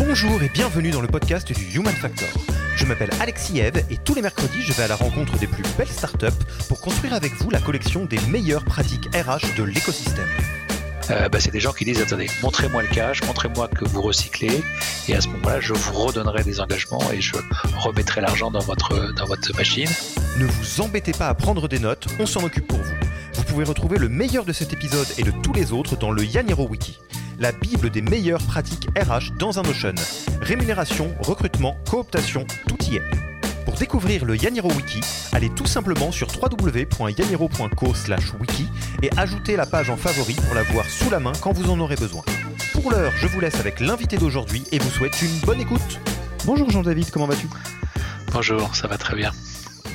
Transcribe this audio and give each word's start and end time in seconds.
Bonjour 0.00 0.42
et 0.42 0.48
bienvenue 0.48 0.92
dans 0.92 1.02
le 1.02 1.08
podcast 1.08 1.52
du 1.52 1.76
Human 1.76 1.92
Factor. 1.92 2.30
Je 2.74 2.86
m'appelle 2.86 3.10
Alexis 3.20 3.58
Eve 3.58 3.84
et 3.90 3.98
tous 3.98 4.14
les 4.14 4.22
mercredis, 4.22 4.62
je 4.62 4.72
vais 4.72 4.84
à 4.84 4.88
la 4.88 4.96
rencontre 4.96 5.36
des 5.36 5.46
plus 5.46 5.62
belles 5.76 5.88
startups 5.88 6.26
pour 6.68 6.80
construire 6.80 7.12
avec 7.12 7.34
vous 7.34 7.50
la 7.50 7.60
collection 7.60 8.06
des 8.06 8.18
meilleures 8.30 8.64
pratiques 8.64 9.14
RH 9.14 9.58
de 9.58 9.62
l'écosystème. 9.62 10.26
Euh, 11.10 11.28
bah, 11.28 11.38
c'est 11.38 11.50
des 11.50 11.60
gens 11.60 11.72
qui 11.72 11.84
disent 11.84 12.00
attendez, 12.00 12.30
montrez-moi 12.42 12.80
le 12.80 12.88
cash, 12.88 13.22
montrez-moi 13.24 13.68
que 13.68 13.84
vous 13.84 14.00
recyclez, 14.00 14.62
et 15.06 15.14
à 15.14 15.20
ce 15.20 15.28
moment-là, 15.28 15.60
je 15.60 15.74
vous 15.74 15.92
redonnerai 15.92 16.44
des 16.44 16.60
engagements 16.60 17.12
et 17.12 17.20
je 17.20 17.36
remettrai 17.76 18.22
l'argent 18.22 18.50
dans 18.50 18.60
votre, 18.60 19.12
dans 19.12 19.26
votre 19.26 19.54
machine. 19.54 19.90
Ne 20.38 20.46
vous 20.46 20.80
embêtez 20.80 21.12
pas 21.12 21.28
à 21.28 21.34
prendre 21.34 21.68
des 21.68 21.78
notes, 21.78 22.06
on 22.18 22.24
s'en 22.24 22.42
occupe 22.42 22.68
pour 22.68 22.78
vous. 22.78 23.09
Vous 23.50 23.56
pouvez 23.56 23.68
retrouver 23.68 23.98
le 23.98 24.08
meilleur 24.08 24.44
de 24.44 24.52
cet 24.52 24.72
épisode 24.72 25.08
et 25.18 25.24
de 25.24 25.32
tous 25.32 25.52
les 25.52 25.72
autres 25.72 25.96
dans 25.96 26.12
le 26.12 26.24
Yaniro 26.24 26.68
Wiki, 26.68 27.00
la 27.40 27.50
bible 27.50 27.90
des 27.90 28.00
meilleures 28.00 28.44
pratiques 28.44 28.86
RH 28.96 29.36
dans 29.40 29.58
un 29.58 29.62
Ocean. 29.62 29.96
Rémunération, 30.40 31.12
recrutement, 31.18 31.76
cooptation, 31.90 32.46
tout 32.68 32.76
y 32.84 32.98
est. 32.98 33.02
Pour 33.64 33.74
découvrir 33.74 34.24
le 34.24 34.36
Yaniro 34.36 34.70
Wiki, 34.70 35.00
allez 35.32 35.50
tout 35.50 35.66
simplement 35.66 36.12
sur 36.12 36.28
www.yaniro.co/wiki 36.28 38.68
et 39.02 39.10
ajoutez 39.16 39.56
la 39.56 39.66
page 39.66 39.90
en 39.90 39.96
favori 39.96 40.34
pour 40.34 40.54
la 40.54 40.62
voir 40.62 40.86
sous 40.86 41.10
la 41.10 41.18
main 41.18 41.32
quand 41.40 41.52
vous 41.52 41.70
en 41.70 41.80
aurez 41.80 41.96
besoin. 41.96 42.22
Pour 42.72 42.92
l'heure, 42.92 43.14
je 43.16 43.26
vous 43.26 43.40
laisse 43.40 43.58
avec 43.58 43.80
l'invité 43.80 44.16
d'aujourd'hui 44.16 44.62
et 44.70 44.78
vous 44.78 44.90
souhaite 44.90 45.20
une 45.22 45.40
bonne 45.40 45.60
écoute. 45.60 45.98
Bonjour 46.44 46.70
Jean-David, 46.70 47.10
comment 47.10 47.26
vas-tu? 47.26 47.48
Bonjour, 48.32 48.76
ça 48.76 48.86
va 48.86 48.96
très 48.96 49.16
bien. 49.16 49.32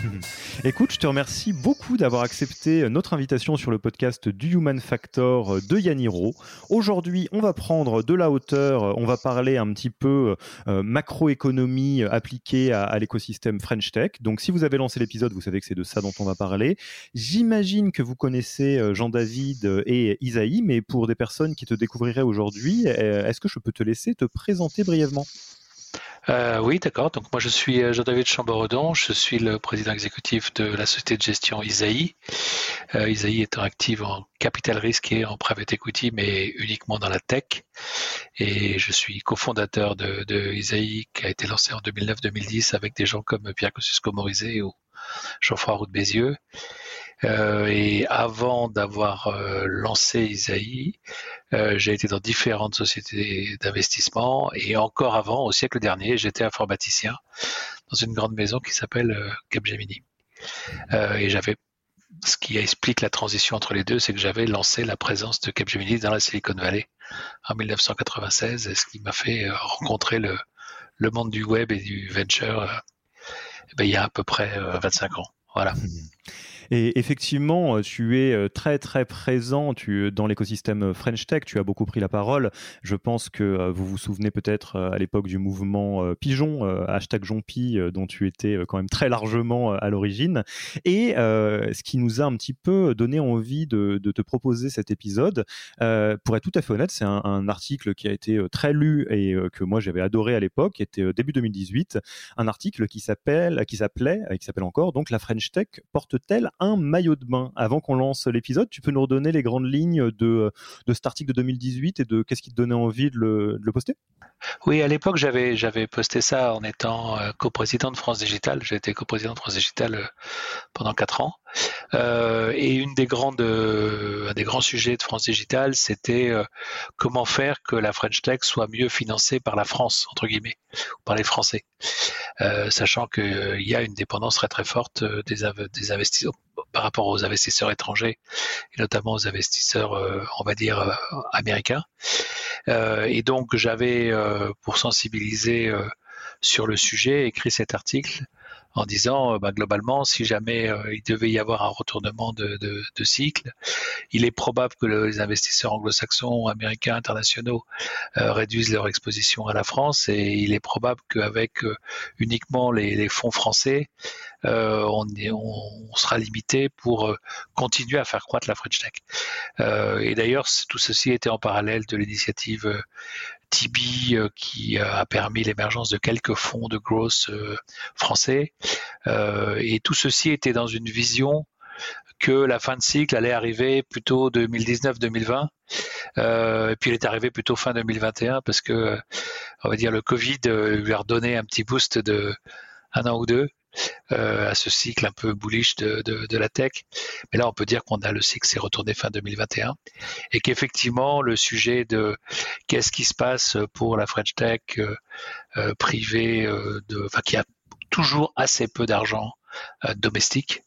Écoute, 0.63 0.91
je 0.91 0.97
te 0.97 1.07
remercie 1.07 1.53
beaucoup 1.53 1.97
d'avoir 1.97 2.23
accepté 2.23 2.89
notre 2.89 3.13
invitation 3.13 3.55
sur 3.55 3.71
le 3.71 3.79
podcast 3.79 4.29
du 4.29 4.53
Human 4.53 4.79
Factor 4.79 5.61
de 5.61 5.77
Yaniro. 5.77 6.33
Aujourd'hui, 6.69 7.27
on 7.31 7.39
va 7.39 7.53
prendre 7.53 8.03
de 8.03 8.13
la 8.13 8.31
hauteur, 8.31 8.97
on 8.97 9.05
va 9.05 9.17
parler 9.17 9.57
un 9.57 9.71
petit 9.73 9.89
peu 9.89 10.35
euh, 10.67 10.83
macroéconomie 10.83 12.03
appliquée 12.03 12.71
à, 12.71 12.83
à 12.83 12.99
l'écosystème 12.99 13.59
French 13.59 13.91
Tech. 13.91 14.11
Donc, 14.21 14.41
si 14.41 14.51
vous 14.51 14.63
avez 14.63 14.77
lancé 14.77 14.99
l'épisode, 14.99 15.33
vous 15.33 15.41
savez 15.41 15.59
que 15.59 15.65
c'est 15.65 15.75
de 15.75 15.83
ça 15.83 16.01
dont 16.01 16.13
on 16.19 16.25
va 16.25 16.35
parler. 16.35 16.77
J'imagine 17.13 17.91
que 17.91 18.03
vous 18.03 18.15
connaissez 18.15 18.77
euh, 18.77 18.93
Jean-David 18.93 19.83
et 19.85 20.17
Isaïe, 20.21 20.61
mais 20.61 20.81
pour 20.81 21.07
des 21.07 21.15
personnes 21.15 21.55
qui 21.55 21.65
te 21.65 21.73
découvriraient 21.73 22.21
aujourd'hui, 22.21 22.83
euh, 22.87 23.27
est-ce 23.27 23.39
que 23.39 23.49
je 23.49 23.59
peux 23.59 23.71
te 23.71 23.83
laisser 23.83 24.15
te 24.15 24.25
présenter 24.25 24.83
brièvement? 24.83 25.25
Euh, 26.29 26.59
oui, 26.59 26.79
d'accord. 26.79 27.11
Donc 27.11 27.31
moi 27.31 27.39
je 27.39 27.49
suis 27.49 27.83
euh, 27.83 27.93
Jean-David 27.93 28.25
Chamboredon, 28.25 28.93
je 28.93 29.13
suis 29.13 29.37
le 29.37 29.59
président 29.59 29.91
exécutif 29.91 30.53
de 30.55 30.65
la 30.65 30.85
société 30.85 31.17
de 31.17 31.21
gestion 31.21 31.61
Isaïe. 31.61 32.15
Euh, 32.95 33.09
Isaïe 33.09 33.43
étant 33.43 33.61
active 33.61 34.03
en 34.03 34.25
capital 34.39 34.77
risque 34.77 35.11
et 35.11 35.25
en 35.25 35.37
private 35.37 35.73
equity, 35.73 36.11
mais 36.11 36.47
uniquement 36.57 36.97
dans 36.97 37.09
la 37.09 37.19
tech. 37.19 37.63
Et 38.37 38.79
je 38.79 38.91
suis 38.91 39.19
cofondateur 39.19 39.95
de, 39.95 40.23
de 40.23 40.51
qui 40.51 41.25
a 41.25 41.29
été 41.29 41.47
lancé 41.47 41.73
en 41.73 41.79
2009-2010 41.79 42.75
avec 42.75 42.95
des 42.95 43.05
gens 43.05 43.21
comme 43.21 43.53
Pierre 43.53 43.71
Kosciusko-Morizet 43.71 44.61
ou 44.61 44.73
Geoffroy 45.41 45.75
Roux 45.75 45.85
de 45.85 45.91
Bézieux. 45.91 46.35
Euh, 47.25 47.65
et 47.67 48.05
avant 48.07 48.69
d'avoir 48.69 49.27
euh, 49.27 49.65
lancé 49.67 50.21
Isaïe, 50.21 50.99
euh, 51.53 51.77
j'ai 51.77 51.93
été 51.93 52.07
dans 52.07 52.19
différentes 52.19 52.75
sociétés 52.75 53.57
d'investissement 53.61 54.51
et 54.53 54.75
encore 54.75 55.15
avant, 55.15 55.45
au 55.45 55.51
siècle 55.51 55.79
dernier, 55.79 56.17
j'étais 56.17 56.43
informaticien 56.43 57.15
dans 57.89 57.97
une 57.97 58.13
grande 58.13 58.33
maison 58.33 58.59
qui 58.59 58.73
s'appelle 58.73 59.15
Capgemini. 59.49 60.03
et 60.91 61.29
j'avais 61.29 61.55
ce 62.25 62.37
qui 62.37 62.57
explique 62.57 63.01
la 63.01 63.09
transition 63.09 63.55
entre 63.55 63.73
les 63.73 63.83
deux, 63.83 63.99
c'est 63.99 64.13
que 64.13 64.19
j'avais 64.19 64.45
lancé 64.45 64.85
la 64.85 64.97
présence 64.97 65.39
de 65.41 65.51
Capgemini 65.51 65.99
dans 65.99 66.11
la 66.11 66.19
Silicon 66.19 66.53
Valley 66.55 66.87
en 67.47 67.55
1996, 67.55 68.67
et 68.67 68.75
ce 68.75 68.85
qui 68.85 68.99
m'a 68.99 69.11
fait 69.11 69.49
rencontrer 69.49 70.19
le, 70.19 70.37
monde 71.11 71.29
du 71.29 71.43
web 71.43 71.71
et 71.71 71.79
du 71.79 72.07
venture 72.09 72.81
ben, 73.77 73.83
il 73.83 73.89
y 73.89 73.95
a 73.95 74.03
à 74.03 74.09
peu 74.09 74.23
près 74.23 74.57
25 74.81 75.17
ans. 75.17 75.27
Voilà. 75.53 75.73
Et 76.71 76.97
effectivement, 76.97 77.77
euh, 77.77 77.81
tu 77.81 78.19
es 78.19 78.33
euh, 78.33 78.49
très 78.49 78.79
très 78.79 79.05
présent 79.05 79.73
tu, 79.73 80.11
dans 80.11 80.27
l'écosystème 80.27 80.83
euh, 80.83 80.93
French 80.93 81.25
Tech. 81.25 81.43
Tu 81.45 81.59
as 81.59 81.63
beaucoup 81.63 81.85
pris 81.85 81.99
la 81.99 82.09
parole. 82.09 82.51
Je 82.81 82.95
pense 82.95 83.29
que 83.29 83.69
vous 83.69 83.85
vous 83.85 83.97
souvenez 83.97 84.31
peut-être 84.31 84.77
à 84.77 84.97
l'époque 84.97 85.27
du 85.27 85.37
mouvement 85.37 86.13
Pigeon, 86.15 86.63
hashtag 86.87 87.23
Jompi, 87.23 87.77
dont 87.93 88.07
tu 88.07 88.27
étais 88.27 88.57
quand 88.67 88.77
même 88.77 88.89
très 88.89 89.09
largement 89.09 89.73
à 89.73 89.89
l'origine. 89.89 90.43
Et 90.83 91.13
ce 91.15 91.83
qui 91.83 91.97
nous 91.97 92.21
a 92.21 92.25
un 92.25 92.35
petit 92.35 92.53
peu 92.53 92.95
donné 92.95 93.19
envie 93.19 93.67
de, 93.67 93.97
te 93.97 94.21
proposer 94.21 94.69
cet 94.69 94.91
épisode, 94.91 95.45
pour 95.77 96.35
être 96.35 96.43
tout 96.43 96.51
à 96.55 96.61
fait 96.61 96.73
honnête, 96.73 96.91
c'est 96.91 97.05
un, 97.05 97.47
article 97.47 97.93
qui 97.93 98.07
a 98.07 98.11
été 98.11 98.39
très 98.51 98.73
lu 98.73 99.05
et 99.09 99.35
que 99.51 99.63
moi 99.63 99.79
j'avais 99.79 100.01
adoré 100.01 100.35
à 100.35 100.39
l'époque, 100.39 100.73
qui 100.73 100.83
était 100.83 101.13
début 101.13 101.33
2018, 101.33 101.99
un 102.37 102.47
article 102.47 102.87
qui 102.87 102.99
s'appelle, 102.99 103.65
qui 103.67 103.77
s'appelait, 103.77 104.21
qui 104.39 104.45
s'appelle 104.45 104.63
encore, 104.63 104.93
donc 104.93 105.09
la 105.09 105.19
French 105.19 105.51
Tech 105.51 105.67
porte-t-elle 105.91 106.49
un 106.59 106.75
maillot 106.77 107.15
de 107.15 107.25
bain. 107.25 107.51
Avant 107.55 107.79
qu'on 107.79 107.95
lance 107.95 108.27
l'épisode, 108.27 108.69
tu 108.69 108.81
peux 108.81 108.91
nous 108.91 109.01
redonner 109.01 109.31
les 109.31 109.43
grandes 109.43 109.65
lignes 109.65 110.11
de, 110.11 110.51
de 110.85 110.93
cet 110.93 111.05
article 111.05 111.29
de 111.29 111.41
2018 111.41 111.99
et 111.99 112.05
de 112.05 112.23
qu'est-ce 112.23 112.41
qui 112.41 112.51
te 112.51 112.55
donnait 112.55 112.75
envie 112.75 113.11
de 113.11 113.17
le, 113.17 113.57
de 113.59 113.65
le 113.65 113.71
poster? 113.71 113.95
Oui, 114.65 114.81
à 114.81 114.87
l'époque, 114.87 115.17
j'avais, 115.17 115.55
j'avais 115.55 115.87
posté 115.87 116.21
ça 116.21 116.53
en 116.53 116.63
étant 116.63 117.17
euh, 117.17 117.31
coprésident 117.37 117.91
de 117.91 117.97
France 117.97 118.19
Digital. 118.19 118.61
J'ai 118.63 118.75
été 118.75 118.93
coprésident 118.93 119.33
de 119.33 119.39
France 119.39 119.55
Digital 119.55 119.95
euh, 119.95 120.05
pendant 120.73 120.93
quatre 120.93 121.21
ans. 121.21 121.35
Euh, 121.93 122.51
et 122.55 122.73
une 122.73 122.93
des 122.93 123.05
grandes, 123.05 123.41
un 123.41 124.33
des 124.33 124.43
grands 124.43 124.61
sujets 124.61 124.97
de 124.97 125.03
France 125.03 125.23
Digital, 125.23 125.75
c'était 125.75 126.31
comment 126.97 127.25
faire 127.25 127.61
que 127.63 127.75
la 127.75 127.93
French 127.93 128.21
Tech 128.21 128.39
soit 128.41 128.67
mieux 128.67 128.89
financée 128.89 129.39
par 129.39 129.55
la 129.55 129.65
France, 129.65 130.07
entre 130.11 130.27
guillemets, 130.27 130.57
ou 130.73 131.01
par 131.05 131.15
les 131.15 131.23
Français. 131.23 131.63
sachant 132.69 133.07
qu'il 133.07 133.61
y 133.61 133.75
a 133.75 133.81
une 133.81 133.93
dépendance 133.93 134.35
très 134.35 134.47
très 134.47 134.65
forte 134.65 135.03
des, 135.25 135.43
investisseurs 135.91 136.33
par 136.75 136.83
rapport 136.83 137.07
aux 137.07 137.23
investisseurs 137.23 137.71
étrangers 137.71 138.19
et 138.73 138.81
notamment 138.81 139.13
aux 139.13 139.27
investisseurs, 139.27 139.93
euh, 139.93 140.23
on 140.39 140.43
va 140.43 140.55
dire, 140.55 140.79
euh, 140.79 140.93
américains. 141.31 141.83
Euh, 142.67 143.05
et 143.05 143.21
donc 143.21 143.55
j'avais, 143.55 144.11
pour 144.61 144.77
sensibiliser 144.77 145.71
sur 146.41 146.67
le 146.67 146.75
sujet, 146.75 147.27
écrit 147.27 147.51
cet 147.51 147.73
article 147.73 148.25
en 148.75 148.85
disant 148.85 149.37
bah, 149.39 149.51
globalement, 149.51 150.03
si 150.03 150.25
jamais 150.25 150.71
il 150.91 151.01
devait 151.03 151.31
y 151.31 151.39
avoir 151.39 151.63
un 151.63 151.69
retournement 151.69 152.33
de, 152.33 152.59
cycle, 153.03 153.51
il 154.11 154.25
est 154.25 154.31
probable 154.31 154.75
que 154.79 154.85
les 154.85 155.19
investisseurs 155.19 155.73
anglo-saxons, 155.73 156.47
américains, 156.47 156.95
internationaux 156.95 157.63
réduisent 158.15 158.71
leur 158.71 158.87
exposition 158.87 159.47
à 159.47 159.53
la 159.53 159.63
France 159.63 160.09
et 160.09 160.33
il 160.33 160.53
est 160.53 160.59
probable 160.59 161.01
qu'avec 161.09 161.63
uniquement 162.19 162.71
les, 162.71 163.07
fonds 163.09 163.31
français, 163.31 163.89
euh, 164.45 164.83
on, 164.83 165.05
on, 165.31 165.95
sera 165.95 166.17
limité 166.17 166.69
pour 166.69 167.07
euh, 167.07 167.17
continuer 167.55 167.97
à 167.97 168.05
faire 168.05 168.25
croître 168.25 168.47
la 168.47 168.55
French 168.55 168.79
Tech. 168.79 168.91
Euh, 169.59 169.99
et 169.99 170.13
d'ailleurs, 170.13 170.47
tout 170.69 170.77
ceci 170.77 171.11
était 171.11 171.29
en 171.29 171.39
parallèle 171.39 171.85
de 171.85 171.97
l'initiative 171.97 172.83
Tibi 173.55 174.17
qui 174.35 174.77
a 174.77 175.05
permis 175.05 175.43
l'émergence 175.43 175.89
de 175.89 175.97
quelques 175.97 176.33
fonds 176.33 176.67
de 176.67 176.77
growth 176.77 177.31
français. 177.95 178.53
et 179.05 179.79
tout 179.81 179.93
ceci 179.93 180.31
était 180.31 180.51
dans 180.51 180.67
une 180.67 180.89
vision 180.89 181.45
que 182.19 182.31
la 182.31 182.59
fin 182.59 182.75
de 182.75 182.81
cycle 182.81 183.15
allait 183.15 183.31
arriver 183.31 183.81
plutôt 183.81 184.29
2019-2020. 184.29 185.47
et 186.17 186.75
puis 186.79 186.89
elle 186.89 186.95
est 186.95 187.05
arrivée 187.05 187.31
plutôt 187.31 187.55
fin 187.55 187.73
2021 187.73 188.41
parce 188.41 188.59
que, 188.59 188.99
on 189.63 189.69
va 189.69 189.77
dire, 189.77 189.91
le 189.91 190.01
Covid 190.01 190.39
lui 190.45 190.91
a 190.91 190.97
redonné 190.97 191.37
un 191.37 191.45
petit 191.45 191.63
boost 191.63 191.97
de 191.97 192.35
un 192.93 193.05
an 193.05 193.17
ou 193.17 193.25
deux. 193.25 193.47
À 194.09 194.55
ce 194.55 194.69
cycle 194.69 195.05
un 195.05 195.11
peu 195.11 195.33
bullish 195.33 195.75
de, 195.75 196.01
de, 196.01 196.37
la 196.37 196.49
tech. 196.49 196.71
Mais 197.31 197.39
là, 197.39 197.47
on 197.47 197.53
peut 197.53 197.65
dire 197.65 197.83
qu'on 197.83 197.97
a 197.97 198.11
le 198.11 198.21
cycle 198.21 198.47
s'est 198.47 198.59
retourné 198.59 198.93
fin 198.93 199.09
2021 199.09 199.75
et 200.31 200.39
qu'effectivement, 200.39 201.21
le 201.21 201.35
sujet 201.35 201.85
de 201.85 202.17
qu'est-ce 202.67 202.91
qui 202.91 203.05
se 203.05 203.13
passe 203.13 203.57
pour 203.73 203.97
la 203.97 204.05
French 204.05 204.35
Tech 204.35 204.61
privée, 205.79 206.45
de, 206.45 207.05
enfin, 207.05 207.21
qui 207.25 207.37
a 207.37 207.43
toujours 207.89 208.33
assez 208.35 208.67
peu 208.67 208.85
d'argent 208.85 209.31
domestique 209.95 210.61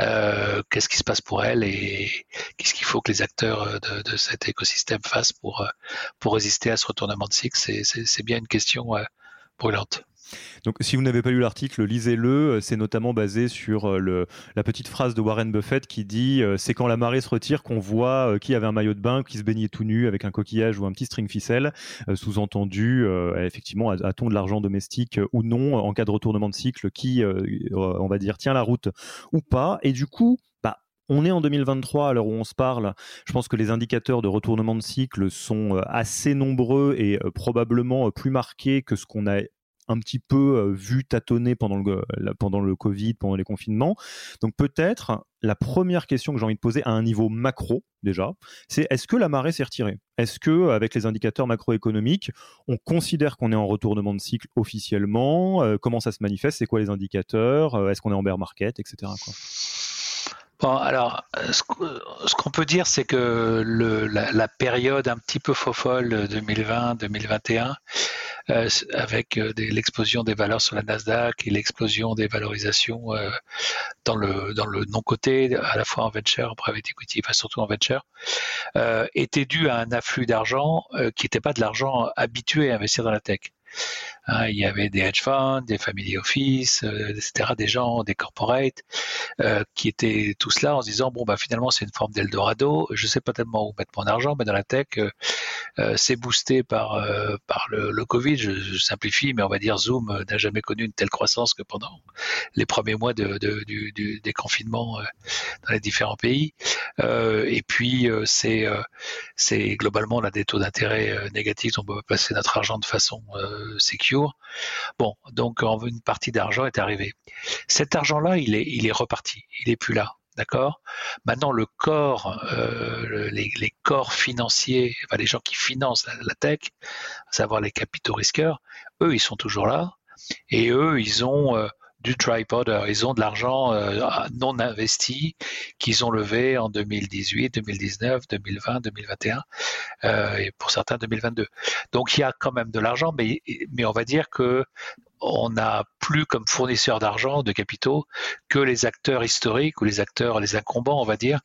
euh, 0.00 0.62
qu'est-ce 0.70 0.88
qui 0.88 0.96
se 0.96 1.04
passe 1.04 1.20
pour 1.20 1.44
elle 1.44 1.64
et 1.64 2.26
qu'est-ce 2.56 2.74
qu'il 2.74 2.84
faut 2.84 3.00
que 3.00 3.10
les 3.10 3.22
acteurs 3.22 3.62
euh, 3.62 3.78
de, 3.78 4.16
cet 4.16 4.48
écosystème 4.48 5.00
fassent 5.04 5.32
pour, 5.32 5.62
euh, 5.62 5.68
pour 6.18 6.34
résister 6.34 6.70
à 6.70 6.76
ce 6.76 6.86
retournement 6.86 7.26
de 7.26 7.32
cycle 7.32 7.58
C'est 7.58 8.22
bien 8.22 8.38
une 8.38 8.48
question 8.48 8.86
brûlante. 9.58 10.02
Donc, 10.64 10.76
si 10.80 10.96
vous 10.96 11.02
n'avez 11.02 11.22
pas 11.22 11.30
lu 11.30 11.40
l'article, 11.40 11.84
lisez-le. 11.84 12.60
C'est 12.60 12.76
notamment 12.76 13.12
basé 13.12 13.48
sur 13.48 13.88
euh, 13.88 14.26
la 14.56 14.62
petite 14.62 14.88
phrase 14.88 15.14
de 15.14 15.20
Warren 15.20 15.52
Buffett 15.52 15.86
qui 15.86 16.04
dit 16.04 16.42
euh, 16.42 16.56
C'est 16.56 16.74
quand 16.74 16.86
la 16.86 16.96
marée 16.96 17.20
se 17.20 17.28
retire 17.28 17.62
qu'on 17.62 17.78
voit 17.78 18.32
euh, 18.32 18.38
qui 18.38 18.54
avait 18.54 18.66
un 18.66 18.72
maillot 18.72 18.94
de 18.94 19.00
bain, 19.00 19.22
qui 19.22 19.38
se 19.38 19.42
baignait 19.42 19.68
tout 19.68 19.84
nu 19.84 20.06
avec 20.06 20.24
un 20.24 20.30
coquillage 20.30 20.78
ou 20.78 20.86
un 20.86 20.92
petit 20.92 21.06
string 21.06 21.28
ficelle. 21.28 21.72
Sous-entendu, 22.14 23.06
effectivement, 23.36 23.90
a-t-on 23.90 24.28
de 24.28 24.34
l'argent 24.34 24.60
domestique 24.60 25.20
ou 25.32 25.42
non 25.42 25.74
en 25.76 25.92
cas 25.92 26.04
de 26.04 26.10
retournement 26.10 26.48
de 26.48 26.54
cycle 26.54 26.90
qui, 26.90 27.22
on 27.72 28.06
va 28.06 28.18
dire, 28.18 28.38
tient 28.38 28.52
la 28.52 28.62
route 28.62 28.88
ou 29.32 29.40
pas? 29.40 29.78
Et 29.82 29.92
du 29.92 30.06
coup, 30.06 30.38
bah, 30.62 30.78
on 31.08 31.24
est 31.24 31.30
en 31.30 31.40
2023 31.40 32.10
à 32.10 32.12
l'heure 32.12 32.26
où 32.26 32.32
on 32.32 32.44
se 32.44 32.54
parle. 32.54 32.94
Je 33.26 33.32
pense 33.32 33.48
que 33.48 33.56
les 33.56 33.70
indicateurs 33.70 34.22
de 34.22 34.28
retournement 34.28 34.74
de 34.74 34.82
cycle 34.82 35.30
sont 35.30 35.76
assez 35.86 36.34
nombreux 36.34 36.94
et 36.98 37.18
probablement 37.34 38.10
plus 38.10 38.30
marqués 38.30 38.82
que 38.82 38.96
ce 38.96 39.06
qu'on 39.06 39.26
a 39.26 39.40
un 39.88 39.98
petit 39.98 40.18
peu 40.18 40.72
vu 40.74 41.04
tâtonner 41.04 41.54
pendant 41.54 41.76
le, 41.76 42.02
pendant 42.38 42.60
le 42.60 42.76
Covid, 42.76 43.14
pendant 43.14 43.36
les 43.36 43.44
confinements. 43.44 43.96
Donc 44.40 44.54
peut-être 44.56 45.26
la 45.42 45.54
première 45.54 46.06
question 46.06 46.32
que 46.32 46.38
j'ai 46.38 46.44
envie 46.44 46.54
de 46.54 46.60
poser 46.60 46.82
à 46.84 46.90
un 46.90 47.02
niveau 47.02 47.28
macro 47.28 47.84
déjà, 48.02 48.32
c'est 48.68 48.86
est-ce 48.90 49.06
que 49.06 49.16
la 49.16 49.28
marée 49.28 49.52
s'est 49.52 49.64
retirée? 49.64 49.98
Est-ce 50.16 50.38
que 50.38 50.70
avec 50.70 50.94
les 50.94 51.06
indicateurs 51.06 51.46
macroéconomiques, 51.46 52.30
on 52.66 52.76
considère 52.78 53.36
qu'on 53.36 53.52
est 53.52 53.56
en 53.56 53.66
retournement 53.66 54.14
de 54.14 54.20
cycle 54.20 54.48
officiellement? 54.56 55.76
Comment 55.82 56.00
ça 56.00 56.12
se 56.12 56.18
manifeste? 56.20 56.58
C'est 56.58 56.66
quoi 56.66 56.80
les 56.80 56.88
indicateurs? 56.90 57.90
Est-ce 57.90 58.00
qu'on 58.00 58.10
est 58.10 58.14
en 58.14 58.22
bear 58.22 58.38
market, 58.38 58.78
etc. 58.80 59.12
Alors, 60.64 61.24
ce 61.52 61.62
qu'on 61.62 62.50
peut 62.50 62.64
dire, 62.64 62.86
c'est 62.86 63.04
que 63.04 63.62
la, 63.64 64.48
période 64.48 65.08
un 65.08 65.18
petit 65.18 65.38
peu 65.38 65.52
fofolle 65.52 66.26
2020-2021 66.26 67.74
euh, 68.50 68.68
avec 68.92 69.38
euh, 69.38 69.52
l'explosion 69.56 70.22
des 70.22 70.34
valeurs 70.34 70.60
sur 70.60 70.76
la 70.76 70.82
Nasdaq 70.82 71.46
et 71.46 71.50
l'explosion 71.50 72.14
des 72.14 72.28
valorisations 72.28 73.14
euh, 73.14 73.30
dans 74.04 74.16
le 74.16 74.52
dans 74.52 74.66
le 74.66 74.84
non 74.86 75.00
coté, 75.00 75.56
à 75.56 75.76
la 75.76 75.84
fois 75.84 76.04
en 76.04 76.10
venture, 76.10 76.50
en 76.50 76.54
private 76.54 76.90
equity, 76.90 77.22
enfin 77.24 77.32
surtout 77.32 77.60
en 77.60 77.66
venture, 77.66 78.04
était 79.14 79.46
dû 79.46 79.68
à 79.68 79.76
un 79.76 79.90
afflux 79.92 80.26
d'argent 80.26 80.84
qui 81.16 81.24
n'était 81.24 81.40
pas 81.40 81.52
de 81.52 81.60
l'argent 81.60 82.10
habitué 82.16 82.70
à 82.70 82.76
investir 82.76 83.04
dans 83.04 83.10
la 83.10 83.20
tech. 83.20 83.40
Hein, 84.26 84.48
il 84.48 84.56
y 84.56 84.64
avait 84.64 84.88
des 84.88 85.00
hedge 85.00 85.20
funds, 85.22 85.60
des 85.62 85.76
family 85.76 86.16
office, 86.16 86.82
euh, 86.84 87.10
etc., 87.10 87.52
des 87.58 87.66
gens, 87.66 88.04
des 88.04 88.14
corporates, 88.14 88.82
euh, 89.40 89.62
qui 89.74 89.88
étaient 89.88 90.34
tous 90.38 90.62
là 90.62 90.76
en 90.76 90.82
se 90.82 90.90
disant 90.90 91.10
bon 91.10 91.24
bah 91.24 91.36
finalement 91.36 91.70
c'est 91.70 91.84
une 91.84 91.92
forme 91.94 92.12
d'Eldorado. 92.12 92.88
Je 92.90 93.06
sais 93.06 93.20
pas 93.20 93.32
tellement 93.34 93.68
où 93.68 93.74
mettre 93.78 93.90
mon 93.96 94.04
argent, 94.04 94.34
mais 94.38 94.46
dans 94.46 94.54
la 94.54 94.64
tech, 94.64 94.86
euh, 95.78 95.94
c'est 95.96 96.16
boosté 96.16 96.62
par 96.62 97.06
par 97.46 97.66
le, 97.70 97.90
le 97.90 98.04
Covid. 98.06 98.36
Je, 98.36 98.78
simplifie, 98.78 99.34
mais 99.34 99.42
on 99.42 99.48
va 99.48 99.58
dire 99.58 99.76
Zoom 99.78 100.24
n'a 100.28 100.38
jamais 100.38 100.60
connu 100.62 100.84
une 100.84 100.92
telle 100.92 101.10
croissance 101.10 101.54
que 101.54 101.62
pendant 101.62 102.00
les 102.54 102.66
premiers 102.66 102.94
mois 102.94 103.14
de, 103.14 103.38
de 103.38 103.62
du, 103.64 103.92
du, 103.92 104.20
des 104.20 104.32
confinements 104.32 104.98
dans 105.66 105.72
les 105.72 105.80
différents 105.80 106.16
pays. 106.16 106.54
et 106.98 107.62
puis 107.66 108.08
c'est 108.24 108.66
c'est 109.36 109.76
globalement 109.76 110.16
on 110.16 110.30
des 110.30 110.44
taux 110.44 110.58
d'intérêt 110.58 111.28
négatifs, 111.34 111.78
on 111.78 111.84
peut 111.84 112.02
passer 112.06 112.34
notre 112.34 112.56
argent 112.56 112.78
de 112.78 112.84
façon 112.84 113.22
Bon, 114.98 115.14
donc 115.32 115.62
une 115.62 116.00
partie 116.00 116.32
d'argent 116.32 116.66
est 116.66 116.78
arrivée. 116.78 117.12
Cet 117.68 117.94
argent-là, 117.94 118.38
il 118.38 118.54
est, 118.54 118.64
il 118.66 118.86
est 118.86 118.92
reparti. 118.92 119.44
Il 119.64 119.70
est 119.70 119.76
plus 119.76 119.94
là. 119.94 120.14
D'accord? 120.36 120.80
Maintenant, 121.24 121.52
le 121.52 121.64
corps, 121.64 122.42
euh, 122.52 123.30
les, 123.30 123.74
corps 123.82 124.12
financiers, 124.12 124.96
les 125.16 125.26
gens 125.26 125.38
qui 125.38 125.54
financent 125.54 126.06
la, 126.06 126.34
tech, 126.34 126.58
à 126.82 127.32
savoir 127.32 127.60
les 127.60 127.70
capitaux 127.70 128.14
risqueurs, 128.14 128.60
eux, 129.00 129.14
ils 129.14 129.20
sont 129.20 129.36
toujours 129.36 129.66
là. 129.68 129.92
Et 130.50 130.70
eux, 130.70 131.00
ils 131.00 131.24
ont 131.24 131.56
euh, 131.56 131.68
du 132.04 132.14
powder. 132.48 132.84
Ils 132.88 133.06
ont 133.06 133.14
de 133.14 133.20
l'argent 133.20 133.72
euh, 133.72 134.08
non 134.38 134.58
investi 134.60 135.34
qu'ils 135.78 136.04
ont 136.04 136.10
levé 136.10 136.58
en 136.58 136.68
2018, 136.68 137.54
2019, 137.54 138.22
2020, 138.28 138.80
2021 138.80 139.42
et 140.38 140.52
pour 140.58 140.70
certains 140.70 140.98
2022. 140.98 141.46
Donc 141.92 142.16
il 142.16 142.20
y 142.20 142.24
a 142.24 142.32
quand 142.38 142.52
même 142.52 142.70
de 142.70 142.78
l'argent, 142.78 143.12
mais, 143.16 143.40
mais 143.72 143.84
on 143.84 143.92
va 143.92 144.04
dire 144.04 144.28
que 144.28 144.64
on 145.26 145.48
n'a 145.48 145.84
plus 146.00 146.26
comme 146.26 146.44
fournisseur 146.46 146.98
d'argent, 146.98 147.42
de 147.42 147.52
capitaux, 147.52 148.06
que 148.50 148.58
les 148.58 148.84
acteurs 148.84 149.24
historiques 149.24 149.80
ou 149.80 149.84
les 149.84 150.00
acteurs, 150.00 150.38
les 150.38 150.54
incombants, 150.54 151.00
on 151.00 151.04
va 151.04 151.16
dire, 151.16 151.40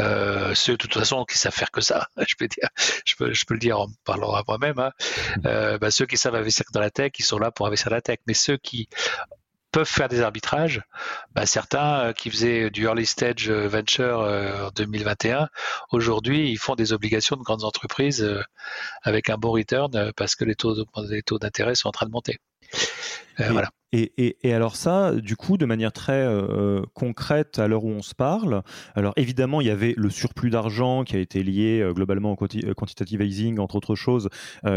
euh, 0.00 0.54
ceux 0.54 0.72
de 0.72 0.76
toute 0.78 0.94
façon 0.94 1.24
qui 1.26 1.36
savent 1.36 1.52
faire 1.52 1.70
que 1.70 1.82
ça. 1.82 2.08
Je 2.26 2.34
peux 2.36 2.48
dire, 2.48 2.68
je 3.04 3.14
peux, 3.16 3.34
je 3.34 3.44
peux 3.44 3.54
le 3.54 3.60
dire 3.60 3.80
en 3.80 3.88
parlant 4.04 4.32
à 4.32 4.42
moi-même. 4.48 4.78
Hein. 4.78 4.92
Euh, 5.44 5.76
bah, 5.76 5.90
ceux 5.90 6.06
qui 6.06 6.16
savent 6.16 6.34
investir 6.34 6.64
dans 6.72 6.80
la 6.80 6.90
tech, 6.90 7.12
ils 7.18 7.24
sont 7.24 7.38
là 7.38 7.50
pour 7.50 7.66
investir 7.66 7.90
dans 7.90 7.96
la 7.96 8.02
tech. 8.02 8.18
Mais 8.26 8.34
ceux 8.34 8.56
qui 8.56 8.88
peuvent 9.72 9.88
faire 9.88 10.08
des 10.08 10.20
arbitrages. 10.20 10.82
Bah, 11.34 11.46
certains 11.46 12.00
euh, 12.00 12.12
qui 12.12 12.30
faisaient 12.30 12.70
du 12.70 12.84
early 12.84 13.06
stage 13.06 13.48
euh, 13.48 13.66
venture 13.66 14.20
euh, 14.20 14.68
en 14.68 14.70
2021, 14.70 15.48
aujourd'hui, 15.90 16.50
ils 16.50 16.58
font 16.58 16.74
des 16.74 16.92
obligations 16.92 17.36
de 17.36 17.42
grandes 17.42 17.64
entreprises 17.64 18.28
avec 19.02 19.30
un 19.30 19.36
bon 19.36 19.50
return 19.52 20.12
parce 20.16 20.36
que 20.36 20.44
les 20.44 20.54
taux, 20.54 20.84
les 21.08 21.22
taux 21.22 21.38
d'intérêt 21.38 21.74
sont 21.74 21.88
en 21.88 21.92
train 21.92 22.06
de 22.06 22.12
monter. 22.12 22.38
voilà. 23.38 23.70
Et, 23.94 24.54
alors 24.54 24.76
ça, 24.76 25.12
du 25.14 25.36
coup, 25.36 25.58
de 25.58 25.66
manière 25.66 25.92
très 25.92 26.24
euh, 26.24 26.82
concrète 26.94 27.58
à 27.58 27.68
l'heure 27.68 27.84
où 27.84 27.90
on 27.90 28.00
se 28.00 28.14
parle, 28.14 28.62
alors 28.94 29.12
évidemment, 29.16 29.60
il 29.60 29.66
y 29.66 29.70
avait 29.70 29.92
le 29.98 30.08
surplus 30.08 30.48
d'argent 30.48 31.04
qui 31.04 31.14
a 31.14 31.18
été 31.18 31.42
lié 31.42 31.80
euh, 31.80 31.92
globalement 31.92 32.32
au 32.32 32.38
euh, 32.42 32.74
quantitative 32.74 33.20
easing, 33.20 33.58
entre 33.58 33.76
autres 33.76 33.94
choses, 33.94 34.30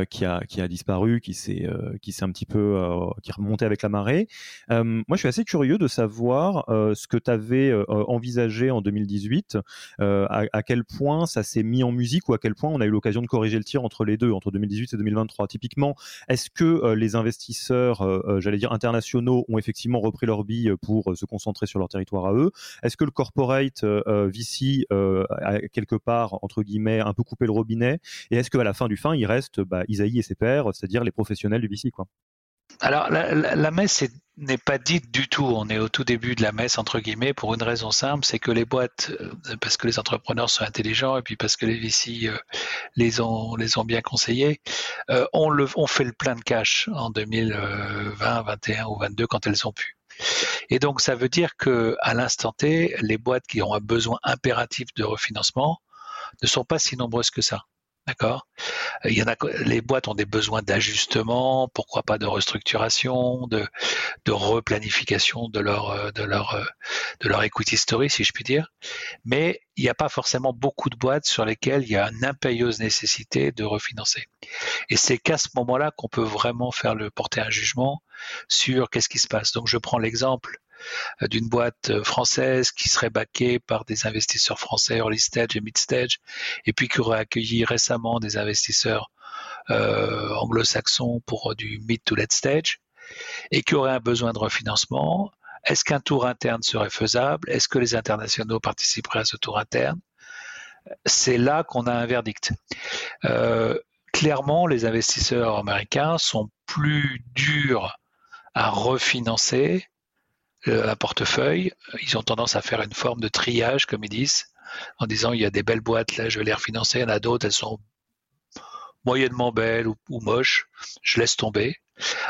qui, 0.10 0.26
a, 0.26 0.42
qui 0.48 0.60
a 0.60 0.68
disparu, 0.68 1.22
qui 1.22 1.34
s'est 1.34 1.68
s'est 2.04 2.24
un 2.24 2.32
petit 2.32 2.46
peu 2.46 2.78
qui 3.24 3.32
remonté 3.32 3.66
avec 3.66 3.82
la 3.82 3.90
marée. 3.90 4.28
moi, 4.70 5.04
je 5.12 5.18
suis 5.18 5.28
assez 5.28 5.44
curieux 5.44 5.78
de 5.78 5.88
savoir 5.88 6.66
ce 6.68 7.08
que 7.08 7.18
tu 7.18 7.32
avais 7.32 7.74
envisagé 7.88 8.72
en 8.72 8.82
2018, 8.82 9.58
à, 10.00 10.44
à, 10.52 10.64
quel 10.64 10.84
point 10.84 11.26
ça 11.26 11.44
s'est 11.44 11.64
mis 11.64 11.84
en 11.84 11.92
musique 11.92 12.28
ou 12.30 12.34
à 12.34 12.38
quel 12.38 12.56
point 12.56 12.70
on 12.72 12.82
a 12.82 12.86
eu 12.86 12.90
l'occasion 12.90 13.22
de 13.22 13.28
corriger 13.28 13.58
le 13.58 13.64
tir 13.64 13.84
entre 13.84 14.06
les 14.06 14.18
deux, 14.18 14.32
entre 14.32 14.52
2018 14.52 14.94
et 14.94 14.98
2023. 14.98 15.48
Typiquement, 15.48 15.96
est-ce 16.28 16.50
que 16.50 16.94
les 16.94 17.16
investisseurs, 17.16 18.42
j'allais 18.42 18.58
dire 18.58 18.72
internationaux, 18.72 19.05
ont 19.14 19.58
effectivement 19.58 20.00
repris 20.00 20.26
leur 20.26 20.44
bille 20.44 20.74
pour 20.82 21.12
euh, 21.12 21.16
se 21.16 21.26
concentrer 21.26 21.68
sur 21.68 21.80
leur 21.80 21.90
territoire 21.90 22.26
à 22.26 22.34
eux. 22.34 22.52
Est-ce 22.84 22.98
que 22.98 23.04
le 23.04 23.12
corporate 23.12 23.84
euh, 23.84 24.02
euh, 24.08 24.28
VC 24.28 24.86
a 24.90 25.60
quelque 25.70 25.96
part, 25.96 26.40
entre 26.44 26.64
guillemets, 26.64 27.00
un 27.00 27.14
peu 27.14 27.24
coupé 27.24 27.46
le 27.46 27.52
robinet? 27.52 28.00
Et 28.32 28.38
est-ce 28.38 28.50
qu'à 28.50 28.64
la 28.64 28.74
fin 28.74 28.88
du 28.88 28.98
fin, 28.98 29.16
il 29.16 29.26
reste 29.26 29.62
bah, 29.62 29.84
Isaïe 29.88 30.20
et 30.20 30.22
ses 30.22 30.36
pairs, 30.36 30.70
c'est-à-dire 30.74 31.04
les 31.04 31.12
professionnels 31.12 31.62
du 31.62 31.68
VC 31.68 31.92
alors, 32.82 33.10
la, 33.10 33.72
messe 33.72 34.04
n'est 34.38 34.58
pas 34.58 34.78
dite 34.78 35.12
du 35.12 35.28
tout. 35.28 35.46
On 35.46 35.70
est 35.70 35.80
au 35.80 35.90
tout 35.90 36.04
début 36.04 36.36
de 36.36 36.42
la 36.42 36.52
messe, 36.52 36.78
entre 36.78 37.00
guillemets, 37.00 37.34
pour 37.34 37.54
une 37.54 37.64
raison 37.64 37.92
simple, 37.92 38.26
c'est 38.26 38.40
que 38.40 38.52
les 38.52 38.66
boîtes, 38.66 39.12
parce 39.62 39.78
que 39.78 39.88
les 39.88 40.00
entrepreneurs 40.00 40.50
sont 40.50 40.64
intelligents 40.64 41.18
et 41.18 41.22
puis 41.22 41.36
parce 41.36 41.56
que 41.56 41.66
les 41.66 41.80
VC 41.80 42.32
les, 42.96 43.22
ont, 43.22 43.56
les 43.56 43.78
ont 43.78 43.86
bien 43.86 44.02
conseillés, 44.02 44.62
on 45.34 45.88
fait 45.88 46.04
le 46.04 46.14
plein 46.14 46.36
de 46.36 46.42
cash 46.42 46.90
en 46.94 47.10
2020, 47.10 48.16
2021 48.20 48.86
ou 48.86 48.98
2022 49.00 49.28
quand 49.28 49.48
elles 49.48 49.68
ont 49.68 49.74
pu. 49.74 49.98
Et 50.70 50.80
donc, 50.80 51.02
ça 51.02 51.16
veut 51.16 51.30
dire 51.30 51.58
que 51.58 51.96
à 52.02 52.14
l'instant 52.14 52.54
T, 52.54 52.96
les 53.02 53.18
boîtes 53.18 53.46
qui 53.48 53.62
ont 53.62 53.74
un 53.74 53.80
besoin 53.80 54.20
impératif 54.24 54.88
de 54.96 55.04
refinancement 55.04 55.80
ne 56.42 56.48
sont 56.48 56.66
pas 56.66 56.80
si 56.80 56.98
nombreuses 56.98 57.30
que 57.30 57.42
ça. 57.42 57.66
D'accord. 58.08 58.48
Il 59.04 59.14
y 59.14 59.24
en 59.24 59.28
a, 59.28 59.36
les 59.66 59.82
boîtes 59.82 60.08
ont 60.08 60.14
des 60.14 60.26
besoins 60.26 60.62
d'ajustement, 60.62 61.68
pourquoi 61.74 62.04
pas 62.04 62.20
de 62.20 62.28
restructuration, 62.28 63.48
de, 63.48 63.66
de 64.26 64.32
replanification 64.32 65.50
de 65.50 65.60
leur, 65.60 66.14
de 66.14 66.24
leur, 66.24 66.64
de 67.22 67.30
leur 67.30 67.42
equity 67.42 67.78
story, 67.78 68.10
si 68.12 68.24
je 68.24 68.32
puis 68.32 68.44
dire. 68.44 68.72
Mais 69.24 69.60
il 69.76 69.84
n'y 69.84 69.90
a 69.90 69.96
pas 69.96 70.10
forcément 70.10 70.54
beaucoup 70.54 70.90
de 70.92 70.98
boîtes 70.98 71.26
sur 71.26 71.46
lesquelles 71.46 71.82
il 71.84 71.90
y 71.90 71.98
a 71.98 72.10
une 72.12 72.24
impérieuse 72.24 72.80
nécessité 72.80 73.52
de 73.52 73.64
refinancer. 73.64 74.28
Et 74.90 74.98
c'est 74.98 75.18
qu'à 75.18 75.40
ce 75.40 75.50
moment-là 75.56 75.92
qu'on 75.98 76.08
peut 76.08 76.24
vraiment 76.24 76.72
faire 76.72 76.94
le 76.94 77.10
porter 77.10 77.42
un 77.42 77.50
jugement 77.50 78.04
sur 78.48 78.90
qu'est-ce 78.92 79.10
qui 79.10 79.20
se 79.20 79.28
passe. 79.28 79.52
Donc 79.52 79.68
je 79.68 79.78
prends 79.78 79.98
l'exemple 79.98 80.58
euh, 80.58 80.65
d'une 81.22 81.50
boîte 81.50 81.90
euh, 81.90 82.04
française 82.04 82.72
qui 82.72 82.90
serait 82.90 83.10
backée 83.10 83.60
par 83.60 83.86
des 83.86 84.08
investisseurs 84.08 84.60
français 84.60 84.98
early 84.98 85.20
stage 85.20 85.56
et 85.56 85.62
mid 85.62 85.78
stage, 85.78 86.20
et 86.66 86.74
puis 86.74 86.88
qui 86.88 87.02
aurait 87.02 87.20
accueilli 87.20 87.66
récemment 87.66 88.20
des 88.20 88.38
investisseurs 88.38 89.12
euh, 89.70 90.34
anglo-saxons 90.36 91.22
pour 91.26 91.56
du 91.56 91.80
mid 91.88 92.04
to 92.04 92.16
late 92.16 92.34
stage, 92.34 92.82
et 93.52 93.62
qui 93.64 93.76
aurait 93.76 93.92
un 93.92 94.00
besoin 94.00 94.34
de 94.34 94.40
refinancement. 94.40 95.32
est-ce 95.66 95.84
qu'un 95.84 96.00
tour 96.00 96.26
interne 96.28 96.62
serait 96.62 96.90
faisable? 96.90 97.50
Est-ce 97.50 97.68
que 97.68 97.80
les 97.80 97.96
internationaux 97.96 98.60
participeraient 98.60 99.20
à 99.22 99.26
ce 99.26 99.38
tour 99.38 99.58
interne? 99.58 100.00
C'est 101.06 101.38
là 101.38 101.64
qu'on 101.64 101.88
a 101.88 101.94
un 101.94 102.06
verdict. 102.06 102.54
Euh, 103.26 103.80
clairement, 104.14 104.68
les 104.68 104.86
investisseurs 104.86 105.58
américains 105.58 106.18
sont 106.18 106.50
plus 106.66 107.24
durs 107.34 107.98
à 108.54 108.70
refinancer 108.70 109.84
euh, 109.84 109.95
un 110.68 110.96
portefeuille. 110.96 111.72
Ils 112.02 112.18
ont 112.18 112.24
tendance 112.24 112.56
à 112.56 112.62
faire 112.62 112.82
une 112.82 112.94
forme 112.94 113.22
de 113.22 113.28
triage, 113.28 113.86
comme 113.86 114.04
ils 114.04 114.10
disent, 114.10 114.48
en 115.00 115.08
disant 115.08 115.34
il 115.34 115.42
y 115.42 115.46
a 115.46 115.52
des 115.52 115.64
belles 115.64 115.82
boîtes, 115.82 116.18
là 116.18 116.30
je 116.30 116.40
vais 116.40 116.46
les 116.46 116.54
refinancer, 116.54 117.00
il 117.00 117.02
y 117.02 117.06
en 117.06 117.10
a 117.10 117.20
d'autres, 117.20 117.46
elles 117.46 117.52
sont 117.52 117.80
moyennement 119.06 119.52
belles 119.52 119.88
ou, 119.88 119.96
ou 120.10 120.20
moches, 120.22 120.68
je 121.02 121.20
laisse 121.20 121.36
tomber 121.36 121.78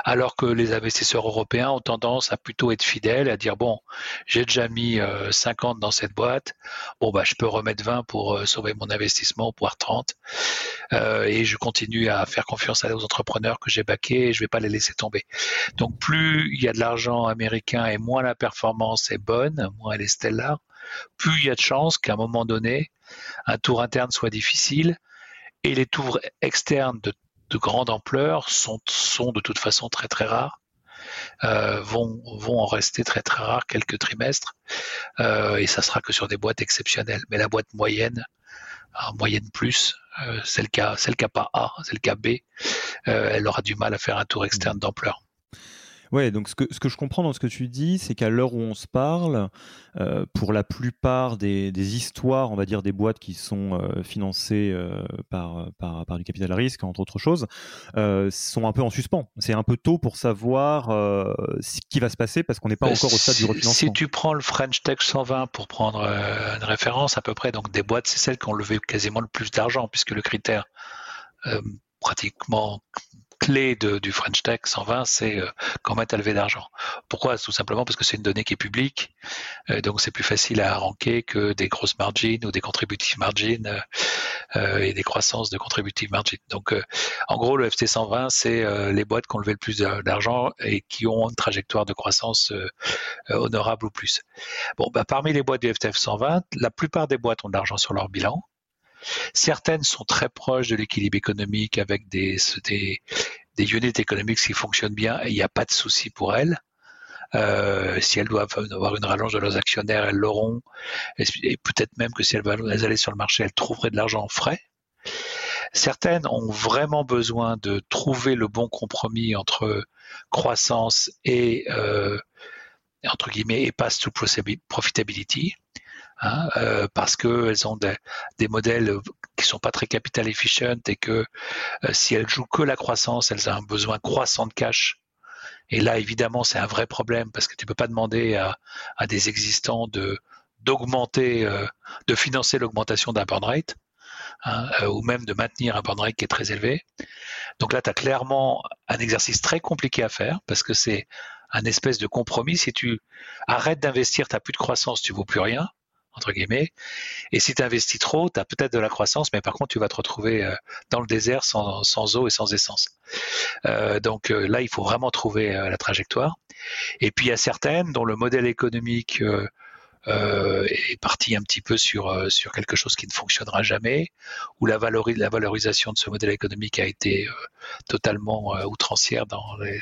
alors 0.03 0.35
que 0.35 0.45
les 0.45 0.73
investisseurs 0.73 1.27
européens 1.27 1.71
ont 1.71 1.79
tendance 1.79 2.31
à 2.31 2.37
plutôt 2.37 2.71
être 2.71 2.83
fidèles, 2.83 3.29
à 3.29 3.37
dire 3.37 3.57
bon, 3.57 3.79
j'ai 4.25 4.45
déjà 4.45 4.67
mis 4.67 4.99
50 5.31 5.77
euh, 5.77 5.79
dans 5.79 5.91
cette 5.91 6.13
boîte, 6.13 6.53
bon 7.01 7.11
bah 7.11 7.23
je 7.25 7.35
peux 7.37 7.47
remettre 7.47 7.83
20 7.83 8.03
pour 8.03 8.35
euh, 8.35 8.45
sauver 8.45 8.73
mon 8.73 8.89
investissement, 8.89 9.53
voire 9.57 9.77
30, 9.77 10.15
euh, 10.93 11.23
et 11.23 11.45
je 11.45 11.57
continue 11.57 12.09
à 12.09 12.25
faire 12.25 12.45
confiance 12.45 12.83
aux 12.83 13.03
entrepreneurs 13.03 13.59
que 13.59 13.69
j'ai 13.69 13.83
baqués 13.83 14.27
et 14.29 14.33
je 14.33 14.41
vais 14.41 14.47
pas 14.47 14.59
les 14.59 14.69
laisser 14.69 14.93
tomber. 14.93 15.23
Donc 15.75 15.97
plus 15.99 16.53
il 16.53 16.63
y 16.63 16.67
a 16.67 16.73
de 16.73 16.79
l'argent 16.79 17.25
américain 17.25 17.85
et 17.85 17.97
moins 17.97 18.21
la 18.21 18.35
performance 18.35 19.11
est 19.11 19.17
bonne, 19.17 19.69
moins 19.79 19.93
elle 19.93 20.01
est 20.01 20.07
stellar, 20.07 20.59
plus 21.17 21.39
il 21.39 21.45
y 21.45 21.49
a 21.49 21.55
de 21.55 21.61
chances 21.61 21.97
qu'à 21.97 22.13
un 22.13 22.17
moment 22.17 22.45
donné, 22.45 22.91
un 23.45 23.57
tour 23.57 23.81
interne 23.81 24.11
soit 24.11 24.29
difficile 24.29 24.97
et 25.63 25.73
les 25.73 25.85
tours 25.85 26.19
externes 26.41 26.99
de 27.01 27.11
de 27.49 27.57
grande 27.57 27.89
ampleur 27.89 28.49
sont, 28.49 28.79
sont 28.87 29.31
de 29.31 29.39
toute 29.39 29.59
façon 29.59 29.89
très 29.89 30.07
très 30.07 30.25
rares. 30.25 30.61
Euh, 31.43 31.81
vont, 31.81 32.21
vont 32.39 32.59
en 32.59 32.65
rester 32.65 33.03
très 33.03 33.21
très 33.21 33.43
rares 33.43 33.67
quelques 33.67 33.99
trimestres 33.99 34.55
euh, 35.19 35.57
et 35.57 35.67
ça 35.67 35.81
sera 35.81 36.01
que 36.01 36.13
sur 36.13 36.27
des 36.27 36.37
boîtes 36.37 36.61
exceptionnelles. 36.61 37.21
Mais 37.29 37.37
la 37.37 37.47
boîte 37.47 37.67
moyenne, 37.73 38.25
en 38.99 39.13
moyenne 39.15 39.49
plus, 39.51 39.95
euh, 40.25 40.39
c'est 40.43 40.61
le 40.61 40.67
cas, 40.67 40.95
c'est 40.97 41.11
le 41.11 41.15
cas 41.15 41.27
pas 41.27 41.49
A, 41.53 41.73
c'est 41.83 41.93
le 41.93 41.99
cas 41.99 42.15
B, 42.15 42.37
elle 43.03 43.47
aura 43.47 43.61
du 43.61 43.75
mal 43.75 43.93
à 43.93 43.97
faire 43.97 44.17
un 44.17 44.25
tour 44.25 44.45
externe 44.45 44.79
d'ampleur. 44.79 45.21
Ouais, 46.11 46.31
donc 46.31 46.49
ce 46.49 46.55
que, 46.55 46.65
ce 46.71 46.79
que 46.79 46.89
je 46.89 46.97
comprends 46.97 47.23
dans 47.23 47.33
ce 47.33 47.39
que 47.39 47.47
tu 47.47 47.67
dis, 47.67 47.97
c'est 47.97 48.15
qu'à 48.15 48.29
l'heure 48.29 48.53
où 48.53 48.59
on 48.59 48.73
se 48.73 48.87
parle, 48.87 49.49
euh, 49.97 50.25
pour 50.33 50.51
la 50.51 50.63
plupart 50.63 51.37
des, 51.37 51.71
des, 51.71 51.95
histoires, 51.95 52.51
on 52.51 52.55
va 52.55 52.65
dire 52.65 52.81
des 52.81 52.91
boîtes 52.91 53.19
qui 53.19 53.33
sont 53.33 53.79
euh, 53.79 54.03
financées 54.03 54.71
euh, 54.73 55.03
par, 55.29 55.71
par, 55.79 56.05
par, 56.05 56.17
du 56.17 56.23
capital 56.23 56.51
risque, 56.51 56.83
entre 56.83 56.99
autres 56.99 57.19
choses, 57.19 57.47
sont 58.31 58.67
un 58.67 58.73
peu 58.73 58.81
en 58.81 58.89
suspens. 58.89 59.29
C'est 59.37 59.53
un 59.53 59.63
peu 59.63 59.77
tôt 59.77 59.97
pour 59.97 60.17
savoir 60.17 60.85
ce 61.59 61.79
qui 61.89 61.99
va 61.99 62.09
se 62.09 62.17
passer 62.17 62.43
parce 62.43 62.59
qu'on 62.59 62.69
n'est 62.69 62.75
pas 62.75 62.87
encore 62.87 63.13
au 63.13 63.17
stade 63.17 63.35
du 63.35 63.45
refinancement. 63.45 63.73
Si 63.73 63.93
tu 63.93 64.07
prends 64.07 64.33
le 64.33 64.41
French 64.41 64.83
Tech 64.83 64.97
120 64.99 65.47
pour 65.47 65.67
prendre 65.67 66.01
une 66.01 66.63
référence 66.63 67.17
à 67.17 67.21
peu 67.21 67.33
près, 67.33 67.51
donc 67.51 67.71
des 67.71 67.83
boîtes, 67.83 68.07
c'est 68.07 68.19
celles 68.19 68.37
qui 68.37 68.49
ont 68.49 68.53
levé 68.53 68.79
quasiment 68.79 69.21
le 69.21 69.27
plus 69.27 69.51
d'argent 69.51 69.87
puisque 69.87 70.11
le 70.11 70.21
critère 70.21 70.65
pratiquement 71.99 72.81
clé 73.39 73.75
du 73.75 74.11
French 74.11 74.43
Tech 74.43 74.61
120, 74.65 75.05
c'est 75.05 75.39
euh, 75.39 75.49
combien 75.83 76.05
tu 76.05 76.15
as 76.15 76.17
levé 76.17 76.33
d'argent. 76.33 76.67
Pourquoi? 77.09 77.37
Tout 77.37 77.51
simplement 77.51 77.85
parce 77.85 77.95
que 77.95 78.03
c'est 78.03 78.17
une 78.17 78.23
donnée 78.23 78.43
qui 78.43 78.53
est 78.53 78.57
publique, 78.57 79.13
euh, 79.69 79.81
donc 79.81 80.01
c'est 80.01 80.11
plus 80.11 80.23
facile 80.23 80.61
à 80.61 80.77
ranker 80.77 81.23
que 81.23 81.53
des 81.53 81.67
grosses 81.67 81.97
margins 81.97 82.39
ou 82.43 82.51
des 82.51 82.61
contributive 82.61 83.17
margins 83.19 83.83
euh, 84.55 84.77
et 84.79 84.93
des 84.93 85.03
croissances 85.03 85.49
de 85.49 85.57
contributive 85.57 86.11
margin. 86.11 86.37
Donc 86.49 86.73
en 87.27 87.37
gros, 87.37 87.57
le 87.57 87.69
FT 87.69 87.87
120, 87.87 88.29
c'est 88.29 88.91
les 88.91 89.05
boîtes 89.05 89.27
qui 89.27 89.35
ont 89.35 89.39
levé 89.39 89.51
le 89.51 89.57
plus 89.57 89.77
d'argent 89.77 90.49
et 90.59 90.81
qui 90.81 91.07
ont 91.07 91.29
une 91.29 91.35
trajectoire 91.35 91.85
de 91.85 91.93
croissance 91.93 92.53
honorable 93.29 93.87
ou 93.87 93.89
plus. 93.89 94.21
Bah, 94.93 95.03
parmi 95.05 95.33
les 95.33 95.43
boîtes 95.43 95.61
du 95.61 95.73
FTF 95.73 95.97
120, 95.97 96.43
la 96.57 96.71
plupart 96.71 97.07
des 97.07 97.17
boîtes 97.17 97.43
ont 97.43 97.49
de 97.49 97.53
l'argent 97.53 97.77
sur 97.77 97.93
leur 97.93 98.09
bilan. 98.09 98.41
Certaines 99.33 99.83
sont 99.83 100.03
très 100.03 100.29
proches 100.29 100.67
de 100.69 100.75
l'équilibre 100.75 101.17
économique 101.17 101.77
avec 101.77 102.07
des, 102.09 102.37
des, 102.63 103.01
des 103.55 103.73
units 103.73 103.93
économiques 103.97 104.39
qui 104.39 104.53
fonctionnent 104.53 104.95
bien 104.95 105.19
et 105.23 105.29
il 105.29 105.33
n'y 105.33 105.41
a 105.41 105.49
pas 105.49 105.65
de 105.65 105.71
souci 105.71 106.09
pour 106.09 106.35
elles. 106.35 106.59
Euh, 107.33 107.99
si 108.01 108.19
elles 108.19 108.27
doivent 108.27 108.53
avoir 108.71 108.95
une 108.95 109.05
rallonge 109.05 109.33
de 109.33 109.39
leurs 109.39 109.57
actionnaires, 109.57 110.05
elles 110.05 110.15
l'auront. 110.15 110.61
Et, 111.17 111.57
peut-être 111.57 111.91
même 111.97 112.13
que 112.13 112.23
si 112.23 112.35
elles 112.35 112.43
veulent 112.43 112.71
aller 112.71 112.97
sur 112.97 113.11
le 113.11 113.17
marché, 113.17 113.43
elles 113.43 113.53
trouveraient 113.53 113.89
de 113.89 113.97
l'argent 113.97 114.23
en 114.23 114.29
frais. 114.29 114.59
Certaines 115.73 116.25
ont 116.27 116.49
vraiment 116.49 117.03
besoin 117.03 117.57
de 117.57 117.81
trouver 117.89 118.35
le 118.35 118.47
bon 118.47 118.69
compromis 118.69 119.35
entre 119.35 119.83
croissance 120.29 121.11
et 121.25 121.65
euh, 121.69 122.17
entre 123.05 123.29
guillemets 123.29 123.63
et 123.63 123.71
pass 123.71 123.99
to 123.99 124.11
profitability. 124.11 125.55
Hein, 126.21 126.49
euh, 126.55 126.87
parce 126.93 127.17
qu'elles 127.17 127.67
ont 127.67 127.75
des, 127.75 127.95
des, 128.37 128.47
modèles 128.47 128.99
qui 129.35 129.45
sont 129.45 129.59
pas 129.59 129.71
très 129.71 129.85
capital 129.85 130.29
efficient 130.29 130.77
et 130.87 130.95
que 130.95 131.25
euh, 131.83 131.93
si 131.93 132.15
elles 132.15 132.29
jouent 132.29 132.45
que 132.45 132.63
la 132.63 132.77
croissance, 132.77 133.31
elles 133.31 133.49
ont 133.49 133.53
un 133.53 133.61
besoin 133.61 133.99
croissant 133.99 134.47
de 134.47 134.53
cash. 134.53 135.01
Et 135.69 135.81
là, 135.81 135.97
évidemment, 135.99 136.43
c'est 136.45 136.59
un 136.59 136.67
vrai 136.67 136.87
problème 136.87 137.31
parce 137.31 137.47
que 137.47 137.55
tu 137.55 137.65
peux 137.65 137.75
pas 137.75 137.87
demander 137.87 138.35
à, 138.35 138.57
à 138.97 139.07
des 139.07 139.29
existants 139.29 139.87
de 139.87 140.19
d'augmenter, 140.61 141.45
euh, 141.45 141.67
de 142.07 142.15
financer 142.15 142.57
l'augmentation 142.59 143.13
d'un 143.13 143.25
burn 143.25 143.43
rate. 143.43 143.75
Hein, 144.45 144.69
ou 144.87 145.01
même 145.01 145.25
de 145.25 145.33
maintenir 145.33 145.75
un 145.75 145.81
burn 145.81 145.99
rate 145.99 146.15
qui 146.15 146.25
est 146.25 146.27
très 146.27 146.51
élevé. 146.51 146.85
Donc 147.59 147.73
là, 147.73 147.81
tu 147.81 147.89
as 147.89 147.93
clairement 147.93 148.63
un 148.87 148.97
exercice 148.97 149.41
très 149.41 149.59
compliqué 149.59 150.03
à 150.03 150.09
faire 150.09 150.39
parce 150.47 150.63
que 150.63 150.73
c'est 150.73 151.07
un 151.51 151.63
espèce 151.65 151.97
de 151.99 152.07
compromis. 152.07 152.57
Si 152.57 152.73
tu 152.73 152.99
arrêtes 153.47 153.79
d'investir, 153.79 154.27
tu 154.27 154.35
n'as 154.35 154.39
plus 154.39 154.53
de 154.53 154.57
croissance, 154.57 155.01
tu 155.01 155.13
vaux 155.13 155.25
plus 155.25 155.39
rien 155.39 155.67
entre 156.15 156.31
guillemets. 156.31 156.71
Et 157.31 157.39
si 157.39 157.53
tu 157.53 157.61
investis 157.61 157.99
trop, 157.99 158.29
tu 158.29 158.39
as 158.39 158.45
peut-être 158.45 158.73
de 158.73 158.79
la 158.79 158.89
croissance, 158.89 159.31
mais 159.33 159.41
par 159.41 159.53
contre, 159.53 159.73
tu 159.73 159.79
vas 159.79 159.87
te 159.87 159.95
retrouver 159.95 160.43
euh, 160.43 160.55
dans 160.89 160.99
le 160.99 161.07
désert 161.07 161.43
sans, 161.43 162.15
eau 162.15 162.27
et 162.27 162.29
sans 162.29 162.53
essence. 162.53 162.89
Euh, 163.65 163.99
donc 163.99 164.31
euh, 164.31 164.47
là, 164.47 164.61
il 164.61 164.69
faut 164.69 164.83
vraiment 164.83 165.11
trouver 165.11 165.53
la 165.53 165.77
trajectoire. 165.77 166.35
Et 166.99 167.11
puis, 167.11 167.27
il 167.27 167.29
y 167.29 167.33
a 167.33 167.37
certaines 167.37 167.91
dont 167.91 168.05
le 168.05 168.15
modèle 168.15 168.45
économique 168.45 169.21
est 170.07 170.99
parti 171.01 171.35
un 171.35 171.41
petit 171.41 171.61
peu 171.61 171.77
sur, 171.77 172.07
euh, 172.07 172.29
sur 172.29 172.51
quelque 172.51 172.75
chose 172.75 172.95
qui 172.95 173.07
ne 173.07 173.11
fonctionnera 173.11 173.63
jamais, 173.63 174.09
où 174.59 174.65
la, 174.65 174.77
valorisation 174.77 175.91
de 175.93 175.97
ce 175.97 176.09
modèle 176.09 176.29
économique 176.29 176.79
a 176.79 176.85
été 176.85 177.27
euh, 177.27 177.31
totalement 177.87 178.53
outrancière 178.65 179.25
dans 179.25 179.57
les, 179.57 179.81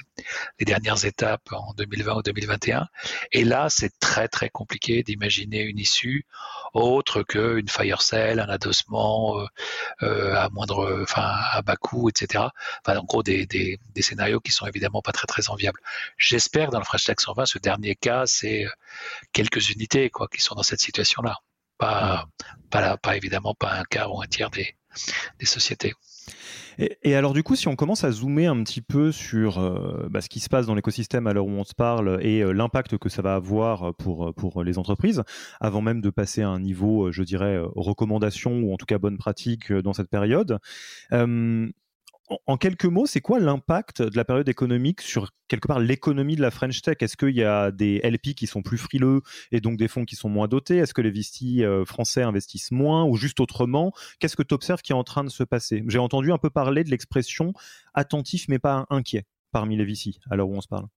dernières 0.65 1.06
étapes 1.06 1.51
en 1.51 1.74
2020 1.74 2.15
ou 2.15 2.22
2021. 2.22 2.88
Et 3.32 3.44
là, 3.44 3.68
c'est 3.70 3.92
très 4.00 4.27
très 4.27 4.50
compliqué 4.50 5.03
d'imaginer 5.03 5.62
une 5.62 5.80
issue 5.80 6.25
autre 6.74 7.22
qu'une 7.24 7.68
fire 7.68 8.01
sale, 8.01 8.39
un 8.39 8.50
adossement 8.50 9.46
euh, 10.01 10.34
à 10.36 10.50
moindre, 10.50 11.01
enfin 11.03 11.22
à 11.51 11.62
bas 11.62 11.75
coût, 11.75 12.10
etc. 12.10 12.46
Enfin, 12.86 12.98
en 12.98 13.03
gros, 13.03 13.24
des, 13.24 13.46
des, 13.46 13.80
scénarios 14.01 14.39
qui 14.39 14.51
sont 14.51 14.65
évidemment 14.65 15.01
pas 15.01 15.12
très 15.12 15.27
très 15.27 15.50
enviables. 15.50 15.80
J'espère 16.18 16.72
dans 16.72 16.80
le 16.80 16.86
Fresh 16.86 17.06
Tech 17.06 17.18
120, 17.20 17.46
ce 17.46 17.60
dernier 17.60 17.96
cas, 17.96 18.24
c'est 18.25 18.65
quelques 19.34 19.70
unités 19.70 20.10
quoi, 20.13 20.27
qui 20.34 20.41
sont 20.41 20.55
dans 20.55 20.63
cette 20.63 20.79
situation-là. 20.79 21.36
Pas, 21.77 22.27
pas, 22.70 22.98
pas 22.98 23.17
évidemment 23.17 23.55
pas 23.55 23.74
un 23.74 23.84
quart 23.84 24.13
ou 24.13 24.22
un 24.22 24.27
tiers 24.27 24.51
des, 24.51 24.75
des 25.39 25.46
sociétés. 25.46 25.93
Et, 26.77 27.15
alors 27.15 27.34
du 27.34 27.43
coup, 27.43 27.55
si 27.55 27.67
on 27.67 27.75
commence 27.75 28.03
à 28.03 28.12
zoomer 28.12 28.48
un 28.48 28.63
petit 28.63 28.82
peu 28.82 29.12
sur 29.12 29.60
euh, 29.60 30.08
bah, 30.10 30.22
ce 30.22 30.29
qui 30.29 30.39
se 30.39 30.50
passe 30.50 30.65
dans 30.65 30.74
l'écosystème 30.74 31.27
à 31.27 31.34
l'heure 31.34 31.46
où 31.46 31.51
on 31.51 31.63
se 31.63 31.75
parle 31.75 32.20
et 32.22 32.41
euh, 32.41 32.51
l'impact 32.51 32.98
que 32.98 33.10
ça 33.10 33.22
va 33.22 33.36
avoir 33.36 33.93
pour, 33.96 34.34
pour 34.34 34.63
les 34.63 34.77
entreprises, 34.77 35.24
avant 35.60 35.82
même 35.82 36.01
de 36.01 36.10
passer 36.10 36.41
à 36.41 36.50
un 36.50 36.60
niveau, 36.60 37.12
je 37.12 37.24
dirais, 37.24 37.60
recommandation 37.75 38.60
ou 38.60 38.74
en 38.74 38.77
tout 38.77 38.86
cas 38.86 38.98
bonne 38.98 39.17
pratique 39.17 39.72
dans 39.72 39.93
cette 39.93 40.10
période, 40.10 40.60
en, 42.48 42.58
quelques 42.58 42.86
mots, 42.86 43.06
c'est 43.06 43.22
quoi 43.22 43.39
l'impact 43.39 44.01
de 44.01 44.15
la 44.15 44.24
période 44.24 44.48
économique 44.48 45.01
sur 45.01 45.32
quelque 45.48 45.68
part 45.68 45.80
l'économie 45.80 46.36
de 46.36 46.42
la 46.42 46.51
French 46.51 46.82
Tech? 46.82 46.98
Est-ce 47.01 47.18
qu'il 47.18 47.36
y 47.36 47.44
a 47.44 47.72
des 47.72 48.00
LP 48.03 48.34
qui 48.34 48.48
sont 48.48 48.62
plus 48.62 48.77
frileux 48.77 49.22
et 49.51 49.60
donc 49.60 49.77
des 49.77 49.88
fonds 49.88 50.06
qui 50.06 50.15
sont 50.15 50.30
moins 50.30 50.48
dotés? 50.48 50.77
Est-ce 50.77 50.94
que 50.94 51.01
les 51.01 51.12
VC 51.12 51.63
euh, 51.63 51.86
français 51.86 52.24
investissent 52.24 52.72
moins 52.72 53.03
ou 53.03 53.18
juste 53.18 53.39
autrement? 53.39 53.92
Qu'est-ce 54.20 54.36
que 54.36 54.44
tu 54.44 54.53
observes 54.53 54.82
qui 54.82 54.94
est 54.94 54.96
en 54.96 55.03
train 55.03 55.24
de 55.24 55.30
se 55.30 55.44
passer? 55.44 55.84
J'ai 55.88 56.00
entendu 56.00 56.32
un 56.32 56.38
peu 56.38 56.50
parler 56.50 56.84
de 56.84 56.89
l'expression 56.89 57.53
attentif 57.94 58.46
mais 58.48 58.60
pas 58.60 58.86
inquiet 58.89 59.25
parmi 59.51 59.75
les 59.75 59.86
VC 59.86 60.18
à 60.32 60.36
l'heure 60.36 60.48
où 60.48 60.56
on 60.56 60.62
se 60.62 60.68
parle. 60.68 60.88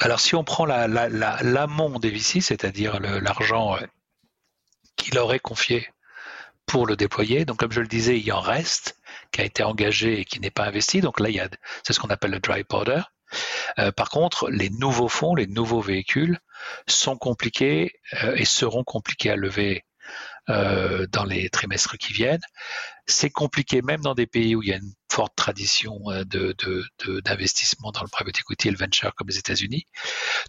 Alors 0.00 0.20
si 0.20 0.34
on 0.34 0.42
prend 0.42 0.66
l'amont 0.66 1.92
la, 1.92 1.98
des 2.00 2.10
VC, 2.10 2.40
c'est-à-dire 2.40 2.98
l'argent 3.00 3.76
euh, 3.76 3.86
qu'il 4.96 5.16
aurait 5.18 5.38
confié 5.38 5.88
pour 6.66 6.86
le 6.86 6.96
déployer, 6.96 7.44
donc 7.44 7.58
comme 7.58 7.72
je 7.72 7.80
le 7.80 7.86
disais, 7.86 8.18
il 8.18 8.24
y 8.24 8.32
en 8.32 8.40
reste 8.40 8.96
qui 9.32 9.40
a 9.40 9.44
été 9.44 9.62
engagé 9.62 10.20
et 10.20 10.24
qui 10.24 10.40
n'est 10.40 10.50
pas 10.50 10.64
investi. 10.64 11.00
Donc 11.00 11.20
là, 11.20 11.28
il 11.28 11.36
y 11.36 11.40
a, 11.40 11.48
c'est 11.82 11.92
ce 11.92 12.00
qu'on 12.00 12.08
appelle 12.08 12.30
le 12.30 12.40
dry 12.40 12.64
powder. 12.64 13.02
Euh, 13.78 13.90
par 13.92 14.10
contre, 14.10 14.48
les 14.50 14.70
nouveaux 14.70 15.08
fonds, 15.08 15.34
les 15.34 15.46
nouveaux 15.46 15.80
véhicules 15.80 16.38
sont 16.86 17.16
compliqués 17.16 17.92
euh, 18.22 18.34
et 18.36 18.44
seront 18.44 18.84
compliqués 18.84 19.30
à 19.30 19.36
lever 19.36 19.84
euh, 20.50 21.06
dans 21.10 21.24
les 21.24 21.48
trimestres 21.48 21.96
qui 21.96 22.12
viennent. 22.12 22.42
C'est 23.06 23.30
compliqué 23.30 23.82
même 23.82 24.00
dans 24.00 24.14
des 24.14 24.26
pays 24.26 24.54
où 24.54 24.62
il 24.62 24.68
y 24.68 24.72
a 24.72 24.76
une 24.76 24.92
forte 25.10 25.34
tradition 25.36 26.00
euh, 26.10 26.24
d'investissement 27.24 27.92
dans 27.92 28.02
le 28.02 28.08
private 28.08 28.40
equity 28.40 28.68
et 28.68 28.70
le 28.70 28.76
venture 28.76 29.14
comme 29.14 29.28
les 29.28 29.38
États-Unis, 29.38 29.86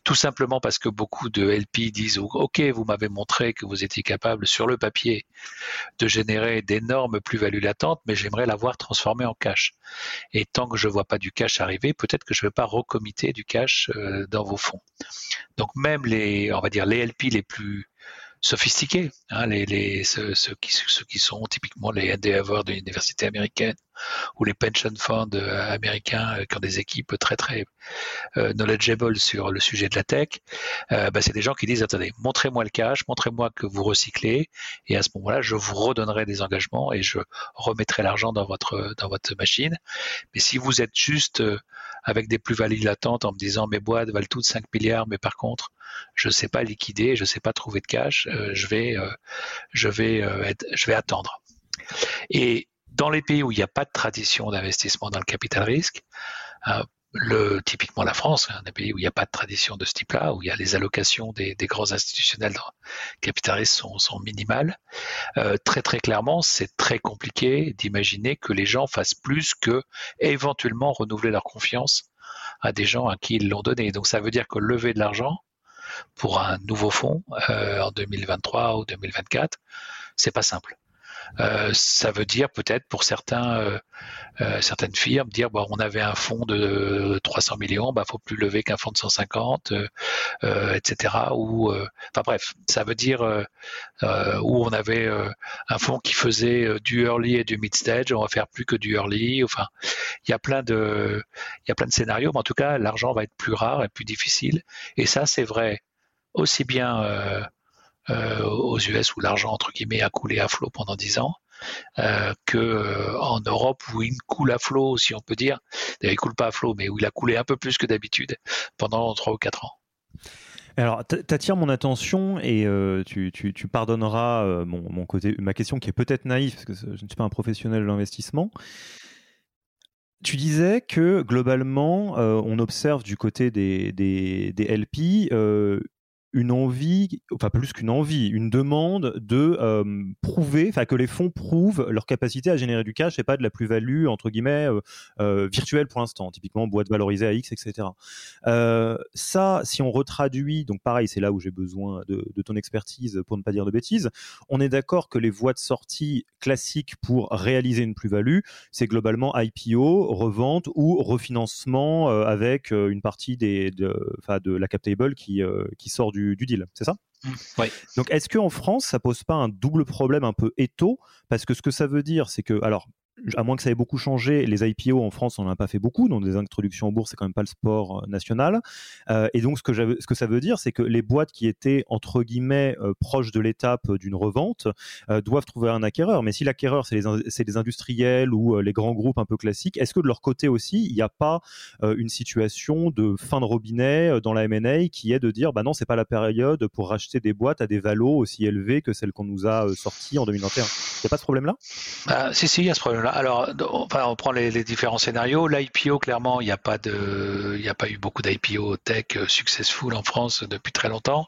tout 0.03 0.15
simplement 0.15 0.59
parce 0.59 0.79
que 0.79 0.89
beaucoup 0.89 1.29
de 1.29 1.47
LP 1.47 1.91
disent 1.91 2.17
OK, 2.17 2.59
vous 2.59 2.83
m'avez 2.83 3.07
montré 3.09 3.53
que 3.53 3.65
vous 3.65 3.83
étiez 3.83 4.03
capable 4.03 4.47
sur 4.47 4.67
le 4.67 4.77
papier 4.77 5.25
de 5.99 6.07
générer 6.07 6.61
d'énormes 6.61 7.21
plus-values 7.21 7.59
latentes, 7.59 8.01
mais 8.07 8.15
j'aimerais 8.15 8.45
l'avoir 8.45 8.77
transformé 8.77 9.25
en 9.25 9.33
cash. 9.33 9.73
Et 10.33 10.45
tant 10.45 10.67
que 10.67 10.77
je 10.77 10.87
ne 10.87 10.93
vois 10.93 11.05
pas 11.05 11.19
du 11.19 11.31
cash 11.31 11.61
arriver, 11.61 11.93
peut-être 11.93 12.23
que 12.23 12.33
je 12.33 12.45
ne 12.45 12.49
vais 12.49 12.53
pas 12.53 12.65
recomiter 12.65 13.33
du 13.33 13.45
cash 13.45 13.91
euh, 13.95 14.25
dans 14.27 14.43
vos 14.43 14.57
fonds. 14.57 14.81
Donc 15.57 15.69
même 15.75 16.05
les, 16.05 16.51
on 16.53 16.59
va 16.59 16.69
dire 16.69 16.85
les 16.85 17.05
LP 17.05 17.31
les 17.31 17.43
plus 17.43 17.89
sophistiqués, 18.45 19.11
hein, 19.31 19.49
ceux, 20.03 20.55
qui, 20.61 21.19
sont 21.19 21.43
typiquement 21.49 21.91
les 21.91 22.13
Endeavor 22.13 22.63
de 22.63 22.73
l'université 22.73 23.25
américaine 23.25 23.75
ou 24.37 24.43
les 24.43 24.53
pension 24.53 24.91
funds 24.97 25.29
euh, 25.33 25.71
américains 25.71 26.37
euh, 26.37 26.45
qui 26.45 26.55
ont 26.55 26.59
des 26.59 26.79
équipes 26.79 27.17
très 27.17 27.35
très 27.35 27.65
euh, 28.37 28.53
knowledgeable 28.53 29.17
sur 29.17 29.51
le 29.51 29.59
sujet 29.59 29.89
de 29.89 29.95
la 29.95 30.03
tech, 30.03 30.27
bah, 30.91 31.21
c'est 31.21 31.33
des 31.33 31.41
gens 31.41 31.53
qui 31.53 31.65
disent 31.65 31.81
attendez, 31.81 32.11
montrez-moi 32.19 32.63
le 32.63 32.69
cash, 32.69 32.99
montrez-moi 33.07 33.49
que 33.55 33.65
vous 33.65 33.83
recyclez 33.83 34.49
et 34.87 34.97
à 34.97 35.01
ce 35.01 35.09
moment-là, 35.15 35.41
je 35.41 35.55
vous 35.55 35.75
redonnerai 35.75 36.25
des 36.25 36.41
engagements 36.41 36.93
et 36.93 37.01
je 37.01 37.19
remettrai 37.55 38.03
l'argent 38.03 38.31
dans 38.31 38.45
votre 38.45 38.93
dans 38.97 39.09
votre 39.09 39.35
machine. 39.37 39.75
Mais 40.33 40.39
si 40.39 40.57
vous 40.57 40.81
êtes 40.81 40.95
juste 40.95 41.41
avec 42.03 42.27
des 42.27 42.39
plus-values 42.39 42.77
latentes 42.77 43.25
en 43.25 43.31
me 43.31 43.37
disant 43.37 43.67
mes 43.67 43.79
boîtes 43.79 44.09
valent 44.09 44.27
toutes 44.29 44.45
5 44.45 44.65
milliards, 44.73 45.07
mais 45.07 45.17
par 45.17 45.35
contre 45.35 45.71
je 46.13 46.27
ne 46.27 46.33
sais 46.33 46.47
pas 46.47 46.63
liquider, 46.63 47.15
je 47.15 47.23
ne 47.23 47.25
sais 47.25 47.39
pas 47.39 47.53
trouver 47.53 47.79
de 47.79 47.87
cash, 47.87 48.27
je 48.53 48.67
vais 48.67 48.95
je 49.71 49.87
vais 49.87 50.21
je 50.73 50.85
vais 50.87 50.93
attendre. 50.93 51.41
Et 52.29 52.67
dans 52.95 53.09
les 53.09 53.21
pays 53.21 53.43
où 53.43 53.51
il 53.51 53.57
n'y 53.57 53.63
a 53.63 53.67
pas 53.67 53.85
de 53.85 53.91
tradition 53.91 54.49
d'investissement 54.49 55.09
dans 55.09 55.19
le 55.19 55.25
capital 55.25 55.63
risque, 55.63 56.01
euh, 56.67 56.83
le, 57.17 57.61
typiquement 57.65 58.03
la 58.03 58.13
France, 58.13 58.49
un 58.49 58.71
pays 58.71 58.93
où 58.93 58.97
il 58.97 59.01
n'y 59.01 59.07
a 59.07 59.11
pas 59.11 59.23
de 59.23 59.31
tradition 59.31 59.77
de 59.77 59.85
ce 59.85 59.93
type-là, 59.93 60.33
où 60.33 60.43
il 60.43 60.47
y 60.47 60.51
a 60.51 60.55
les 60.55 60.75
allocations 60.75 61.31
des, 61.31 61.55
grands 61.61 61.93
institutionnels 61.93 62.53
dans 62.53 62.65
le 62.65 63.21
capital 63.21 63.55
risque 63.55 63.83
sont, 63.97 64.19
minimales, 64.19 64.77
euh, 65.37 65.55
très 65.63 65.81
très 65.81 65.99
clairement, 65.99 66.41
c'est 66.41 66.75
très 66.75 66.99
compliqué 66.99 67.73
d'imaginer 67.77 68.35
que 68.35 68.51
les 68.51 68.65
gens 68.65 68.85
fassent 68.85 69.13
plus 69.13 69.55
que 69.55 69.81
éventuellement 70.19 70.91
renouveler 70.91 71.31
leur 71.31 71.43
confiance 71.43 72.03
à 72.61 72.73
des 72.73 72.85
gens 72.85 73.07
à 73.07 73.15
qui 73.15 73.35
ils 73.35 73.47
l'ont 73.47 73.61
donné. 73.61 73.91
Donc 73.91 74.07
ça 74.07 74.19
veut 74.19 74.31
dire 74.31 74.47
que 74.47 74.59
lever 74.59 74.93
de 74.93 74.99
l'argent 74.99 75.37
pour 76.15 76.41
un 76.41 76.57
nouveau 76.59 76.89
fonds 76.89 77.23
euh, 77.49 77.81
en 77.81 77.91
2023 77.91 78.77
ou 78.77 78.85
2024, 78.85 79.57
c'est 80.17 80.31
pas 80.31 80.41
simple. 80.41 80.77
Euh, 81.39 81.71
ça 81.73 82.11
veut 82.11 82.25
dire 82.25 82.49
peut-être 82.49 82.85
pour 82.87 83.03
certains, 83.03 83.57
euh, 83.59 83.79
euh, 84.41 84.61
certaines 84.61 84.95
firmes 84.95 85.29
dire 85.29 85.49
bon, 85.49 85.65
on 85.69 85.77
avait 85.77 86.01
un 86.01 86.15
fonds 86.15 86.45
de 86.45 87.19
300 87.23 87.57
millions, 87.57 87.91
bah 87.93 88.03
faut 88.07 88.19
plus 88.19 88.37
lever 88.37 88.63
qu'un 88.63 88.77
fonds 88.77 88.91
de 88.91 88.97
150, 88.97 89.73
etc. 90.43 91.15
Ou 91.33 91.71
enfin 91.71 92.21
bref, 92.25 92.53
ça 92.69 92.83
veut 92.83 92.95
dire 92.95 93.21
où 94.01 94.65
on 94.65 94.69
avait 94.69 95.09
un 95.69 95.77
fonds 95.77 95.99
qui 95.99 96.13
faisait 96.13 96.79
du 96.81 97.05
early 97.05 97.35
et 97.35 97.43
du 97.43 97.57
mid 97.57 97.75
stage, 97.75 98.11
on 98.11 98.21
va 98.21 98.27
faire 98.27 98.47
plus 98.47 98.65
que 98.65 98.75
du 98.75 98.95
early. 98.95 99.43
Enfin, 99.43 99.67
il 100.27 100.31
y 100.31 100.33
a 100.33 100.39
plein 100.39 100.63
de, 100.63 101.23
il 101.65 101.69
y 101.69 101.71
a 101.71 101.75
plein 101.75 101.87
de 101.87 101.93
scénarios, 101.93 102.31
mais 102.33 102.39
en 102.39 102.43
tout 102.43 102.53
cas, 102.53 102.77
l'argent 102.77 103.13
va 103.13 103.23
être 103.23 103.35
plus 103.37 103.53
rare 103.53 103.83
et 103.83 103.89
plus 103.89 104.05
difficile. 104.05 104.63
Et 104.97 105.05
ça, 105.05 105.25
c'est 105.25 105.43
vrai 105.43 105.79
aussi 106.33 106.65
bien 106.65 107.47
aux 108.09 108.79
US 108.79 109.15
où 109.15 109.19
l'argent 109.19 109.51
entre 109.51 109.71
guillemets 109.71 110.01
a 110.01 110.09
coulé 110.09 110.39
à 110.39 110.47
flot 110.47 110.69
pendant 110.69 110.95
dix 110.95 111.17
ans, 111.19 111.35
euh, 111.99 112.33
que 112.45 112.57
euh, 112.57 113.19
en 113.19 113.39
Europe 113.39 113.81
où 113.93 114.01
il 114.01 114.17
coule 114.27 114.51
à 114.51 114.57
flot, 114.57 114.97
si 114.97 115.15
on 115.15 115.19
peut 115.19 115.35
dire. 115.35 115.59
D'ailleurs, 116.01 116.13
il 116.13 116.17
coule 116.17 116.35
pas 116.35 116.47
à 116.47 116.51
flot, 116.51 116.73
mais 116.75 116.89
où 116.89 116.97
il 116.99 117.05
a 117.05 117.11
coulé 117.11 117.37
un 117.37 117.43
peu 117.43 117.55
plus 117.55 117.77
que 117.77 117.85
d'habitude 117.85 118.35
pendant 118.77 119.13
trois 119.13 119.33
ou 119.33 119.37
quatre 119.37 119.65
ans. 119.65 119.71
Alors, 120.77 121.05
t'attires 121.05 121.55
mon 121.55 121.69
attention 121.69 122.37
et 122.39 122.67
tu, 123.05 123.67
pardonneras 123.71 124.65
mon, 124.65 125.05
côté, 125.05 125.33
ma 125.39 125.53
question 125.53 125.79
qui 125.79 125.87
est 125.89 125.93
peut-être 125.93 126.25
naïve 126.25 126.53
parce 126.55 126.65
que 126.65 126.73
je 126.73 126.91
ne 126.91 126.97
suis 126.97 127.15
pas 127.15 127.23
un 127.23 127.29
professionnel 127.29 127.81
de 127.81 127.87
l'investissement. 127.87 128.51
Tu 130.21 130.35
disais 130.35 130.81
que 130.81 131.21
globalement, 131.21 132.15
on 132.17 132.59
observe 132.59 133.03
du 133.03 133.15
côté 133.15 133.51
des, 133.51 133.93
des, 133.93 134.51
des 134.51 134.65
LP 134.65 135.31
une 136.35 136.51
envie, 136.51 137.21
enfin 137.33 137.49
plus 137.49 137.71
qu'une 137.71 137.89
envie, 137.89 138.27
une 138.27 138.49
demande 138.49 139.13
de 139.15 139.57
euh, 139.57 140.03
prouver, 140.21 140.67
enfin 140.67 140.83
que 140.83 140.95
les 140.95 141.07
fonds 141.07 141.29
prouvent 141.29 141.87
leur 141.89 142.05
capacité 142.05 142.51
à 142.51 142.57
générer 142.57 142.83
du 142.83 142.93
cash 142.93 143.17
et 143.17 143.23
pas 143.23 143.37
de 143.37 143.41
la 143.41 143.49
plus-value 143.49 144.07
entre 144.07 144.29
guillemets 144.29 144.67
euh, 144.69 144.81
euh, 145.21 145.47
virtuelle 145.49 145.87
pour 145.87 146.01
l'instant, 146.01 146.31
typiquement 146.31 146.67
boîte 146.67 146.89
valorisée 146.89 147.25
à 147.25 147.31
X, 147.31 147.53
etc. 147.53 147.87
ça, 149.13 149.61
si 149.63 149.81
on 149.81 149.91
retraduit, 149.91 150.65
donc 150.65 150.81
pareil, 150.81 151.07
c'est 151.07 151.21
là 151.21 151.31
où 151.31 151.39
j'ai 151.39 151.51
besoin 151.51 152.01
de, 152.09 152.27
de, 152.35 152.41
ton 152.41 152.57
expertise 152.57 153.23
pour 153.25 153.37
ne 153.37 153.41
pas 153.41 153.53
dire 153.53 153.63
de 153.63 153.71
bêtises. 153.71 154.09
On 154.49 154.59
est 154.59 154.67
d'accord 154.69 155.07
que 155.07 155.17
les 155.17 155.29
voies 155.29 155.53
de 155.53 155.57
sortie 155.57 156.25
classiques 156.41 156.97
pour 156.97 157.29
réaliser 157.31 157.83
une 157.83 157.95
plus-value, 157.95 158.39
c'est 158.71 158.87
globalement 158.87 159.33
IPO, 159.37 160.13
revente 160.13 160.67
ou 160.75 161.01
refinancement 161.01 162.09
avec 162.09 162.71
une 162.71 163.01
partie 163.01 163.37
des, 163.37 163.71
de, 163.71 163.95
de 164.43 164.51
la 164.51 164.67
cap 164.67 164.81
table 164.81 165.15
qui, 165.15 165.41
qui 165.77 165.89
sort 165.89 166.11
du 166.11 166.24
du, 166.33 166.45
deal, 166.45 166.65
c'est 166.73 166.85
ça 166.85 166.95
mmh. 167.23 167.29
Oui. 167.59 167.67
Donc, 167.97 168.09
est-ce 168.11 168.29
qu'en 168.29 168.49
France, 168.49 168.85
ça 168.85 168.99
pose 168.99 169.23
pas 169.23 169.35
un 169.35 169.49
double 169.49 169.85
problème 169.85 170.23
un 170.23 170.33
peu 170.33 170.51
étau? 170.57 170.99
Parce 171.29 171.45
que 171.45 171.53
ce 171.53 171.61
que 171.61 171.71
ça 171.71 171.87
veut 171.87 172.03
dire, 172.03 172.29
c'est 172.29 172.43
que, 172.43 172.63
alors, 172.63 172.87
à 173.37 173.43
moins 173.43 173.55
que 173.55 173.63
ça 173.63 173.71
ait 173.71 173.75
beaucoup 173.75 173.97
changé, 173.97 174.45
les 174.45 174.67
IPO 174.67 175.01
en 175.01 175.09
France, 175.09 175.39
on 175.39 175.45
n'en 175.45 175.51
a 175.51 175.55
pas 175.55 175.67
fait 175.67 175.79
beaucoup. 175.79 176.09
Donc, 176.09 176.23
des 176.23 176.35
introductions 176.35 176.87
en 176.87 176.91
bourse, 176.91 177.11
c'est 177.11 177.15
quand 177.15 177.25
même 177.25 177.33
pas 177.33 177.41
le 177.41 177.47
sport 177.47 178.03
euh, 178.03 178.07
national. 178.07 178.61
Euh, 179.09 179.29
et 179.33 179.41
donc, 179.41 179.57
ce 179.57 179.63
que, 179.63 180.15
ça 180.15 180.27
veut 180.27 180.39
dire, 180.39 180.59
c'est 180.59 180.71
que 180.71 180.81
les 180.81 181.01
boîtes 181.01 181.31
qui 181.31 181.47
étaient, 181.47 181.85
entre 181.87 182.23
guillemets, 182.23 182.75
euh, 182.81 182.93
proches 182.99 183.31
de 183.31 183.39
l'étape 183.39 183.91
d'une 183.93 184.15
revente 184.15 184.67
doivent 185.23 185.45
trouver 185.45 185.69
un 185.69 185.83
acquéreur. 185.83 186.23
Mais 186.23 186.31
si 186.31 186.43
l'acquéreur, 186.43 186.85
c'est 186.85 186.95
les, 186.95 187.57
industriels 187.57 188.33
ou 188.33 188.59
les 188.59 188.73
grands 188.73 188.93
groupes 188.93 189.17
un 189.17 189.25
peu 189.25 189.37
classiques, 189.37 189.77
est-ce 189.77 189.93
que 189.93 189.99
de 189.99 190.07
leur 190.07 190.21
côté 190.21 190.47
aussi, 190.47 190.85
il 190.85 190.93
n'y 190.93 191.01
a 191.01 191.09
pas 191.09 191.41
une 191.81 192.09
situation 192.09 192.91
de 192.91 193.15
fin 193.17 193.39
de 193.39 193.45
robinet 193.45 194.19
dans 194.21 194.33
la 194.33 194.43
M&A 194.45 194.87
qui 194.89 195.13
est 195.13 195.19
de 195.19 195.31
dire, 195.31 195.53
bah 195.53 195.63
non, 195.63 195.73
c'est 195.73 195.85
pas 195.85 195.95
la 195.95 196.05
période 196.05 196.67
pour 196.67 196.89
racheter 196.89 197.19
des 197.19 197.33
boîtes 197.33 197.61
à 197.61 197.67
des 197.67 197.79
valos 197.79 198.17
aussi 198.17 198.45
élevés 198.45 198.81
que 198.81 198.93
celles 198.93 199.11
qu'on 199.11 199.25
nous 199.25 199.47
a 199.47 199.67
sorties 199.75 200.17
en 200.19 200.25
2021 200.25 200.63
Il 200.63 200.67
n'y 201.03 201.07
a 201.07 201.09
pas 201.09 201.17
ce 201.17 201.23
problème-là? 201.23 201.55
Bah, 202.07 202.33
Si, 202.33 202.45
il 202.61 202.65
y 202.65 202.69
a 202.69 202.73
ce 202.73 202.79
problème 202.79 203.04
alors, 203.11 203.49
enfin, 203.69 204.05
on 204.05 204.15
prend 204.15 204.31
les, 204.31 204.63
différents 204.63 204.97
scénarios. 204.97 205.47
L'IPO, 205.47 205.99
clairement, 205.99 206.41
il 206.41 206.45
n'y 206.45 206.51
a 206.51 206.57
pas 206.57 206.77
pas 206.77 207.89
eu 207.89 207.97
beaucoup 207.97 208.21
d'IPO 208.21 208.77
tech 208.77 209.05
euh, 209.15 209.27
successful 209.27 209.93
en 209.93 210.03
France 210.03 210.43
depuis 210.43 210.71
très 210.71 210.89
longtemps. 210.89 211.27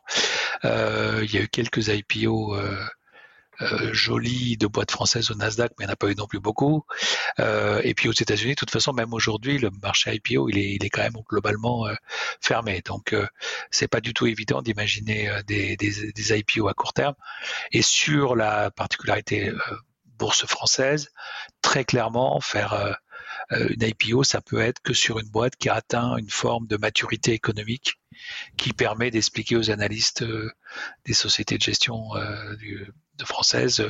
Euh, 0.65 1.21
il 1.23 1.33
y 1.33 1.37
a 1.37 1.41
eu 1.41 1.47
quelques 1.47 1.87
IPO 1.87 2.55
euh, 2.55 3.93
jolies 3.93 4.55
de 4.57 4.67
boîtes 4.67 4.91
françaises 4.91 5.31
au 5.31 5.35
Nasdaq, 5.35 5.71
mais 5.77 5.83
il 5.83 5.87
n'y 5.87 5.91
en 5.91 5.93
a 5.93 5.95
pas 5.97 6.09
eu 6.09 6.15
non 6.15 6.27
plus 6.27 6.39
beaucoup. 6.39 6.85
et 7.39 7.93
puis 7.95 8.07
aux 8.07 8.13
États-Unis, 8.13 8.51
de 8.51 8.55
toute 8.59 8.71
façon, 8.71 8.93
même 8.93 9.13
aujourd'hui, 9.13 9.57
le 9.57 9.71
marché 9.81 10.13
IPO, 10.15 10.49
il 10.49 10.57
est, 10.57 10.89
quand 10.89 11.01
même 11.01 11.17
globalement 11.27 11.87
fermé. 12.39 12.81
Donc, 12.85 13.15
c'est 13.71 13.87
pas 13.87 13.99
du 13.99 14.13
tout 14.13 14.27
évident 14.27 14.61
d'imaginer 14.61 15.31
des, 15.47 15.75
des, 15.75 16.37
IPO 16.39 16.67
à 16.67 16.73
court 16.73 16.93
terme. 16.93 17.15
Et 17.71 17.81
sur 17.81 18.35
la 18.35 18.69
particularité 18.69 19.51
bourse 20.17 20.45
française, 20.45 21.09
très 21.61 21.85
clairement, 21.85 22.39
faire 22.41 22.73
euh, 22.73 22.93
euh, 23.51 23.67
une 23.69 23.83
IPO, 23.83 24.23
ça 24.23 24.41
peut 24.41 24.59
être 24.59 24.81
que 24.81 24.93
sur 24.93 25.19
une 25.19 25.29
boîte 25.29 25.55
qui 25.55 25.69
a 25.69 25.75
atteint 25.75 26.17
une 26.17 26.29
forme 26.29 26.67
de 26.67 26.77
maturité 26.77 27.33
économique 27.33 27.95
qui 28.57 28.73
permet 28.73 29.11
d'expliquer 29.11 29.55
aux 29.55 29.69
analystes 29.71 30.23
euh, 30.23 30.51
des 31.05 31.13
sociétés 31.13 31.57
de 31.57 31.63
gestion 31.63 32.09
de 32.15 33.25
françaises 33.25 33.89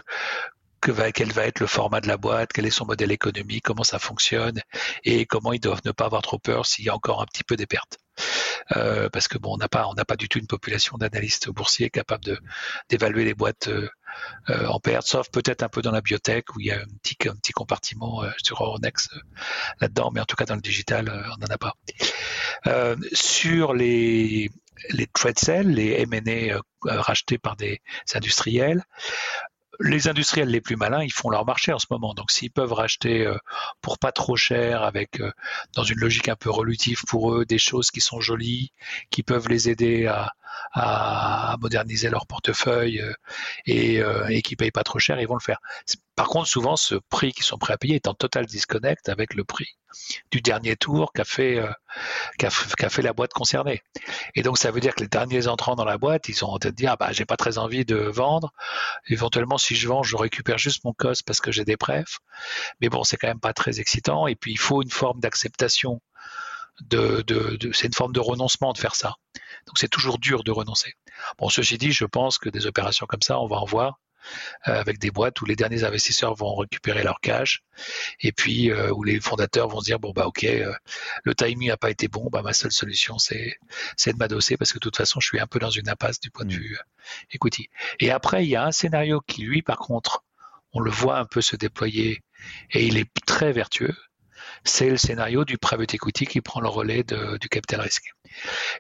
que 0.82 0.92
va, 0.92 1.12
quel 1.12 1.32
va 1.32 1.46
être 1.46 1.60
le 1.60 1.68
format 1.68 2.02
de 2.02 2.08
la 2.08 2.18
boîte, 2.18 2.52
quel 2.54 2.66
est 2.66 2.72
son 2.72 2.86
modèle 2.86 3.12
économique, 3.12 3.64
comment 3.66 3.84
ça 3.84 4.00
fonctionne 4.00 4.62
et 5.04 5.26
comment 5.26 5.54
ils 5.54 5.60
doivent 5.60 5.82
ne 5.86 5.92
pas 5.92 6.06
avoir 6.06 6.22
trop 6.22 6.40
peur 6.40 6.66
s'il 6.66 6.86
y 6.86 6.90
a 6.90 6.96
encore 6.96 7.22
un 7.22 7.26
petit 7.26 7.44
peu 7.44 7.56
des 7.56 7.66
pertes. 7.66 7.98
parce 9.14 9.28
que 9.28 9.38
bon, 9.38 9.54
on 9.56 9.58
n'a 9.58 9.70
pas, 9.70 9.88
on 9.88 9.94
n'a 9.94 10.06
pas 10.06 10.16
du 10.16 10.30
tout 10.30 10.40
une 10.40 10.48
population 10.48 10.98
d'analystes 10.98 11.50
boursiers 11.50 11.90
capables 11.90 12.40
d'évaluer 12.90 13.26
les 13.26 13.34
boîtes 13.34 13.70
euh, 14.50 14.66
en 14.68 14.80
perte, 14.80 15.08
sauf 15.08 15.30
peut-être 15.30 15.64
un 15.64 15.70
peu 15.70 15.82
dans 15.82 15.92
la 15.92 16.02
biotech 16.02 16.56
où 16.56 16.60
il 16.60 16.68
y 16.68 16.72
a 16.72 16.80
un 16.80 16.86
petit, 17.02 17.18
un 17.28 17.36
petit 17.36 17.52
compartiment 17.52 18.24
euh, 18.24 18.30
sur 18.42 18.64
Euronext 18.64 19.12
euh, 19.14 19.20
là-dedans, 19.82 20.12
mais 20.14 20.22
en 20.22 20.26
tout 20.26 20.36
cas 20.36 20.46
dans 20.46 20.56
le 20.56 20.62
digital, 20.62 21.10
on 21.36 21.38
n'en 21.38 21.54
a 21.54 21.58
pas. 21.58 21.74
sur 23.12 23.74
les, 23.74 24.50
les 24.90 25.08
trade 25.08 25.40
sales, 25.40 25.68
les 25.68 26.08
M&A 26.10 26.60
rachetés 26.84 27.38
par 27.38 27.56
des 27.56 27.82
industriels, 28.14 28.84
les 29.80 30.08
industriels 30.08 30.50
les 30.50 30.62
plus 30.62 30.76
malins, 30.76 31.04
ils 31.04 31.14
font 31.14 31.30
leur 31.30 31.46
marché 31.46 31.74
en 31.74 31.80
ce 31.80 31.88
moment. 31.90 32.14
Donc, 32.14 32.32
s'ils 32.32 32.52
peuvent 32.52 32.74
racheter 32.74 33.26
euh, 33.26 33.38
pour 33.82 34.00
pas 34.00 34.12
trop 34.12 34.36
cher, 34.36 34.84
avec 34.84 35.20
euh, 35.22 35.32
dans 35.76 35.84
une 35.84 36.00
logique 36.00 36.30
un 36.30 36.36
peu 36.36 36.50
relutive 36.50 37.04
pour 37.08 37.34
eux, 37.34 37.46
des 37.46 37.60
choses 37.60 37.92
qui 37.92 38.02
sont 38.02 38.20
jolies, 38.20 38.72
qui 39.10 39.24
peuvent 39.24 39.50
les 39.50 39.70
aider 39.70 40.08
à, 40.08 40.34
moderniser 41.62 42.10
leur 42.10 42.26
portefeuille 42.28 43.02
euh, 43.02 43.14
et, 43.66 44.02
et 44.30 44.42
qui 44.42 44.56
payent 44.56 44.72
pas 44.72 44.84
trop 44.84 45.00
cher, 45.00 45.20
ils 45.20 45.28
vont 45.28 45.36
le 45.36 45.40
faire. 45.42 45.60
Par 46.18 46.30
contre, 46.30 46.50
souvent, 46.50 46.76
ce 46.76 46.96
prix 46.96 47.32
qu'ils 47.32 47.46
sont 47.46 47.60
prêts 47.60 47.74
à 47.74 47.78
payer 47.78 47.96
est 47.96 48.08
en 48.08 48.16
total 48.16 48.48
disconnect 48.48 49.08
avec 49.08 49.36
le 49.36 49.44
prix 49.44 49.78
du 50.32 50.42
dernier 50.42 50.76
tour 50.76 51.14
qu'a 51.14 51.24
fait, 51.24 51.60
euh, 51.60 52.50
fait 52.50 53.02
la 53.04 53.14
boîte 53.14 53.34
concernée. 53.34 53.84
Et 54.34 54.42
donc, 54.42 54.58
ça 54.58 54.72
veut 54.72 54.80
dire 54.80 54.96
que 54.96 55.02
les 55.02 55.08
derniers 55.08 55.48
entrants 55.48 55.76
dans 55.76 55.86
la 55.86 56.00
boîte, 56.00 56.28
ils 56.28 56.44
ont 56.44 56.58
peut-être 56.58 56.74
dit, 56.74 56.88
ah 56.88 56.96
bah, 56.96 57.12
j'ai 57.12 57.26
pas 57.26 57.38
très 57.38 57.60
envie 57.60 57.86
de 57.86 57.98
vendre. 57.98 58.52
Éventuellement, 59.08 59.60
si 59.60 59.76
je 59.76 59.88
vends, 59.88 60.02
je 60.02 60.18
récupère 60.18 60.58
juste 60.58 60.84
mon 60.86 60.92
cost 60.92 61.22
parce 61.24 61.40
que 61.40 61.52
j'ai 61.52 61.66
des 61.66 61.78
prefs. 61.78 62.18
Mais 62.82 62.90
bon, 62.90 63.04
c'est 63.04 63.18
quand 63.18 63.28
même 63.28 63.40
pas 63.40 63.54
très 63.54 63.80
excitant. 63.80 64.26
Et 64.26 64.36
puis, 64.36 64.54
il 64.54 64.60
faut 64.60 64.82
une 64.82 64.90
forme 64.90 65.20
d'acceptation 65.20 66.02
de, 66.82 67.22
de, 67.22 67.72
c'est 67.74 67.88
une 67.88 67.94
forme 67.94 68.14
de 68.14 68.20
renoncement 68.20 68.74
de 68.74 68.80
faire 68.80 68.96
ça. 68.96 69.16
Donc 69.68 69.78
c'est 69.78 69.88
toujours 69.88 70.18
dur 70.18 70.44
de 70.44 70.52
renoncer. 70.52 70.94
Bon, 71.38 71.50
ceci 71.50 71.78
dit, 71.78 71.92
je 71.92 72.06
pense 72.06 72.38
que 72.40 72.50
des 72.50 72.66
opérations 72.66 73.06
comme 73.06 73.22
ça, 73.22 73.40
on 73.40 73.48
va 73.48 73.58
en 73.58 73.66
voir 73.66 74.00
avec 74.64 75.00
des 75.00 75.12
boîtes 75.12 75.42
où 75.42 75.46
les 75.46 75.56
derniers 75.56 75.84
investisseurs 75.84 76.36
vont 76.36 76.56
récupérer 76.56 77.04
leur 77.04 77.20
cash 77.20 77.64
et 78.22 78.32
puis 78.32 78.72
euh, 78.72 78.92
où 78.92 79.04
les 79.04 79.20
fondateurs 79.20 79.68
vont 79.68 79.80
se 79.80 79.86
dire 79.86 80.00
bon 80.00 80.12
bah 80.12 80.26
ok 80.26 80.44
euh, 80.44 80.74
le 81.24 81.36
timing 81.36 81.70
n'a 81.70 81.78
pas 81.78 81.90
été 81.90 82.08
bon 82.08 82.30
bah 82.32 82.42
ma 82.42 82.54
seule 82.54 82.72
solution 82.72 83.18
c'est 83.18 83.58
c'est 83.96 84.14
de 84.14 84.18
m'adosser 84.18 84.58
parce 84.58 84.72
que 84.72 84.78
de 84.78 84.84
toute 84.84 84.98
façon 84.98 85.20
je 85.20 85.28
suis 85.28 85.40
un 85.40 85.48
peu 85.48 85.60
dans 85.60 85.70
une 85.70 85.90
impasse 85.90 86.20
du 86.20 86.32
point 86.32 86.46
de 86.46 86.54
mmh. 86.54 86.60
vue 86.60 86.78
equity 87.32 87.70
et 88.00 88.12
après 88.12 88.46
il 88.46 88.50
y 88.50 88.56
a 88.56 88.66
un 88.66 88.72
scénario 88.72 89.22
qui 89.26 89.44
lui 89.44 89.62
par 89.62 89.78
contre 89.78 90.24
on 90.74 90.80
le 90.80 90.92
voit 90.92 91.18
un 91.18 91.26
peu 91.26 91.42
se 91.42 91.56
déployer 91.56 92.24
et 92.72 92.86
il 92.86 92.98
est 92.98 93.10
très 93.26 93.52
vertueux 93.52 93.96
c'est 94.64 94.90
le 94.90 94.98
scénario 94.98 95.46
du 95.46 95.58
private 95.58 95.94
equity 95.94 96.26
qui 96.26 96.42
prend 96.42 96.62
le 96.62 96.70
relais 96.70 97.04
du 97.04 97.50
capital 97.50 97.82
risque. 97.82 98.14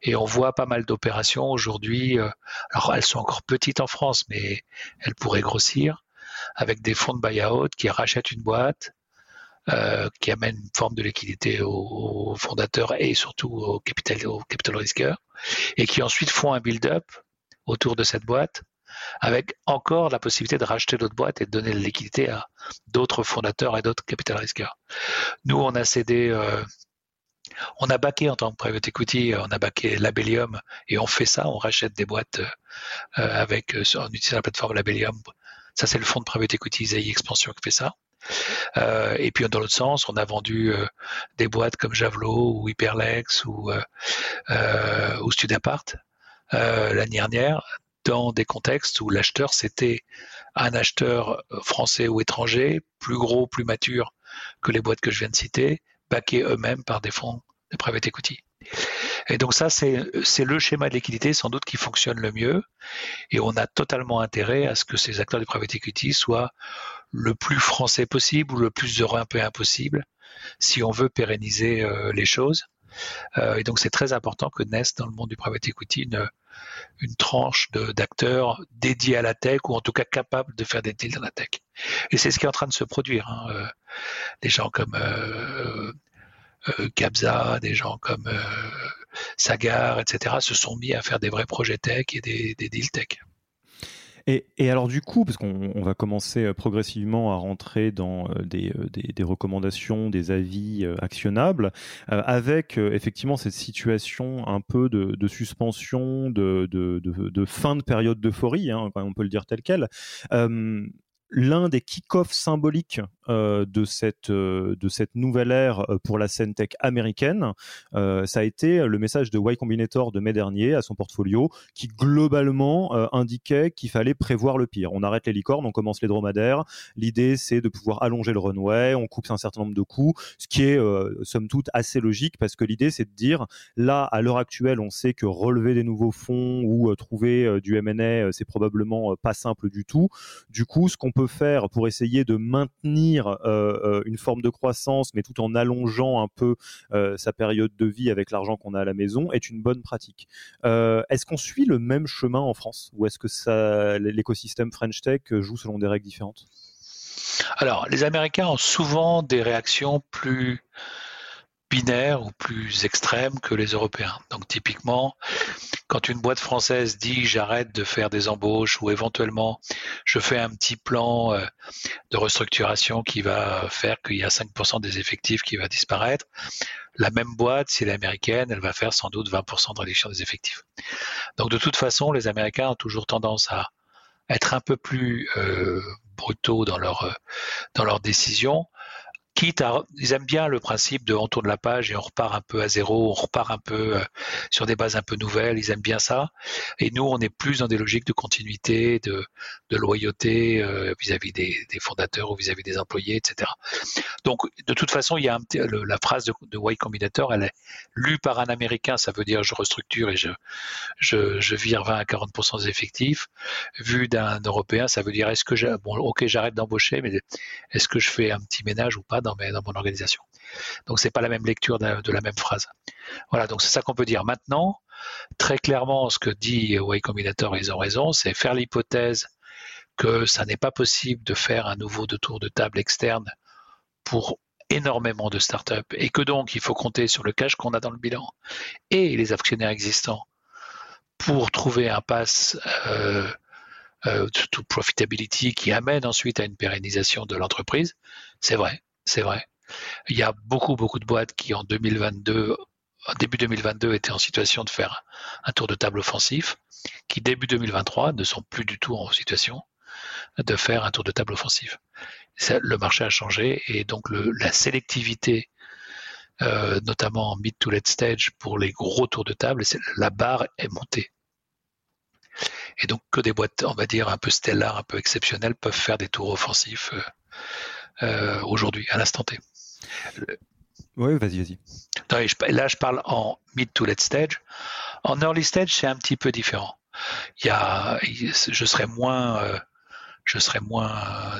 Et 0.03 0.15
on 0.15 0.25
voit 0.25 0.53
pas 0.53 0.65
mal 0.65 0.85
d'opérations 0.85 1.49
aujourd'hui. 1.49 2.19
Euh, 2.19 2.29
alors 2.71 2.93
elles 2.95 3.05
sont 3.05 3.19
encore 3.19 3.43
petites 3.43 3.79
en 3.79 3.87
France, 3.87 4.25
mais 4.29 4.61
elles 4.99 5.15
pourraient 5.15 5.41
grossir 5.41 6.03
avec 6.55 6.81
des 6.81 6.93
fonds 6.93 7.13
de 7.13 7.21
buy-out 7.21 7.73
qui 7.75 7.89
rachètent 7.89 8.31
une 8.31 8.41
boîte, 8.41 8.91
euh, 9.69 10.09
qui 10.21 10.31
amènent 10.31 10.57
une 10.57 10.69
forme 10.75 10.95
de 10.95 11.03
liquidité 11.03 11.61
aux, 11.61 12.35
fondateurs 12.37 12.93
et 13.01 13.13
surtout 13.13 13.49
aux 13.49 13.79
capital, 13.79 14.27
aux 14.27 14.39
capital 14.43 14.75
et 15.77 15.85
qui 15.87 16.01
ensuite 16.01 16.29
font 16.29 16.53
un 16.53 16.59
build-up 16.59 17.05
autour 17.65 17.95
de 17.95 18.03
cette 18.03 18.23
boîte 18.23 18.63
avec 19.19 19.55
encore 19.65 20.09
la 20.09 20.19
possibilité 20.19 20.57
de 20.57 20.63
racheter 20.63 20.97
d'autres 20.97 21.15
boîtes 21.15 21.41
et 21.41 21.45
de 21.45 21.51
donner 21.51 21.73
la 21.73 21.79
liquidité 21.79 22.29
à 22.29 22.47
d'autres 22.87 23.23
fondateurs 23.23 23.77
et 23.77 23.81
d'autres 23.81 24.05
capital 24.05 24.37
risqueurs. 24.37 24.77
Nous, 25.45 25.57
on 25.57 25.75
a 25.75 25.83
cédé, 25.83 26.29
euh, 26.29 26.63
on 27.79 27.89
a 27.89 27.97
baqué 27.97 28.29
en 28.29 28.35
tant 28.35 28.51
que 28.51 28.57
private 28.57 28.87
equity, 28.87 29.33
on 29.37 29.51
a 29.51 29.59
baqué 29.59 29.97
Labellium 29.97 30.59
et 30.87 30.97
on 30.97 31.07
fait 31.07 31.25
ça, 31.25 31.47
on 31.47 31.57
rachète 31.57 31.93
des 31.93 32.05
boîtes 32.05 32.39
euh, 32.39 33.41
avec, 33.41 33.75
euh, 33.75 33.83
en 33.95 34.07
utilisant 34.07 34.37
la 34.37 34.41
plateforme 34.41 34.73
Labellium. 34.73 35.19
Ça, 35.75 35.87
c'est 35.87 35.99
le 35.99 36.05
fonds 36.05 36.19
de 36.19 36.25
private 36.25 36.53
equity 36.53 36.85
Zai 36.87 37.09
Expansion 37.09 37.51
qui 37.53 37.61
fait 37.63 37.71
ça. 37.71 37.93
et 39.19 39.31
puis 39.31 39.47
dans 39.47 39.59
l'autre 39.59 39.73
sens, 39.73 40.09
on 40.09 40.17
a 40.17 40.25
vendu 40.25 40.73
des 41.37 41.47
boîtes 41.47 41.77
comme 41.77 41.93
Javelot 41.93 42.53
ou 42.55 42.67
Hyperlex 42.67 43.45
ou, 43.45 43.71
ou 45.21 45.31
Studapart 45.31 45.83
l'année 46.51 47.17
dernière 47.17 47.61
dans 48.07 48.31
des 48.31 48.45
contextes 48.45 49.01
où 49.01 49.09
l'acheteur, 49.09 49.53
c'était 49.53 49.99
un 50.55 50.73
acheteur 50.73 51.43
euh, 51.51 51.59
français 51.61 52.07
ou 52.07 52.21
étranger, 52.21 52.81
plus 52.99 53.17
gros, 53.17 53.47
plus 53.47 53.65
mature 53.65 54.13
que 54.61 54.71
les 54.71 54.81
boîtes 54.81 55.01
que 55.01 55.11
je 55.11 55.19
viens 55.19 55.29
de 55.29 55.35
citer, 55.35 55.81
baqués 56.09 56.41
eux-mêmes 56.41 56.83
par 56.83 57.01
des 57.01 57.11
fonds 57.11 57.41
de 57.71 57.77
private 57.77 58.07
equity. 58.07 58.39
Et 59.27 59.37
donc 59.37 59.53
ça, 59.53 59.69
c'est 59.69 59.99
le 60.45 60.59
schéma 60.59 60.87
de 60.87 60.93
liquidité 60.93 61.33
sans 61.33 61.49
doute 61.49 61.65
qui 61.65 61.75
fonctionne 61.75 62.19
le 62.19 62.31
mieux. 62.31 62.63
Et 63.31 63.41
on 63.41 63.51
a 63.51 63.67
totalement 63.67 64.21
intérêt 64.21 64.67
à 64.67 64.75
ce 64.75 64.85
que 64.85 64.95
ces 64.95 65.19
acteurs 65.19 65.41
de 65.41 65.45
private 65.45 65.75
equity 65.75 66.13
soient 66.13 66.51
le 67.11 67.35
plus 67.35 67.59
français 67.59 68.05
possible 68.05 68.55
ou 68.55 68.57
le 68.57 68.71
plus 68.71 69.01
européen 69.01 69.51
possible 69.51 70.05
si 70.59 70.81
on 70.81 70.91
veut 70.91 71.09
pérenniser 71.09 71.81
euh, 71.81 72.13
les 72.13 72.25
choses. 72.25 72.63
Euh, 73.37 73.55
et 73.55 73.63
donc 73.63 73.79
c'est 73.79 73.89
très 73.89 74.13
important 74.13 74.49
que 74.49 74.63
naisse 74.63 74.95
dans 74.95 75.05
le 75.05 75.11
monde 75.11 75.29
du 75.29 75.37
private 75.37 75.67
equity 75.67 76.03
une, 76.03 76.29
tranche 77.17 77.69
d'acteurs 77.95 78.61
dédiés 78.71 79.17
à 79.17 79.21
la 79.21 79.35
tech 79.35 79.59
ou 79.65 79.75
en 79.75 79.81
tout 79.81 79.91
cas 79.91 80.05
capables 80.05 80.55
de 80.55 80.63
faire 80.63 80.81
des 80.81 80.93
deals 80.93 81.13
dans 81.13 81.21
la 81.21 81.31
tech. 81.31 81.49
Et 82.11 82.17
c'est 82.17 82.31
ce 82.31 82.39
qui 82.39 82.45
est 82.45 82.49
en 82.49 82.51
train 82.51 82.67
de 82.67 82.73
se 82.73 82.83
produire. 82.83 83.27
Hein. 83.27 83.47
Euh, 83.49 83.67
des 84.41 84.49
gens 84.49 84.69
comme 84.69 84.95
euh, 84.95 85.93
euh, 86.79 87.59
des 87.59 87.75
gens 87.75 87.97
comme 87.99 88.29
Sagar, 89.37 89.99
etc., 89.99 90.37
se 90.39 90.53
sont 90.53 90.75
mis 90.77 90.93
à 90.93 91.01
faire 91.01 91.19
des 91.19 91.29
vrais 91.29 91.45
projets 91.45 91.77
tech 91.77 92.05
et 92.13 92.21
des, 92.21 92.55
des 92.55 92.69
deals 92.69 92.91
tech. 92.91 93.07
Et, 94.27 94.69
alors 94.69 94.89
du 94.89 95.01
coup, 95.01 95.23
parce 95.23 95.37
qu'on 95.37 95.81
va 95.81 95.93
commencer 95.93 96.43
euh, 96.43 96.53
progressivement 96.53 97.31
à 97.31 97.37
rentrer 97.37 97.91
dans 97.91 98.29
euh, 98.29 98.43
euh, 98.55 98.87
des, 98.91 99.23
recommandations, 99.23 100.09
des 100.09 100.31
avis 100.31 100.85
actionnables, 100.99 101.71
avec 102.07 102.77
effectivement 102.77 103.37
cette 103.37 103.53
situation 103.53 104.47
un 104.47 104.61
peu 104.61 104.89
de, 104.89 105.27
suspension, 105.27 106.29
de, 106.29 107.45
fin 107.45 107.75
de 107.75 107.83
période 107.83 108.19
d'euphorie, 108.19 108.71
hein, 108.71 108.91
on 108.95 109.13
peut 109.13 109.23
le 109.23 109.29
dire 109.29 109.45
tel 109.45 109.61
quel 109.61 109.87
l'un 111.29 111.69
des 111.69 111.81
kick-offs 111.81 112.31
symboliques 112.31 113.01
euh, 113.29 113.65
de, 113.67 113.83
cette, 113.83 114.29
euh, 114.29 114.77
de 114.79 114.87
cette 114.87 115.13
nouvelle 115.15 115.51
ère 115.51 115.89
euh, 115.89 115.97
pour 116.01 116.17
la 116.17 116.29
scène 116.29 116.53
tech 116.53 116.69
américaine, 116.79 117.51
ça 117.93 118.39
a 118.39 118.43
été 118.43 118.85
le 118.85 118.99
message 118.99 119.31
de 119.31 119.39
Y 119.39 119.57
Combinator 119.57 120.11
de 120.11 120.19
mai 120.19 120.33
dernier 120.33 120.75
à 120.75 120.81
son 120.81 120.95
portfolio, 120.95 121.49
qui 121.73 121.87
globalement 121.87 122.93
indiquait 123.13 123.71
qu'il 123.71 123.89
fallait 123.89 124.13
prévoir 124.13 124.57
le 124.57 124.67
pire. 124.67 124.93
On 124.93 125.03
arrête 125.03 125.25
les 125.25 125.33
licornes, 125.33 125.65
on 125.65 125.71
commence 125.71 126.01
les 126.01 126.07
dromadaires. 126.07 126.63
L'idée, 126.95 127.37
c'est 127.37 127.61
de 127.61 127.69
pouvoir 127.69 128.03
allonger 128.03 128.33
le 128.33 128.39
runway, 128.39 128.95
on 128.95 129.07
coupe 129.07 129.29
un 129.29 129.37
certain 129.37 129.61
nombre 129.61 129.73
de 129.73 129.81
coûts, 129.81 130.13
ce 130.37 130.47
qui 130.47 130.63
est 130.63 130.79
somme 131.23 131.47
toute 131.47 131.69
assez 131.73 131.99
logique, 131.99 132.37
parce 132.37 132.55
que 132.55 132.65
l'idée, 132.65 132.91
c'est 132.91 133.05
de 133.05 133.15
dire, 133.15 133.47
là, 133.75 134.03
à 134.03 134.21
l'heure 134.21 134.37
actuelle, 134.37 134.79
on 134.79 134.89
sait 134.89 135.13
que 135.13 135.25
relever 135.25 135.73
des 135.73 135.83
nouveaux 135.83 136.11
fonds 136.11 136.61
ou 136.63 136.93
trouver 136.95 137.59
du 137.61 137.77
M&A, 137.77 138.31
c'est 138.31 138.45
probablement 138.45 139.15
pas 139.15 139.33
simple 139.33 139.69
du 139.69 139.85
tout. 139.85 140.09
Du 140.49 140.65
coup, 140.65 140.87
ce 140.87 140.97
peut 141.17 141.27
faire 141.27 141.69
pour 141.69 141.87
essayer 141.87 142.25
de 142.25 142.35
maintenir 142.35 143.27
euh, 143.27 143.37
euh, 143.43 144.03
une 144.05 144.17
forme 144.19 144.41
de 144.43 144.49
croissance, 144.49 145.15
mais 145.15 145.23
tout 145.23 145.41
en 145.41 145.55
allongeant 145.55 146.21
un 146.21 146.27
peu 146.27 146.55
euh, 146.93 147.17
sa 147.17 147.33
période 147.33 147.71
de 147.75 147.85
vie 147.87 148.11
avec 148.11 148.29
l'argent 148.29 148.55
qu'on 148.55 148.75
a 148.75 148.81
à 148.81 148.85
la 148.85 148.93
maison, 148.93 149.31
est 149.31 149.49
une 149.49 149.61
bonne 149.61 149.81
pratique. 149.81 150.27
est-ce 150.63 151.25
qu'on 151.25 151.37
suit 151.37 151.65
le 151.65 151.79
même 151.79 152.05
chemin 152.05 152.39
en 152.39 152.53
France? 152.53 152.91
Ou 152.93 153.07
est-ce 153.07 153.17
que 153.17 153.97
l'écosystème 153.97 154.71
French 154.71 155.01
Tech 155.01 155.21
joue 155.31 155.57
selon 155.57 155.79
des 155.79 155.87
règles 155.87 156.05
différentes? 156.05 156.45
Alors, 157.57 157.87
les 157.89 158.03
Américains 158.03 158.47
ont 158.47 158.57
souvent 158.57 159.23
des 159.23 159.41
réactions 159.41 160.03
plus 160.11 160.63
binaires 161.69 162.21
ou 162.23 162.31
plus 162.37 162.85
extrêmes 162.85 163.39
que 163.39 163.55
les 163.55 163.67
Européens. 163.67 164.17
Donc 164.29 164.47
typiquement, 164.47 165.15
quand 165.87 166.09
une 166.09 166.19
boîte 166.19 166.39
française 166.39 166.97
dit 166.97 167.25
j'arrête 167.25 167.73
de 167.73 167.83
faire 167.83 168.09
des 168.09 168.29
embauches 168.29 168.81
ou 168.81 168.89
éventuellement 168.89 169.59
je 170.05 170.19
fais 170.19 170.37
un 170.37 170.49
petit 170.49 170.77
plan 170.77 171.33
euh, 171.33 171.45
de 172.11 172.17
restructuration 172.17 173.03
qui 173.03 173.21
va 173.21 173.67
faire 173.69 173.97
qu'il 174.01 174.17
y 174.17 174.23
a 174.23 174.29
5% 174.29 174.79
des 174.81 174.99
effectifs 174.99 175.41
qui 175.41 175.57
va 175.57 175.67
disparaître, 175.67 176.25
la 176.95 177.11
même 177.11 177.35
boîte, 177.35 177.69
si 177.69 177.83
elle 177.83 177.89
est 177.89 177.93
américaine, 177.93 178.49
elle 178.49 178.59
va 178.59 178.73
faire 178.73 178.93
sans 178.93 179.09
doute 179.09 179.29
20% 179.29 179.75
de 179.75 179.79
réduction 179.79 180.09
des 180.09 180.21
effectifs. 180.21 180.63
Donc 181.37 181.49
de 181.49 181.57
toute 181.57 181.75
façon, 181.75 182.11
les 182.11 182.27
Américains 182.27 182.69
ont 182.69 182.75
toujours 182.75 183.05
tendance 183.05 183.51
à 183.51 183.69
être 184.29 184.53
un 184.53 184.59
peu 184.59 184.77
plus 184.77 185.29
euh, 185.37 185.81
brutaux 186.15 186.65
dans 186.65 186.77
leur 186.77 187.03
euh, 187.03 187.11
dans 187.75 187.85
leurs 187.85 187.99
décisions 187.99 188.65
quitte 189.37 189.61
à, 189.61 189.83
ils 189.97 190.13
aiment 190.13 190.25
bien 190.25 190.47
le 190.47 190.59
principe 190.59 191.05
de 191.05 191.13
on 191.13 191.27
tourne 191.27 191.47
la 191.47 191.57
page 191.57 191.91
et 191.91 191.95
on 191.95 192.01
repart 192.01 192.33
un 192.33 192.41
peu 192.41 192.63
à 192.63 192.67
zéro, 192.67 193.11
on 193.11 193.13
repart 193.13 193.51
un 193.51 193.59
peu 193.59 193.97
euh, 193.97 194.03
sur 194.49 194.65
des 194.65 194.75
bases 194.75 194.95
un 194.95 195.03
peu 195.03 195.15
nouvelles, 195.15 195.59
ils 195.59 195.69
aiment 195.69 195.79
bien 195.79 195.99
ça. 195.99 196.31
Et 196.79 196.89
nous, 196.89 197.03
on 197.03 197.19
est 197.19 197.29
plus 197.29 197.59
dans 197.59 197.67
des 197.67 197.77
logiques 197.77 198.07
de 198.07 198.13
continuité, 198.13 198.99
de, 198.99 199.27
loyauté 199.69 200.63
euh, 200.63 200.95
vis-à-vis 200.99 201.33
des, 201.33 201.67
fondateurs 201.79 202.31
ou 202.31 202.35
vis-à-vis 202.35 202.63
des 202.63 202.79
employés, 202.79 203.15
etc. 203.15 203.51
Donc, 204.23 204.41
de 204.65 204.73
toute 204.73 204.89
façon, 204.89 205.17
il 205.17 205.25
y 205.25 205.29
a 205.29 205.37
la 205.53 205.97
phrase 206.01 206.25
de, 206.25 206.33
de 206.41 206.57
Y 206.57 206.75
Combinator, 206.77 207.31
elle 207.31 207.43
est 207.43 207.53
lue 207.93 208.17
par 208.17 208.39
un 208.39 208.45
Américain, 208.45 208.97
ça 208.97 209.11
veut 209.11 209.23
dire 209.23 209.43
je 209.43 209.53
restructure 209.53 210.09
et 210.09 210.17
je, 210.17 210.29
je, 210.97 211.55
vire 211.55 211.83
20 211.83 211.95
à 211.95 212.03
40% 212.05 212.63
des 212.63 212.69
effectifs. 212.69 213.27
Vu 213.79 214.07
d'un 214.07 214.39
Européen, 214.39 214.87
ça 214.87 215.03
veut 215.03 215.11
dire 215.11 215.29
est-ce 215.29 215.43
que 215.43 215.77
bon, 215.77 215.95
ok, 215.97 216.25
j'arrête 216.25 216.55
d'embaucher, 216.55 217.03
mais 217.03 217.21
est-ce 217.69 217.87
que 217.87 217.99
je 217.99 218.09
fais 218.09 218.31
un 218.31 218.39
petit 218.39 218.63
ménage 218.63 218.97
ou 218.97 219.03
pas 219.03 219.21
dans, 219.35 219.61
mon 219.65 219.75
organisation. 219.75 220.21
Donc 220.85 220.99
c'est 220.99 221.11
pas 221.11 221.21
la 221.21 221.29
même 221.29 221.45
lecture 221.45 221.79
de, 221.79 222.11
la 222.11 222.21
même 222.21 222.37
phrase. 222.37 222.67
Voilà, 223.31 223.47
donc 223.47 223.61
c'est 223.61 223.69
ça 223.69 223.81
qu'on 223.81 223.93
peut 223.93 224.05
dire. 224.05 224.25
Maintenant, 224.25 224.79
très 225.37 225.57
clairement, 225.57 226.09
ce 226.09 226.19
que 226.19 226.29
dit 226.29 226.77
Y 226.79 227.01
Combinator, 227.01 227.55
ils 227.57 227.71
ont 227.71 227.77
raison, 227.77 228.11
c'est 228.11 228.33
faire 228.33 228.53
l'hypothèse 228.53 229.27
que 229.97 230.25
ça 230.25 230.45
n'est 230.45 230.57
pas 230.57 230.71
possible 230.71 231.23
de 231.23 231.33
faire 231.33 231.67
un 231.67 231.75
nouveau 231.75 232.05
tour 232.05 232.39
de 232.39 232.49
table 232.49 232.79
externe 232.79 233.25
pour 234.03 234.39
énormément 234.69 235.29
de 235.29 235.39
startups 235.39 235.95
et 235.95 236.09
que 236.09 236.21
donc 236.21 236.55
il 236.55 236.61
faut 236.61 236.73
compter 236.73 237.07
sur 237.07 237.23
le 237.23 237.31
cash 237.31 237.55
qu'on 237.55 237.71
a 237.71 237.79
dans 237.79 237.89
le 237.89 237.97
bilan 237.97 238.27
et 238.91 239.15
les 239.15 239.33
actionnaires 239.33 239.69
existants 239.69 240.27
pour 241.17 241.51
trouver 241.51 241.89
un 241.89 242.01
pass 242.01 242.59
euh, 242.87 243.27
euh, 244.05 244.29
to 244.51 244.63
profitability 244.63 245.53
qui 245.53 245.71
amène 245.71 246.05
ensuite 246.05 246.39
à 246.39 246.45
une 246.45 246.55
pérennisation 246.55 247.25
de 247.25 247.35
l'entreprise, 247.35 247.95
c'est 248.39 248.55
vrai, 248.55 248.83
c'est 249.07 249.21
vrai. 249.21 249.47
Il 250.09 250.17
y 250.17 250.23
a 250.23 250.33
beaucoup, 250.45 250.75
beaucoup 250.75 250.99
de 250.99 251.05
boîtes 251.05 251.33
qui 251.33 251.53
en 251.53 251.63
2022, 251.63 252.57
début 253.19 253.37
2022, 253.37 253.93
étaient 253.93 254.11
en 254.11 254.17
situation 254.17 254.63
de 254.63 254.69
faire 254.69 255.03
un 255.43 255.51
tour 255.51 255.67
de 255.67 255.75
table 255.75 255.99
offensif, 255.99 256.57
qui 257.07 257.21
début 257.21 257.47
2023 257.47 258.13
ne 258.13 258.23
sont 258.23 258.43
plus 258.43 258.65
du 258.65 258.79
tout 258.79 258.95
en 258.95 259.11
situation 259.11 259.61
de 260.37 260.55
faire 260.55 260.83
un 260.83 260.91
tour 260.91 261.03
de 261.03 261.11
table 261.11 261.33
offensif. 261.33 261.77
le 262.49 262.77
marché 262.77 263.03
a 263.03 263.09
changé 263.09 263.63
et 263.67 263.83
donc 263.83 264.03
la 264.09 264.51
sélectivité, 264.51 265.49
euh, 266.41 266.79
notamment 266.85 267.31
en 267.31 267.37
mid 267.37 267.57
to 267.57 267.71
late 267.71 267.87
stage 267.87 268.31
pour 268.39 268.59
les 268.59 268.71
gros 268.71 269.07
tours 269.07 269.25
de 269.25 269.33
table, 269.33 269.63
la 269.95 270.09
barre 270.09 270.45
est 270.57 270.71
montée. 270.71 271.11
Et 272.77 272.87
donc 272.87 273.01
que 273.11 273.21
des 273.21 273.33
boîtes, 273.33 273.63
on 273.63 273.73
va 273.73 273.87
dire, 273.87 274.09
un 274.09 274.17
peu 274.17 274.29
stellar, 274.29 274.77
un 274.77 274.83
peu 274.83 274.97
exceptionnelles, 274.97 275.55
peuvent 275.55 275.73
faire 275.73 275.97
des 275.97 276.09
tours 276.09 276.29
offensifs 276.29 276.91
euh, 276.93 277.01
euh, 278.03 278.41
aujourd'hui, 278.43 278.87
à 278.89 278.97
l'instant 278.97 279.23
T. 279.23 279.39
Oui, 280.95 281.17
vas-y, 281.17 281.43
vas-y. 281.43 281.57
Là, 282.51 282.67
je 282.67 282.77
parle 282.77 283.01
en 283.05 283.39
mid 283.55 283.71
to 283.73 283.85
late 283.85 284.01
stage. 284.01 284.41
En 285.03 285.21
early 285.21 285.43
stage, 285.43 285.75
c'est 285.75 285.87
un 285.87 285.95
petit 285.95 286.17
peu 286.17 286.31
différent. 286.31 286.77
Il 287.43 287.47
y 287.47 287.49
a, 287.49 287.99
je 288.01 288.65
serais 288.65 288.87
moins, 288.87 289.61
je 290.23 290.39
serais 290.39 290.59
moins 290.59 291.39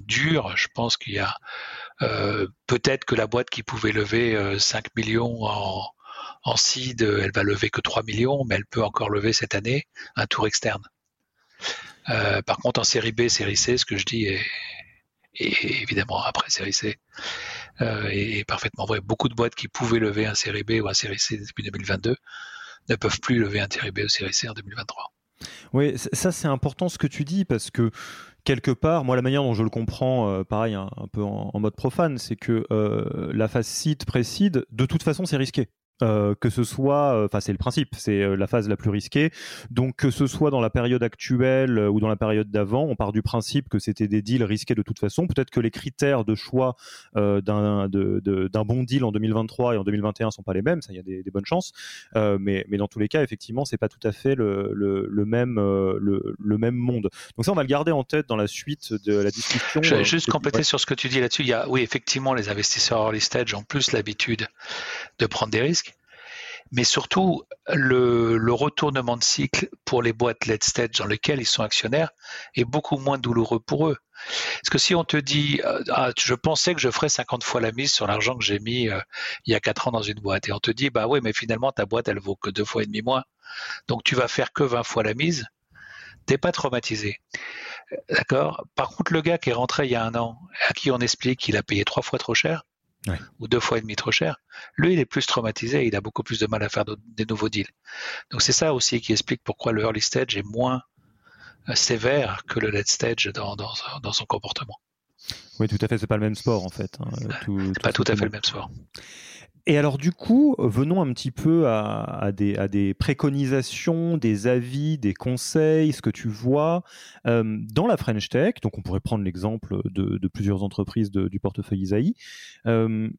dur. 0.00 0.56
Je 0.56 0.68
pense 0.74 0.96
qu'il 0.96 1.14
y 1.14 1.18
a 1.18 1.34
euh, 2.02 2.46
peut-être 2.66 3.04
que 3.04 3.14
la 3.14 3.26
boîte 3.26 3.50
qui 3.50 3.62
pouvait 3.62 3.92
lever 3.92 4.58
5 4.58 4.86
euh, 4.86 4.90
millions 4.96 5.42
en, 5.42 5.84
en 6.44 6.56
seed, 6.56 7.02
elle 7.02 7.32
va 7.32 7.42
lever 7.42 7.70
que 7.70 7.80
3 7.80 8.02
millions, 8.04 8.44
mais 8.44 8.56
elle 8.56 8.66
peut 8.66 8.82
encore 8.82 9.10
lever 9.10 9.32
cette 9.32 9.54
année 9.54 9.86
un 10.16 10.26
tour 10.26 10.46
externe. 10.46 10.82
Euh, 12.08 12.40
par 12.42 12.56
contre, 12.58 12.80
en 12.80 12.84
série 12.84 13.12
B, 13.12 13.28
série 13.28 13.56
C, 13.56 13.76
ce 13.76 13.84
que 13.84 13.96
je 13.96 14.04
dis 14.04 14.24
est, 14.24 14.40
évidemment 15.34 16.22
après 16.22 16.50
série 16.50 16.72
C 16.72 16.98
est, 17.80 18.44
parfaitement 18.48 18.86
vrai. 18.86 19.00
Beaucoup 19.00 19.28
de 19.28 19.34
boîtes 19.34 19.54
qui 19.54 19.68
pouvaient 19.68 20.00
lever 20.00 20.26
un 20.26 20.34
série 20.34 20.64
B 20.64 20.82
ou 20.82 20.88
un 20.88 20.94
série 20.94 21.18
C 21.18 21.36
depuis 21.36 21.62
2022 21.64 22.16
ne 22.88 22.96
peuvent 22.96 23.20
plus 23.20 23.38
lever 23.38 23.60
un 23.60 23.68
série 23.70 23.92
B 23.92 24.00
ou 24.04 24.08
série 24.08 24.32
C 24.32 24.48
en 24.48 24.54
2023. 24.54 25.12
Oui, 25.72 25.96
ça 25.96 26.32
c'est 26.32 26.48
important 26.48 26.88
ce 26.88 26.98
que 26.98 27.06
tu 27.06 27.24
dis 27.24 27.44
parce 27.44 27.70
que 27.70 27.90
quelque 28.48 28.70
part, 28.70 29.04
moi 29.04 29.14
la 29.14 29.20
manière 29.20 29.42
dont 29.42 29.52
je 29.52 29.62
le 29.62 29.68
comprends, 29.68 30.30
euh, 30.30 30.42
pareil, 30.42 30.72
un, 30.72 30.88
peu 31.12 31.22
en, 31.22 31.60
mode 31.60 31.76
profane, 31.76 32.16
c'est 32.16 32.34
que 32.34 32.64
euh, 32.70 33.30
la 33.34 33.46
phase 33.46 33.66
site 33.66 34.06
précide, 34.06 34.64
de 34.70 34.86
toute 34.86 35.02
façon 35.02 35.26
c'est 35.26 35.36
risqué. 35.36 35.68
Euh, 36.02 36.34
que 36.38 36.48
ce 36.48 36.62
soit, 36.62 37.14
euh, 37.14 37.26
enfin 37.26 37.40
c'est 37.40 37.50
le 37.50 37.58
principe, 37.58 37.96
c'est 37.96 38.22
euh, 38.22 38.36
la 38.36 38.46
phase 38.46 38.68
la 38.68 38.76
plus 38.76 38.90
risquée. 38.90 39.30
Donc 39.70 39.96
que 39.96 40.10
ce 40.10 40.26
soit 40.28 40.50
dans 40.50 40.60
la 40.60 40.70
période 40.70 41.02
actuelle 41.02 41.78
ou 41.78 41.98
dans 41.98 42.08
la 42.08 42.16
période 42.16 42.50
d'avant, 42.50 42.84
on 42.84 42.94
part 42.94 43.10
du 43.12 43.22
principe 43.22 43.68
que 43.68 43.78
c'était 43.78 44.06
des 44.06 44.22
deals 44.22 44.44
risqués 44.44 44.76
de 44.76 44.82
toute 44.82 44.98
façon. 44.98 45.26
Peut-être 45.26 45.50
que 45.50 45.60
les 45.60 45.70
critères 45.70 46.24
de 46.24 46.34
choix 46.34 46.76
d'un 47.14 47.88
d'un 47.88 48.64
bon 48.64 48.82
deal 48.84 49.04
en 49.04 49.12
2023 49.12 49.74
et 49.74 49.76
en 49.78 49.84
2021 49.84 50.30
sont 50.30 50.42
pas 50.42 50.52
les 50.52 50.62
mêmes, 50.62 50.82
ça 50.82 50.92
il 50.92 50.96
y 50.96 51.00
a 51.00 51.02
des, 51.02 51.30
bonnes 51.30 51.46
chances. 51.46 51.72
mais, 52.14 52.64
mais 52.68 52.76
dans 52.76 52.88
tous 52.88 52.98
les 52.98 53.08
cas, 53.08 53.22
effectivement, 53.22 53.64
c'est 53.64 53.76
pas 53.76 53.88
tout 53.88 53.98
à 54.06 54.12
fait 54.12 54.34
le, 54.34 54.72
le, 54.74 55.24
même 55.24 55.56
le, 55.56 56.36
le, 56.38 56.58
même 56.58 56.74
monde. 56.74 57.10
Donc 57.36 57.44
ça, 57.44 57.52
on 57.52 57.54
va 57.54 57.62
le 57.62 57.68
garder 57.68 57.92
en 57.92 58.04
tête 58.04 58.28
dans 58.28 58.36
la 58.36 58.46
suite 58.46 58.92
de 58.92 59.16
la 59.16 59.30
discussion. 59.30 59.82
Je 59.82 59.94
vais 59.96 60.04
juste 60.04 60.30
compléter 60.30 60.62
sur 60.62 60.80
ce 60.80 60.86
que 60.86 60.94
tu 60.94 61.08
dis 61.08 61.20
là-dessus. 61.20 61.42
Il 61.42 61.48
y 61.48 61.52
a, 61.52 61.68
oui, 61.68 61.82
effectivement, 61.82 62.34
les 62.34 62.48
investisseurs 62.48 63.00
early 63.00 63.20
stage 63.20 63.54
ont 63.54 63.62
plus 63.62 63.92
l'habitude 63.92 64.46
de 65.18 65.26
prendre 65.26 65.52
des 65.52 65.60
risques 65.60 65.87
mais 66.72 66.84
surtout 66.84 67.42
le, 67.68 68.52
retournement 68.52 69.16
de 69.16 69.24
cycle 69.24 69.68
pour 69.84 70.02
les 70.02 70.12
boîtes 70.12 70.46
late 70.46 70.64
stage 70.64 70.90
dans 70.98 71.06
lesquelles 71.06 71.40
ils 71.40 71.46
sont 71.46 71.62
actionnaires 71.62 72.10
est 72.54 72.64
beaucoup 72.64 72.98
moins 72.98 73.18
douloureux 73.18 73.60
pour 73.60 73.88
eux. 73.88 73.96
Parce 74.26 74.70
que 74.70 74.78
si 74.78 74.94
on 74.94 75.04
te 75.04 75.16
dit, 75.16 75.60
euh, 75.64 75.82
ah, 75.90 76.10
je 76.18 76.34
pensais 76.34 76.74
que 76.74 76.80
je 76.80 76.90
ferais 76.90 77.08
50 77.08 77.44
fois 77.44 77.60
la 77.60 77.72
mise 77.72 77.92
sur 77.92 78.06
l'argent 78.06 78.36
que 78.36 78.44
j'ai 78.44 78.58
mis 78.58 78.88
euh, 78.88 79.00
il 79.46 79.52
y 79.52 79.54
a 79.54 79.60
4 79.60 79.88
ans 79.88 79.92
dans 79.92 80.02
une 80.02 80.18
boîte, 80.18 80.48
et 80.48 80.52
on 80.52 80.58
te 80.58 80.70
dit, 80.70 80.90
bah 80.90 81.06
oui, 81.06 81.20
mais 81.22 81.32
finalement 81.32 81.70
ta 81.70 81.86
boîte 81.86 82.08
elle 82.08 82.18
vaut 82.18 82.36
que 82.36 82.50
deux 82.50 82.64
fois 82.64 82.82
et 82.82 82.86
demi 82.86 83.02
moins, 83.02 83.22
donc 83.86 84.02
tu 84.04 84.14
vas 84.16 84.28
faire 84.28 84.52
que 84.52 84.64
20 84.64 84.82
fois 84.82 85.04
la 85.04 85.14
mise, 85.14 85.46
t'es 86.26 86.38
pas 86.38 86.52
traumatisé. 86.52 87.20
D'accord? 88.10 88.64
Par 88.74 88.90
contre, 88.90 89.12
le 89.12 89.22
gars 89.22 89.38
qui 89.38 89.50
est 89.50 89.54
rentré 89.54 89.86
il 89.86 89.92
y 89.92 89.94
a 89.94 90.04
un 90.04 90.14
an, 90.14 90.38
à 90.68 90.72
qui 90.72 90.90
on 90.90 90.98
explique 90.98 91.40
qu'il 91.40 91.56
a 91.56 91.62
payé 91.62 91.84
trois 91.84 92.02
fois 92.02 92.18
trop 92.18 92.34
cher, 92.34 92.64
ou 93.38 93.48
deux 93.48 93.60
fois 93.60 93.78
et 93.78 93.80
demi 93.80 93.96
trop 93.96 94.12
cher, 94.12 94.36
lui, 94.76 94.92
il 94.92 94.98
est 94.98 95.06
plus 95.06 95.26
traumatisé, 95.26 95.86
il 95.86 95.96
a 95.96 96.00
beaucoup 96.00 96.22
plus 96.22 96.38
de 96.38 96.46
mal 96.46 96.62
à 96.62 96.68
faire 96.68 96.84
des 96.84 97.24
nouveaux 97.24 97.48
deals. 97.48 97.70
Donc 98.30 98.42
c'est 98.42 98.52
ça 98.52 98.74
aussi 98.74 99.00
qui 99.00 99.12
explique 99.12 99.42
pourquoi 99.42 99.72
le 99.72 99.82
early 99.82 100.00
stage 100.00 100.36
est 100.36 100.42
moins 100.42 100.82
euh, 101.68 101.74
sévère 101.74 102.42
que 102.48 102.60
le 102.60 102.70
late 102.70 102.88
stage 102.88 103.30
dans, 103.34 103.56
dans, 103.56 104.12
son 104.12 104.24
comportement. 104.26 104.78
Oui, 105.58 105.68
tout 105.68 105.78
à 105.80 105.88
fait, 105.88 105.98
c'est 105.98 106.06
pas 106.06 106.16
le 106.16 106.22
même 106.22 106.34
sport 106.34 106.64
en 106.64 106.70
fait. 106.70 106.98
Hein, 107.00 107.10
c'est 107.16 107.82
pas 107.82 107.92
tout 107.92 108.04
à 108.06 108.16
fait 108.16 108.24
le 108.24 108.30
même 108.30 108.44
sport. 108.44 108.70
Et 109.68 109.76
alors 109.76 109.98
du 109.98 110.12
coup, 110.12 110.54
venons 110.58 111.02
un 111.02 111.12
petit 111.12 111.30
peu 111.30 111.68
à, 111.68 112.32
des, 112.32 112.94
préconisations, 112.94 114.16
des 114.16 114.46
avis, 114.46 114.96
des 114.96 115.12
conseils, 115.12 115.92
ce 115.92 116.00
que 116.00 116.08
tu 116.08 116.26
vois 116.26 116.84
euh, 117.26 117.58
dans 117.74 117.86
la 117.86 117.98
French 117.98 118.30
Tech. 118.30 118.54
Donc 118.62 118.78
on 118.78 118.82
pourrait 118.82 119.00
prendre 119.00 119.24
l'exemple 119.24 119.82
de, 119.84 120.26
plusieurs 120.28 120.62
entreprises 120.62 121.10
du 121.10 121.38
portefeuille 121.38 121.82
Isaïe. 121.82 122.14
Euh, 122.66 123.10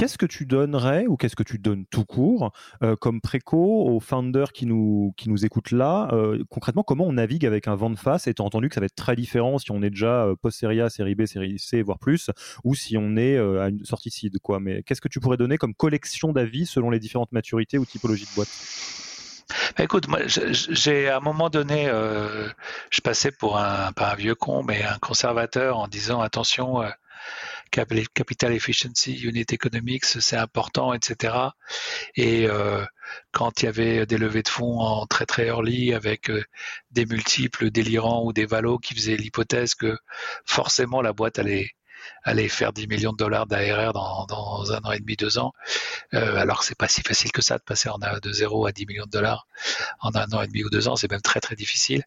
qu'est-ce 0.00 0.16
que 0.16 0.24
tu 0.24 0.46
donnerais 0.46 1.06
ou 1.06 1.18
qu'est-ce 1.18 1.36
que 1.36 1.42
tu 1.42 1.58
donnes 1.58 1.84
tout 1.84 2.06
court 2.06 2.52
euh, 2.82 2.96
comme 2.96 3.20
préco 3.20 3.84
aux 3.86 4.00
founders 4.00 4.52
qui 4.52 4.64
nous, 4.64 5.12
qui 5.18 5.28
nous 5.28 5.44
écoutent 5.44 5.72
là 5.72 6.08
euh, 6.12 6.42
Concrètement, 6.48 6.82
comment 6.82 7.04
on 7.04 7.12
navigue 7.12 7.44
avec 7.44 7.68
un 7.68 7.74
vent 7.74 7.90
de 7.90 7.98
face 7.98 8.26
Étant 8.26 8.46
entendu 8.46 8.70
que 8.70 8.74
ça 8.74 8.80
va 8.80 8.86
être 8.86 8.94
très 8.94 9.14
différent 9.14 9.58
si 9.58 9.70
on 9.72 9.82
est 9.82 9.90
déjà 9.90 10.24
euh, 10.24 10.36
post-série 10.40 10.80
A, 10.80 10.88
série 10.88 11.14
B, 11.14 11.26
série 11.26 11.58
C, 11.58 11.82
voire 11.82 11.98
plus, 11.98 12.30
ou 12.64 12.74
si 12.74 12.96
on 12.96 13.18
est 13.18 13.36
à 13.36 13.68
une 13.68 13.84
sortie 13.84 14.10
seed. 14.10 14.38
Quoi. 14.38 14.58
Mais 14.58 14.82
qu'est-ce 14.84 15.02
que 15.02 15.08
tu 15.08 15.20
pourrais 15.20 15.36
donner 15.36 15.58
comme 15.58 15.74
collection 15.74 16.32
d'avis 16.32 16.64
selon 16.64 16.88
les 16.88 16.98
différentes 16.98 17.32
maturités 17.32 17.76
ou 17.76 17.84
typologies 17.84 18.24
de 18.24 18.34
boîtes? 18.34 18.48
Bah, 19.76 19.84
écoute, 19.84 20.08
moi, 20.08 20.20
j'ai 20.26 21.08
à 21.08 21.18
un 21.18 21.20
moment 21.20 21.50
donné, 21.50 21.90
je 22.90 23.00
passais 23.02 23.32
pour 23.32 23.58
un 23.58 23.92
pas 23.92 24.12
un 24.12 24.14
vieux 24.14 24.34
con, 24.34 24.62
mais 24.62 24.82
un 24.82 24.96
conservateur 24.98 25.76
en 25.76 25.88
disant 25.88 26.22
attention, 26.22 26.82
capital 27.70 28.52
efficiency, 28.52 29.14
unit 29.22 29.46
economics, 29.52 30.04
c'est 30.04 30.36
important, 30.36 30.92
etc. 30.92 31.34
Et 32.16 32.46
euh, 32.46 32.84
quand 33.32 33.62
il 33.62 33.66
y 33.66 33.68
avait 33.68 34.06
des 34.06 34.18
levées 34.18 34.42
de 34.42 34.48
fonds 34.48 34.80
en 34.80 35.06
très 35.06 35.26
très 35.26 35.46
early 35.46 35.94
avec 35.94 36.30
euh, 36.30 36.42
des 36.90 37.06
multiples 37.06 37.70
délirants 37.70 38.24
ou 38.24 38.32
des 38.32 38.46
valos 38.46 38.78
qui 38.78 38.94
faisaient 38.94 39.16
l'hypothèse 39.16 39.74
que 39.74 39.96
forcément 40.44 41.02
la 41.02 41.12
boîte 41.12 41.38
allait 41.38 41.70
aller 42.22 42.48
faire 42.48 42.72
10 42.72 42.86
millions 42.86 43.12
de 43.12 43.16
dollars 43.16 43.46
d'ARR 43.46 43.92
dans, 43.92 44.72
un 44.72 44.80
an 44.80 44.92
et 44.92 45.00
demi, 45.00 45.16
deux 45.16 45.38
ans, 45.38 45.52
euh, 46.14 46.36
alors 46.36 46.62
c'est 46.62 46.76
pas 46.76 46.88
si 46.88 47.02
facile 47.02 47.32
que 47.32 47.42
ça 47.42 47.58
de 47.58 47.62
passer 47.62 47.88
de 48.22 48.32
0 48.32 48.66
à 48.66 48.72
10 48.72 48.86
millions 48.86 49.06
de 49.06 49.10
dollars 49.10 49.46
en 50.00 50.14
un 50.14 50.30
an 50.32 50.42
et 50.42 50.46
demi 50.46 50.64
ou 50.64 50.70
deux 50.70 50.88
ans, 50.88 50.96
c'est 50.96 51.10
même 51.10 51.22
très 51.22 51.40
très 51.40 51.56
difficile. 51.56 52.04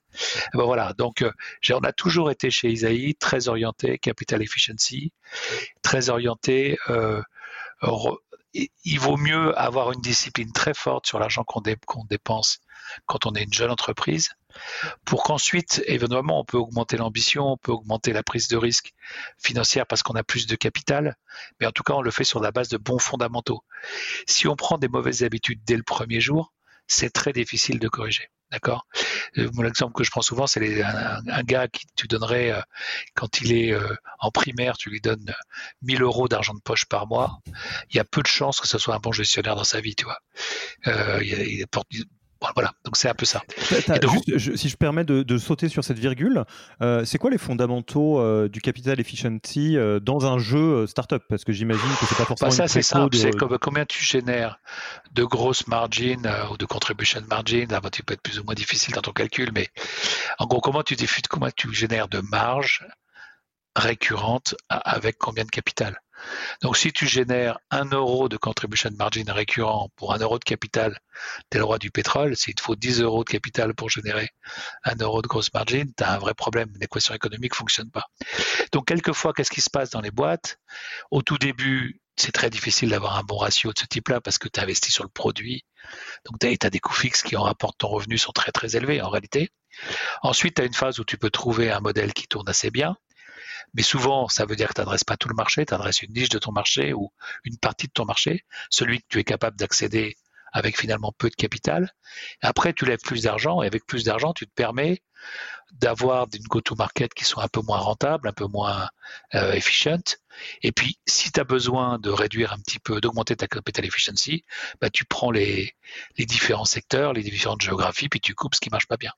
Et 0.53 0.57
ben 0.57 0.63
voilà, 0.63 0.93
donc 0.93 1.21
euh, 1.21 1.31
on 1.71 1.79
a 1.79 1.91
toujours 1.91 2.31
été 2.31 2.49
chez 2.49 2.69
Isaïe 2.69 3.15
très 3.15 3.47
orienté 3.47 3.97
capital 3.97 4.41
efficiency, 4.41 5.11
très 5.81 6.09
orienté 6.09 6.77
euh, 6.89 7.21
il 8.53 8.99
vaut 8.99 9.17
mieux 9.17 9.57
avoir 9.57 9.91
une 9.91 10.01
discipline 10.01 10.51
très 10.51 10.73
forte 10.73 11.07
sur 11.07 11.19
l'argent 11.19 11.43
qu'on 11.43 11.61
dépense 11.61 12.59
quand 13.05 13.25
on 13.25 13.33
est 13.33 13.43
une 13.43 13.53
jeune 13.53 13.71
entreprise, 13.71 14.29
pour 15.05 15.23
qu'ensuite, 15.23 15.83
éventuellement, 15.87 16.39
on 16.39 16.45
peut 16.45 16.57
augmenter 16.57 16.97
l'ambition, 16.97 17.51
on 17.53 17.57
peut 17.57 17.71
augmenter 17.71 18.13
la 18.13 18.23
prise 18.23 18.47
de 18.47 18.57
risque 18.57 18.93
financière 19.37 19.85
parce 19.85 20.03
qu'on 20.03 20.15
a 20.15 20.23
plus 20.23 20.47
de 20.47 20.55
capital, 20.55 21.17
mais 21.59 21.67
en 21.67 21.71
tout 21.71 21.83
cas, 21.83 21.93
on 21.93 22.01
le 22.01 22.11
fait 22.11 22.23
sur 22.23 22.39
la 22.39 22.51
base 22.51 22.69
de 22.69 22.77
bons 22.77 22.99
fondamentaux. 22.99 23.63
Si 24.27 24.47
on 24.47 24.55
prend 24.55 24.77
des 24.77 24.87
mauvaises 24.87 25.23
habitudes 25.23 25.61
dès 25.65 25.77
le 25.77 25.83
premier 25.83 26.21
jour, 26.21 26.53
c'est 26.87 27.09
très 27.09 27.33
difficile 27.33 27.79
de 27.79 27.87
corriger. 27.87 28.29
D'accord? 28.51 28.85
Euh, 29.39 29.49
Mon 29.53 29.65
exemple 29.65 29.93
que 29.93 30.03
je 30.03 30.11
prends 30.11 30.21
souvent, 30.21 30.45
c'est 30.45 30.83
un, 30.83 31.43
gars 31.43 31.67
qui 31.67 31.87
tu 31.95 32.07
donnerais, 32.07 32.51
euh, 32.51 32.61
quand 33.15 33.41
il 33.41 33.51
est 33.51 33.73
euh, 33.73 33.95
en 34.19 34.29
primaire, 34.29 34.77
tu 34.77 34.91
lui 34.91 35.01
donnes 35.01 35.33
1000 35.81 36.03
euros 36.03 36.27
d'argent 36.27 36.53
de 36.53 36.61
poche 36.61 36.85
par 36.85 37.07
mois. 37.07 37.39
Il 37.89 37.97
y 37.97 37.99
a 37.99 38.03
peu 38.03 38.21
de 38.21 38.27
chances 38.27 38.61
que 38.61 38.67
ce 38.67 38.77
soit 38.77 38.93
un 38.93 38.99
bon 38.99 39.11
gestionnaire 39.11 39.55
dans 39.55 39.63
sa 39.63 39.81
vie, 39.81 39.95
tu 39.95 40.05
vois. 40.05 40.19
il, 40.85 41.65
voilà, 42.55 42.73
donc 42.83 42.97
c'est 42.97 43.09
un 43.09 43.13
peu 43.13 43.25
ça. 43.25 43.41
si 44.57 44.69
je 44.69 44.75
permets 44.75 45.03
de, 45.03 45.37
sauter 45.37 45.69
sur 45.69 45.83
cette 45.83 45.99
virgule, 45.99 46.43
euh, 46.81 47.05
c'est 47.05 47.17
quoi 47.17 47.29
les 47.29 47.37
fondamentaux 47.37 48.19
euh, 48.19 48.49
du 48.49 48.61
capital 48.61 48.99
efficiency 48.99 49.77
euh, 49.77 49.99
dans 49.99 50.25
un 50.25 50.37
jeu 50.37 50.85
startup? 50.87 51.23
Parce 51.29 51.43
que 51.43 51.53
j'imagine 51.53 51.89
que 51.99 52.05
c'est 52.05 52.17
pas 52.17 52.25
forcément. 52.25 52.49
Bah 52.49 52.55
ça, 52.55 52.67
c'est 52.67 52.81
simple. 52.81 53.15
C'est 53.15 53.31
combien 53.61 53.85
tu 53.85 54.03
génères 54.03 54.59
de 55.13 55.23
grosses 55.23 55.67
margins 55.67 56.29
ou 56.51 56.57
de 56.57 56.65
contribution 56.65 57.21
margin. 57.29 57.67
Là, 57.69 57.81
tu 57.91 58.03
peux 58.03 58.13
être 58.13 58.21
plus 58.21 58.39
ou 58.39 58.43
moins 58.43 58.55
difficile 58.55 58.93
dans 58.93 59.01
ton 59.01 59.13
calcul, 59.13 59.51
mais 59.53 59.69
en 60.39 60.45
gros, 60.45 60.61
comment 60.61 60.83
tu 60.83 60.95
diffuses, 60.95 61.23
comment 61.29 61.49
tu 61.55 61.73
génères 61.73 62.07
de 62.07 62.19
marge 62.19 62.85
récurrente 63.75 64.55
avec 64.69 65.17
combien 65.17 65.45
de 65.45 65.49
capital? 65.49 66.02
Donc 66.61 66.77
si 66.77 66.91
tu 66.91 67.07
génères 67.07 67.59
un 67.71 67.85
euro 67.85 68.29
de 68.29 68.37
contribution 68.37 68.89
margin 68.97 69.29
récurrent 69.29 69.89
pour 69.95 70.13
un 70.13 70.17
euro 70.17 70.39
de 70.39 70.43
capital, 70.43 70.99
tu 71.49 71.57
es 71.57 71.59
le 71.59 71.65
roi 71.65 71.79
du 71.79 71.91
pétrole. 71.91 72.35
S'il 72.35 72.55
te 72.55 72.61
faut 72.61 72.75
10 72.75 73.01
euros 73.01 73.23
de 73.23 73.29
capital 73.29 73.73
pour 73.73 73.89
générer 73.89 74.29
un 74.83 74.95
euro 74.95 75.21
de 75.21 75.27
grosse 75.27 75.53
margin, 75.53 75.91
tu 75.97 76.03
un 76.03 76.17
vrai 76.17 76.33
problème. 76.33 76.69
L'équation 76.79 77.13
économique 77.13 77.53
ne 77.53 77.57
fonctionne 77.57 77.91
pas. 77.91 78.05
Donc 78.71 78.87
quelquefois, 78.87 79.33
qu'est-ce 79.33 79.51
qui 79.51 79.61
se 79.61 79.69
passe 79.69 79.91
dans 79.91 80.01
les 80.01 80.11
boîtes? 80.11 80.57
Au 81.11 81.21
tout 81.21 81.37
début, 81.37 82.01
c'est 82.15 82.31
très 82.31 82.49
difficile 82.49 82.89
d'avoir 82.89 83.17
un 83.17 83.23
bon 83.23 83.37
ratio 83.37 83.73
de 83.73 83.79
ce 83.79 83.85
type-là 83.85 84.21
parce 84.21 84.37
que 84.37 84.47
tu 84.47 84.59
investis 84.59 84.93
sur 84.93 85.03
le 85.03 85.09
produit. 85.09 85.65
Donc 86.25 86.39
tu 86.39 86.69
des 86.69 86.79
coûts 86.79 86.93
fixes 86.93 87.23
qui 87.23 87.35
en 87.35 87.43
rapportent 87.43 87.79
ton 87.79 87.87
revenu 87.87 88.17
sont 88.17 88.31
très 88.31 88.51
très 88.51 88.75
élevés 88.75 89.01
en 89.01 89.09
réalité. 89.09 89.49
Ensuite, 90.21 90.55
tu 90.55 90.61
as 90.61 90.65
une 90.65 90.73
phase 90.73 90.99
où 90.99 91.03
tu 91.03 91.17
peux 91.17 91.31
trouver 91.31 91.71
un 91.71 91.79
modèle 91.79 92.13
qui 92.13 92.27
tourne 92.27 92.47
assez 92.47 92.69
bien. 92.69 92.95
Mais 93.73 93.83
souvent, 93.83 94.27
ça 94.27 94.45
veut 94.45 94.55
dire 94.55 94.69
que 94.69 94.73
tu 94.75 94.81
n'adresses 94.81 95.03
pas 95.03 95.17
tout 95.17 95.29
le 95.29 95.35
marché, 95.35 95.65
tu 95.65 95.73
adresses 95.73 96.01
une 96.01 96.13
niche 96.13 96.29
de 96.29 96.39
ton 96.39 96.51
marché 96.51 96.93
ou 96.93 97.11
une 97.43 97.57
partie 97.57 97.87
de 97.87 97.93
ton 97.93 98.05
marché, 98.05 98.45
celui 98.69 98.99
que 98.99 99.05
tu 99.09 99.19
es 99.19 99.23
capable 99.23 99.57
d'accéder 99.57 100.15
avec 100.53 100.79
finalement 100.79 101.11
peu 101.17 101.29
de 101.29 101.35
capital. 101.35 101.91
Après, 102.41 102.73
tu 102.73 102.85
lèves 102.85 103.01
plus 103.03 103.23
d'argent 103.23 103.63
et 103.63 103.67
avec 103.67 103.85
plus 103.85 104.03
d'argent, 104.03 104.33
tu 104.33 104.45
te 104.45 104.53
permets 104.53 105.01
d'avoir 105.71 106.27
une 106.33 106.43
go-to-market 106.43 107.13
qui 107.13 107.25
soit 107.25 107.43
un 107.43 107.47
peu 107.47 107.61
moins 107.61 107.79
rentable, 107.79 108.27
un 108.27 108.33
peu 108.33 108.45
moins 108.45 108.87
euh. 109.33 109.59
Et 110.61 110.71
puis, 110.71 110.99
si 111.07 111.31
tu 111.31 111.39
as 111.39 111.43
besoin 111.43 111.97
de 111.97 112.11
réduire 112.11 112.53
un 112.53 112.59
petit 112.59 112.79
peu, 112.79 113.01
d'augmenter 113.01 113.35
ta 113.35 113.47
capital 113.47 113.85
efficiency, 113.85 114.45
bah, 114.79 114.89
tu 114.91 115.05
prends 115.05 115.31
les, 115.31 115.75
les 116.17 116.25
différents 116.25 116.65
secteurs, 116.65 117.13
les 117.13 117.23
différentes 117.23 117.61
géographies, 117.61 118.09
puis 118.09 118.21
tu 118.21 118.35
coupes 118.35 118.55
ce 118.55 118.61
qui 118.61 118.69
marche 118.69 118.87
pas 118.87 118.97
bien 118.97 119.13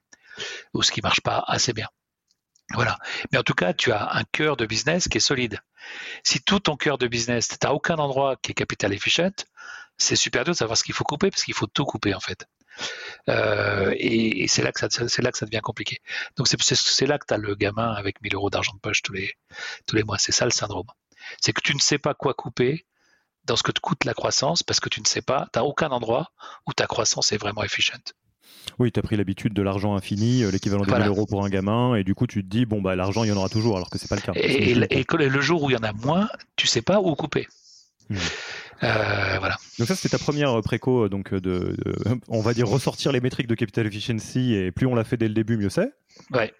ou 0.74 0.84
ce 0.84 0.92
qui 0.92 1.02
marche 1.02 1.22
pas 1.22 1.44
assez 1.48 1.74
bien. 1.74 1.88
Voilà. 2.74 2.98
Mais 3.32 3.38
en 3.38 3.44
tout 3.44 3.54
cas, 3.54 3.74
tu 3.74 3.92
as 3.92 4.16
un 4.16 4.24
cœur 4.24 4.58
de 4.58 4.66
business 4.66 5.08
qui 5.08 5.18
est 5.18 5.22
solide. 5.22 5.60
Si 6.24 6.42
tout 6.42 6.60
ton 6.60 6.76
cœur 6.78 6.98
de 6.98 7.08
business, 7.08 7.48
tu 7.48 7.58
n'as 7.64 7.72
aucun 7.72 7.96
endroit 7.96 8.36
qui 8.38 8.52
est 8.52 8.56
capital 8.56 8.92
efficient, 8.94 9.32
c'est 9.98 10.16
super 10.16 10.44
dur 10.44 10.54
de 10.54 10.58
savoir 10.58 10.78
ce 10.78 10.84
qu'il 10.84 10.96
faut 10.96 11.04
couper 11.04 11.30
parce 11.30 11.44
qu'il 11.44 11.54
faut 11.54 11.68
tout 11.68 11.86
couper 11.86 12.14
en 12.14 12.20
fait. 12.20 12.48
Euh, 13.30 13.94
et, 13.98 14.48
c'est 14.48 14.62
là 14.62 14.72
que 14.72 14.80
ça, 14.80 14.88
là 15.22 15.32
que 15.32 15.38
ça 15.38 15.46
devient 15.46 15.62
compliqué. 15.62 16.02
Donc 16.38 16.48
c'est, 16.48 17.08
là 17.08 17.18
que 17.18 17.26
tu 17.26 17.34
as 17.34 17.38
le 17.38 17.56
gamin 17.56 17.94
avec 17.94 18.22
1000 18.22 18.36
euros 18.36 18.50
d'argent 18.50 18.74
de 18.74 18.80
poche 18.80 19.02
tous 19.02 19.14
les, 19.14 19.34
tous 19.86 19.96
les 19.96 20.04
mois. 20.04 20.18
C'est 20.18 20.32
ça 20.32 20.46
le 20.46 20.52
syndrome. 20.52 20.88
C'est 21.42 21.54
que 21.54 21.62
tu 21.62 21.74
ne 21.74 21.80
sais 21.80 21.98
pas 21.98 22.14
quoi 22.14 22.34
couper 22.34 22.86
dans 23.46 23.56
ce 23.56 23.64
que 23.64 23.72
te 23.72 23.80
coûte 23.80 24.06
la 24.06 24.14
croissance 24.14 24.64
parce 24.64 24.80
que 24.80 24.90
tu 24.90 25.02
ne 25.02 25.06
sais 25.06 25.22
pas, 25.22 25.48
tu 25.54 25.60
n'as 25.60 25.66
aucun 25.66 25.90
endroit 25.90 26.32
où 26.68 26.74
ta 26.74 26.88
croissance 26.88 27.32
est 27.32 27.38
vraiment 27.38 27.64
efficient. 27.64 28.02
Oui, 28.80 28.92
tu 28.92 29.00
as 29.00 29.04
pris 29.04 29.18
l'habitude 29.18 29.54
de 29.54 29.62
l'argent 29.62 29.96
infini, 29.96 30.44
euh, 30.44 30.52
l'équivalent 30.52 30.84
de 30.84 30.92
1000 30.92 31.08
euros 31.08 31.26
pour 31.26 31.44
un 31.44 31.50
gamin, 31.50 31.96
et 31.96 32.04
du 32.04 32.16
coup 32.16 32.28
tu 32.28 32.44
te 32.44 32.48
dis, 32.48 32.66
bon, 32.66 32.82
bah, 32.82 32.96
l'argent, 32.96 33.24
il 33.24 33.30
y 33.30 33.32
en 33.32 33.38
aura 33.38 33.50
toujours, 33.50 33.78
alors 33.78 33.90
que 33.90 33.98
c'est 33.98 34.10
pas 34.10 34.16
le 34.16 34.22
cas. 34.22 34.34
Et, 34.36 34.74
le 34.74 35.42
jour 35.42 35.64
où 35.64 35.70
il 35.70 35.74
y 35.74 35.78
en 35.78 35.84
a 35.84 35.94
moins, 35.94 36.30
tu 36.56 36.68
sais 36.68 36.82
pas 36.82 37.00
où 37.00 37.14
couper. 37.16 37.48
Mmh. 38.10 38.16
Euh, 38.84 39.38
voilà. 39.40 39.56
Donc 39.80 39.88
ça 39.88 39.96
c'était 39.96 40.18
ta 40.18 40.22
première 40.22 40.52
euh, 40.52 40.62
préco 40.62 41.08
donc 41.08 41.34
de, 41.34 41.76
on 42.28 42.42
va 42.42 42.54
dire 42.54 42.68
ressortir 42.68 43.14
les 43.14 43.22
métriques 43.22 43.48
de 43.48 43.56
capital 43.56 43.88
efficiency 43.88 44.54
et 44.54 44.72
plus 44.72 44.86
on 44.86 44.96
l'a 44.96 45.06
fait 45.06 45.16
dès 45.16 45.30
le 45.30 45.34
début 45.34 45.56
mieux 45.56 45.70
c'est. 45.70 45.94
Ouais. 46.32 46.54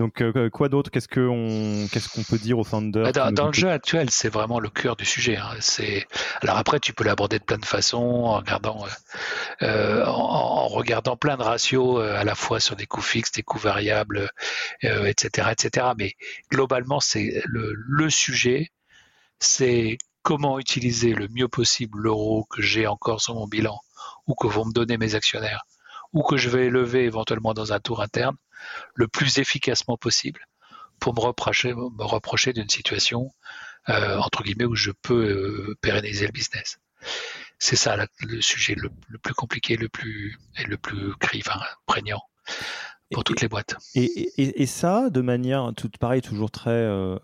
Donc, 0.00 0.22
euh, 0.22 0.48
quoi 0.48 0.70
d'autre? 0.70 0.90
Qu'est-ce 0.90 1.08
qu'on 1.08 1.86
qu'est-ce 1.92 2.08
qu'on 2.08 2.22
peut 2.22 2.38
dire 2.38 2.58
aux 2.58 2.64
founders 2.64 3.12
bah, 3.12 3.30
Dans, 3.32 3.48
le 3.48 3.52
jeu 3.52 3.68
actuel, 3.68 4.08
c'est 4.08 4.30
vraiment 4.30 4.58
le 4.58 4.70
cœur 4.70 4.96
du 4.96 5.04
sujet. 5.04 5.36
Hein. 5.36 5.50
C'est 5.60 6.06
alors 6.40 6.56
après, 6.56 6.80
tu 6.80 6.94
peux 6.94 7.04
l'aborder 7.04 7.38
de 7.38 7.44
plein 7.44 7.58
de 7.58 7.66
façons, 7.66 7.98
en 7.98 8.38
regardant, 8.38 8.82
euh, 8.86 9.66
euh, 9.66 10.06
en, 10.06 10.68
regardant 10.68 11.18
plein 11.18 11.36
de 11.36 11.42
ratios 11.42 12.00
à 12.00 12.24
la 12.24 12.34
fois 12.34 12.60
sur 12.60 12.76
des 12.76 12.86
coûts 12.86 13.02
fixes, 13.02 13.32
des 13.32 13.42
coûts 13.42 13.58
variables, 13.58 14.30
etc., 14.82 15.48
etc. 15.52 15.88
Mais 15.98 16.14
globalement, 16.50 17.00
c'est 17.00 17.42
le, 17.44 17.74
le 17.76 18.08
sujet, 18.08 18.70
c'est 19.38 19.98
comment 20.22 20.58
utiliser 20.58 21.12
le 21.12 21.28
mieux 21.28 21.48
possible 21.48 21.98
l'euro 21.98 22.46
que 22.48 22.62
j'ai 22.62 22.86
encore 22.86 23.20
sur 23.20 23.34
mon 23.34 23.46
bilan 23.46 23.78
ou 24.26 24.34
que 24.34 24.46
vont 24.46 24.64
me 24.64 24.72
donner 24.72 24.96
mes 24.96 25.14
actionnaires 25.14 25.66
ou 26.14 26.22
que 26.22 26.38
je 26.38 26.48
vais 26.48 26.68
élever 26.68 27.04
éventuellement 27.04 27.52
dans 27.52 27.74
un 27.74 27.80
tour 27.80 28.00
interne 28.00 28.36
le 28.94 29.08
plus 29.08 29.38
efficacement 29.38 29.96
possible 29.96 30.46
pour 30.98 31.14
me 31.14 31.20
reprocher, 31.20 31.72
me 31.74 32.04
reprocher 32.04 32.52
d'une 32.52 32.68
situation 32.68 33.32
euh, 33.88 34.18
entre 34.18 34.42
guillemets 34.42 34.66
où 34.66 34.76
je 34.76 34.90
peux 34.90 35.24
euh, 35.24 35.76
pérenniser 35.80 36.26
le 36.26 36.32
business. 36.32 36.78
C'est 37.58 37.76
ça 37.76 37.96
le 38.20 38.40
sujet 38.40 38.74
le, 38.74 38.90
plus 39.18 39.34
compliqué, 39.34 39.76
le 39.76 39.88
plus 39.88 40.38
et 40.58 40.64
le 40.64 40.76
plus 40.76 41.14
enfin, 41.38 41.60
prégnant 41.86 42.22
pour 43.10 43.24
toutes 43.24 43.40
les 43.40 43.48
boîtes. 43.48 43.76
Et, 43.94 44.66
ça, 44.66 45.10
de 45.10 45.20
manière 45.20 45.72
tout 45.76 45.90
pareil, 45.98 46.20
toujours 46.20 46.50
très 46.50 46.70
euh, 46.70 47.18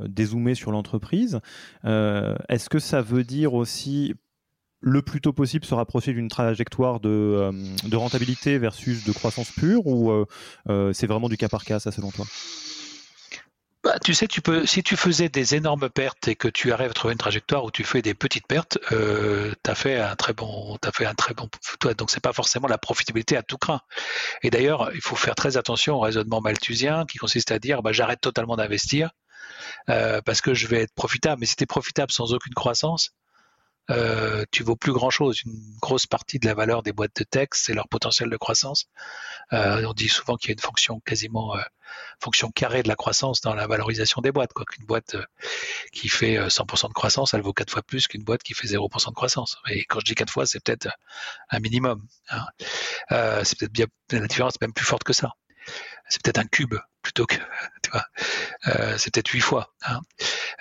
dézoomé 0.00 0.54
sur 0.54 0.72
l'entreprise. 0.72 1.40
Est-ce 1.84 2.68
que 2.70 2.78
ça 2.78 3.02
veut 3.02 3.24
dire 3.24 3.54
aussi 3.54 4.14
le 4.82 5.00
plus 5.00 5.20
tôt 5.20 5.32
possible 5.32 5.64
se 5.64 5.74
rapprocher 5.74 6.12
d'une 6.12 6.28
trajectoire 6.28 7.00
de, 7.00 7.08
euh, 7.08 7.96
rentabilité 7.96 8.58
versus 8.58 9.04
de 9.04 9.12
croissance 9.12 9.50
pure 9.50 9.86
ou 9.86 10.10
euh, 10.10 10.26
euh, 10.68 10.92
c'est 10.92 11.06
vraiment 11.06 11.28
du 11.28 11.36
cas 11.36 11.48
par 11.48 11.64
cas 11.64 11.78
ça 11.78 11.92
selon 11.92 12.10
toi? 12.10 12.26
Bah, 13.84 13.98
tu 14.04 14.14
sais, 14.14 14.28
tu 14.28 14.40
peux, 14.42 14.64
si 14.64 14.84
tu 14.84 14.96
faisais 14.96 15.28
des 15.28 15.56
énormes 15.56 15.90
pertes 15.90 16.28
et 16.28 16.36
que 16.36 16.46
tu 16.46 16.72
arrives 16.72 16.90
à 16.90 16.94
trouver 16.94 17.12
une 17.12 17.18
trajectoire 17.18 17.64
où 17.64 17.72
tu 17.72 17.82
fais 17.82 18.00
des 18.00 18.14
petites 18.14 18.46
pertes, 18.46 18.78
euh, 18.92 19.52
tu 19.64 19.70
as 19.70 19.74
fait 19.74 19.98
un 19.98 20.14
très 20.14 20.32
bon, 20.32 20.78
as 20.84 20.92
fait 20.92 21.06
un 21.06 21.14
très 21.14 21.34
bon. 21.34 21.48
Donc 21.98 22.10
c'est 22.10 22.22
pas 22.22 22.32
forcément 22.32 22.68
la 22.68 22.78
profitabilité 22.78 23.36
à 23.36 23.42
tout 23.42 23.58
craint. 23.58 23.80
Et 24.42 24.50
d'ailleurs, 24.50 24.90
il 24.94 25.00
faut 25.00 25.16
faire 25.16 25.34
très 25.34 25.56
attention 25.56 25.96
au 25.96 26.00
raisonnement 26.00 26.40
malthusien 26.40 27.06
qui 27.06 27.18
consiste 27.18 27.50
à 27.50 27.58
dire, 27.58 27.82
bah, 27.82 27.90
j'arrête 27.90 28.20
totalement 28.20 28.56
d'investir 28.56 29.10
parce 29.86 30.40
que 30.40 30.54
je 30.54 30.68
vais 30.68 30.82
être 30.82 30.94
profitable. 30.94 31.40
Mais 31.40 31.46
si 31.46 31.56
tu 31.56 31.64
es 31.64 31.66
profitable 31.66 32.12
sans 32.12 32.32
aucune 32.34 32.54
croissance, 32.54 33.10
euh, 33.90 34.44
tu 34.50 34.62
vaux 34.62 34.76
plus 34.76 34.92
grand 34.92 35.10
chose. 35.10 35.42
Une 35.44 35.76
grosse 35.80 36.06
partie 36.06 36.38
de 36.38 36.46
la 36.46 36.54
valeur 36.54 36.82
des 36.82 36.92
boîtes 36.92 37.16
de 37.16 37.24
texte, 37.24 37.64
c'est 37.66 37.74
leur 37.74 37.88
potentiel 37.88 38.30
de 38.30 38.36
croissance. 38.36 38.86
Euh, 39.52 39.84
on 39.86 39.92
dit 39.92 40.08
souvent 40.08 40.36
qu'il 40.36 40.48
y 40.48 40.52
a 40.52 40.54
une 40.54 40.60
fonction 40.60 41.00
quasiment 41.00 41.56
euh, 41.56 41.60
fonction 42.20 42.50
carrée 42.50 42.82
de 42.82 42.88
la 42.88 42.96
croissance 42.96 43.40
dans 43.40 43.54
la 43.54 43.66
valorisation 43.66 44.22
des 44.22 44.32
boîtes. 44.32 44.52
Quoi 44.52 44.64
qu'une 44.64 44.86
boîte 44.86 45.16
euh, 45.16 45.24
qui 45.92 46.08
fait 46.08 46.36
100% 46.36 46.88
de 46.88 46.92
croissance, 46.94 47.34
elle 47.34 47.42
vaut 47.42 47.52
quatre 47.52 47.70
fois 47.72 47.82
plus 47.82 48.06
qu'une 48.06 48.24
boîte 48.24 48.42
qui 48.42 48.54
fait 48.54 48.68
0% 48.68 49.08
de 49.08 49.14
croissance. 49.14 49.58
Et 49.68 49.84
quand 49.84 50.00
je 50.00 50.04
dis 50.04 50.14
quatre 50.14 50.32
fois, 50.32 50.46
c'est 50.46 50.62
peut-être 50.62 50.88
un 51.50 51.60
minimum. 51.60 52.06
Hein. 52.30 52.46
c'est 53.44 53.58
peut-être 53.58 53.72
bien 53.72 53.86
la 54.10 54.26
différence 54.26 54.54
est 54.54 54.62
même 54.62 54.74
plus 54.74 54.84
forte 54.84 55.04
que 55.04 55.12
ça 55.12 55.32
c'est 56.08 56.22
peut-être 56.22 56.38
un 56.38 56.46
cube 56.46 56.74
plutôt 57.02 57.26
que, 57.26 57.36
tu 57.82 57.90
vois, 57.90 58.04
euh, 58.68 58.96
c'est 58.98 59.12
peut-être 59.12 59.28
huit 59.28 59.40
fois. 59.40 59.74
Hein. 59.84 60.00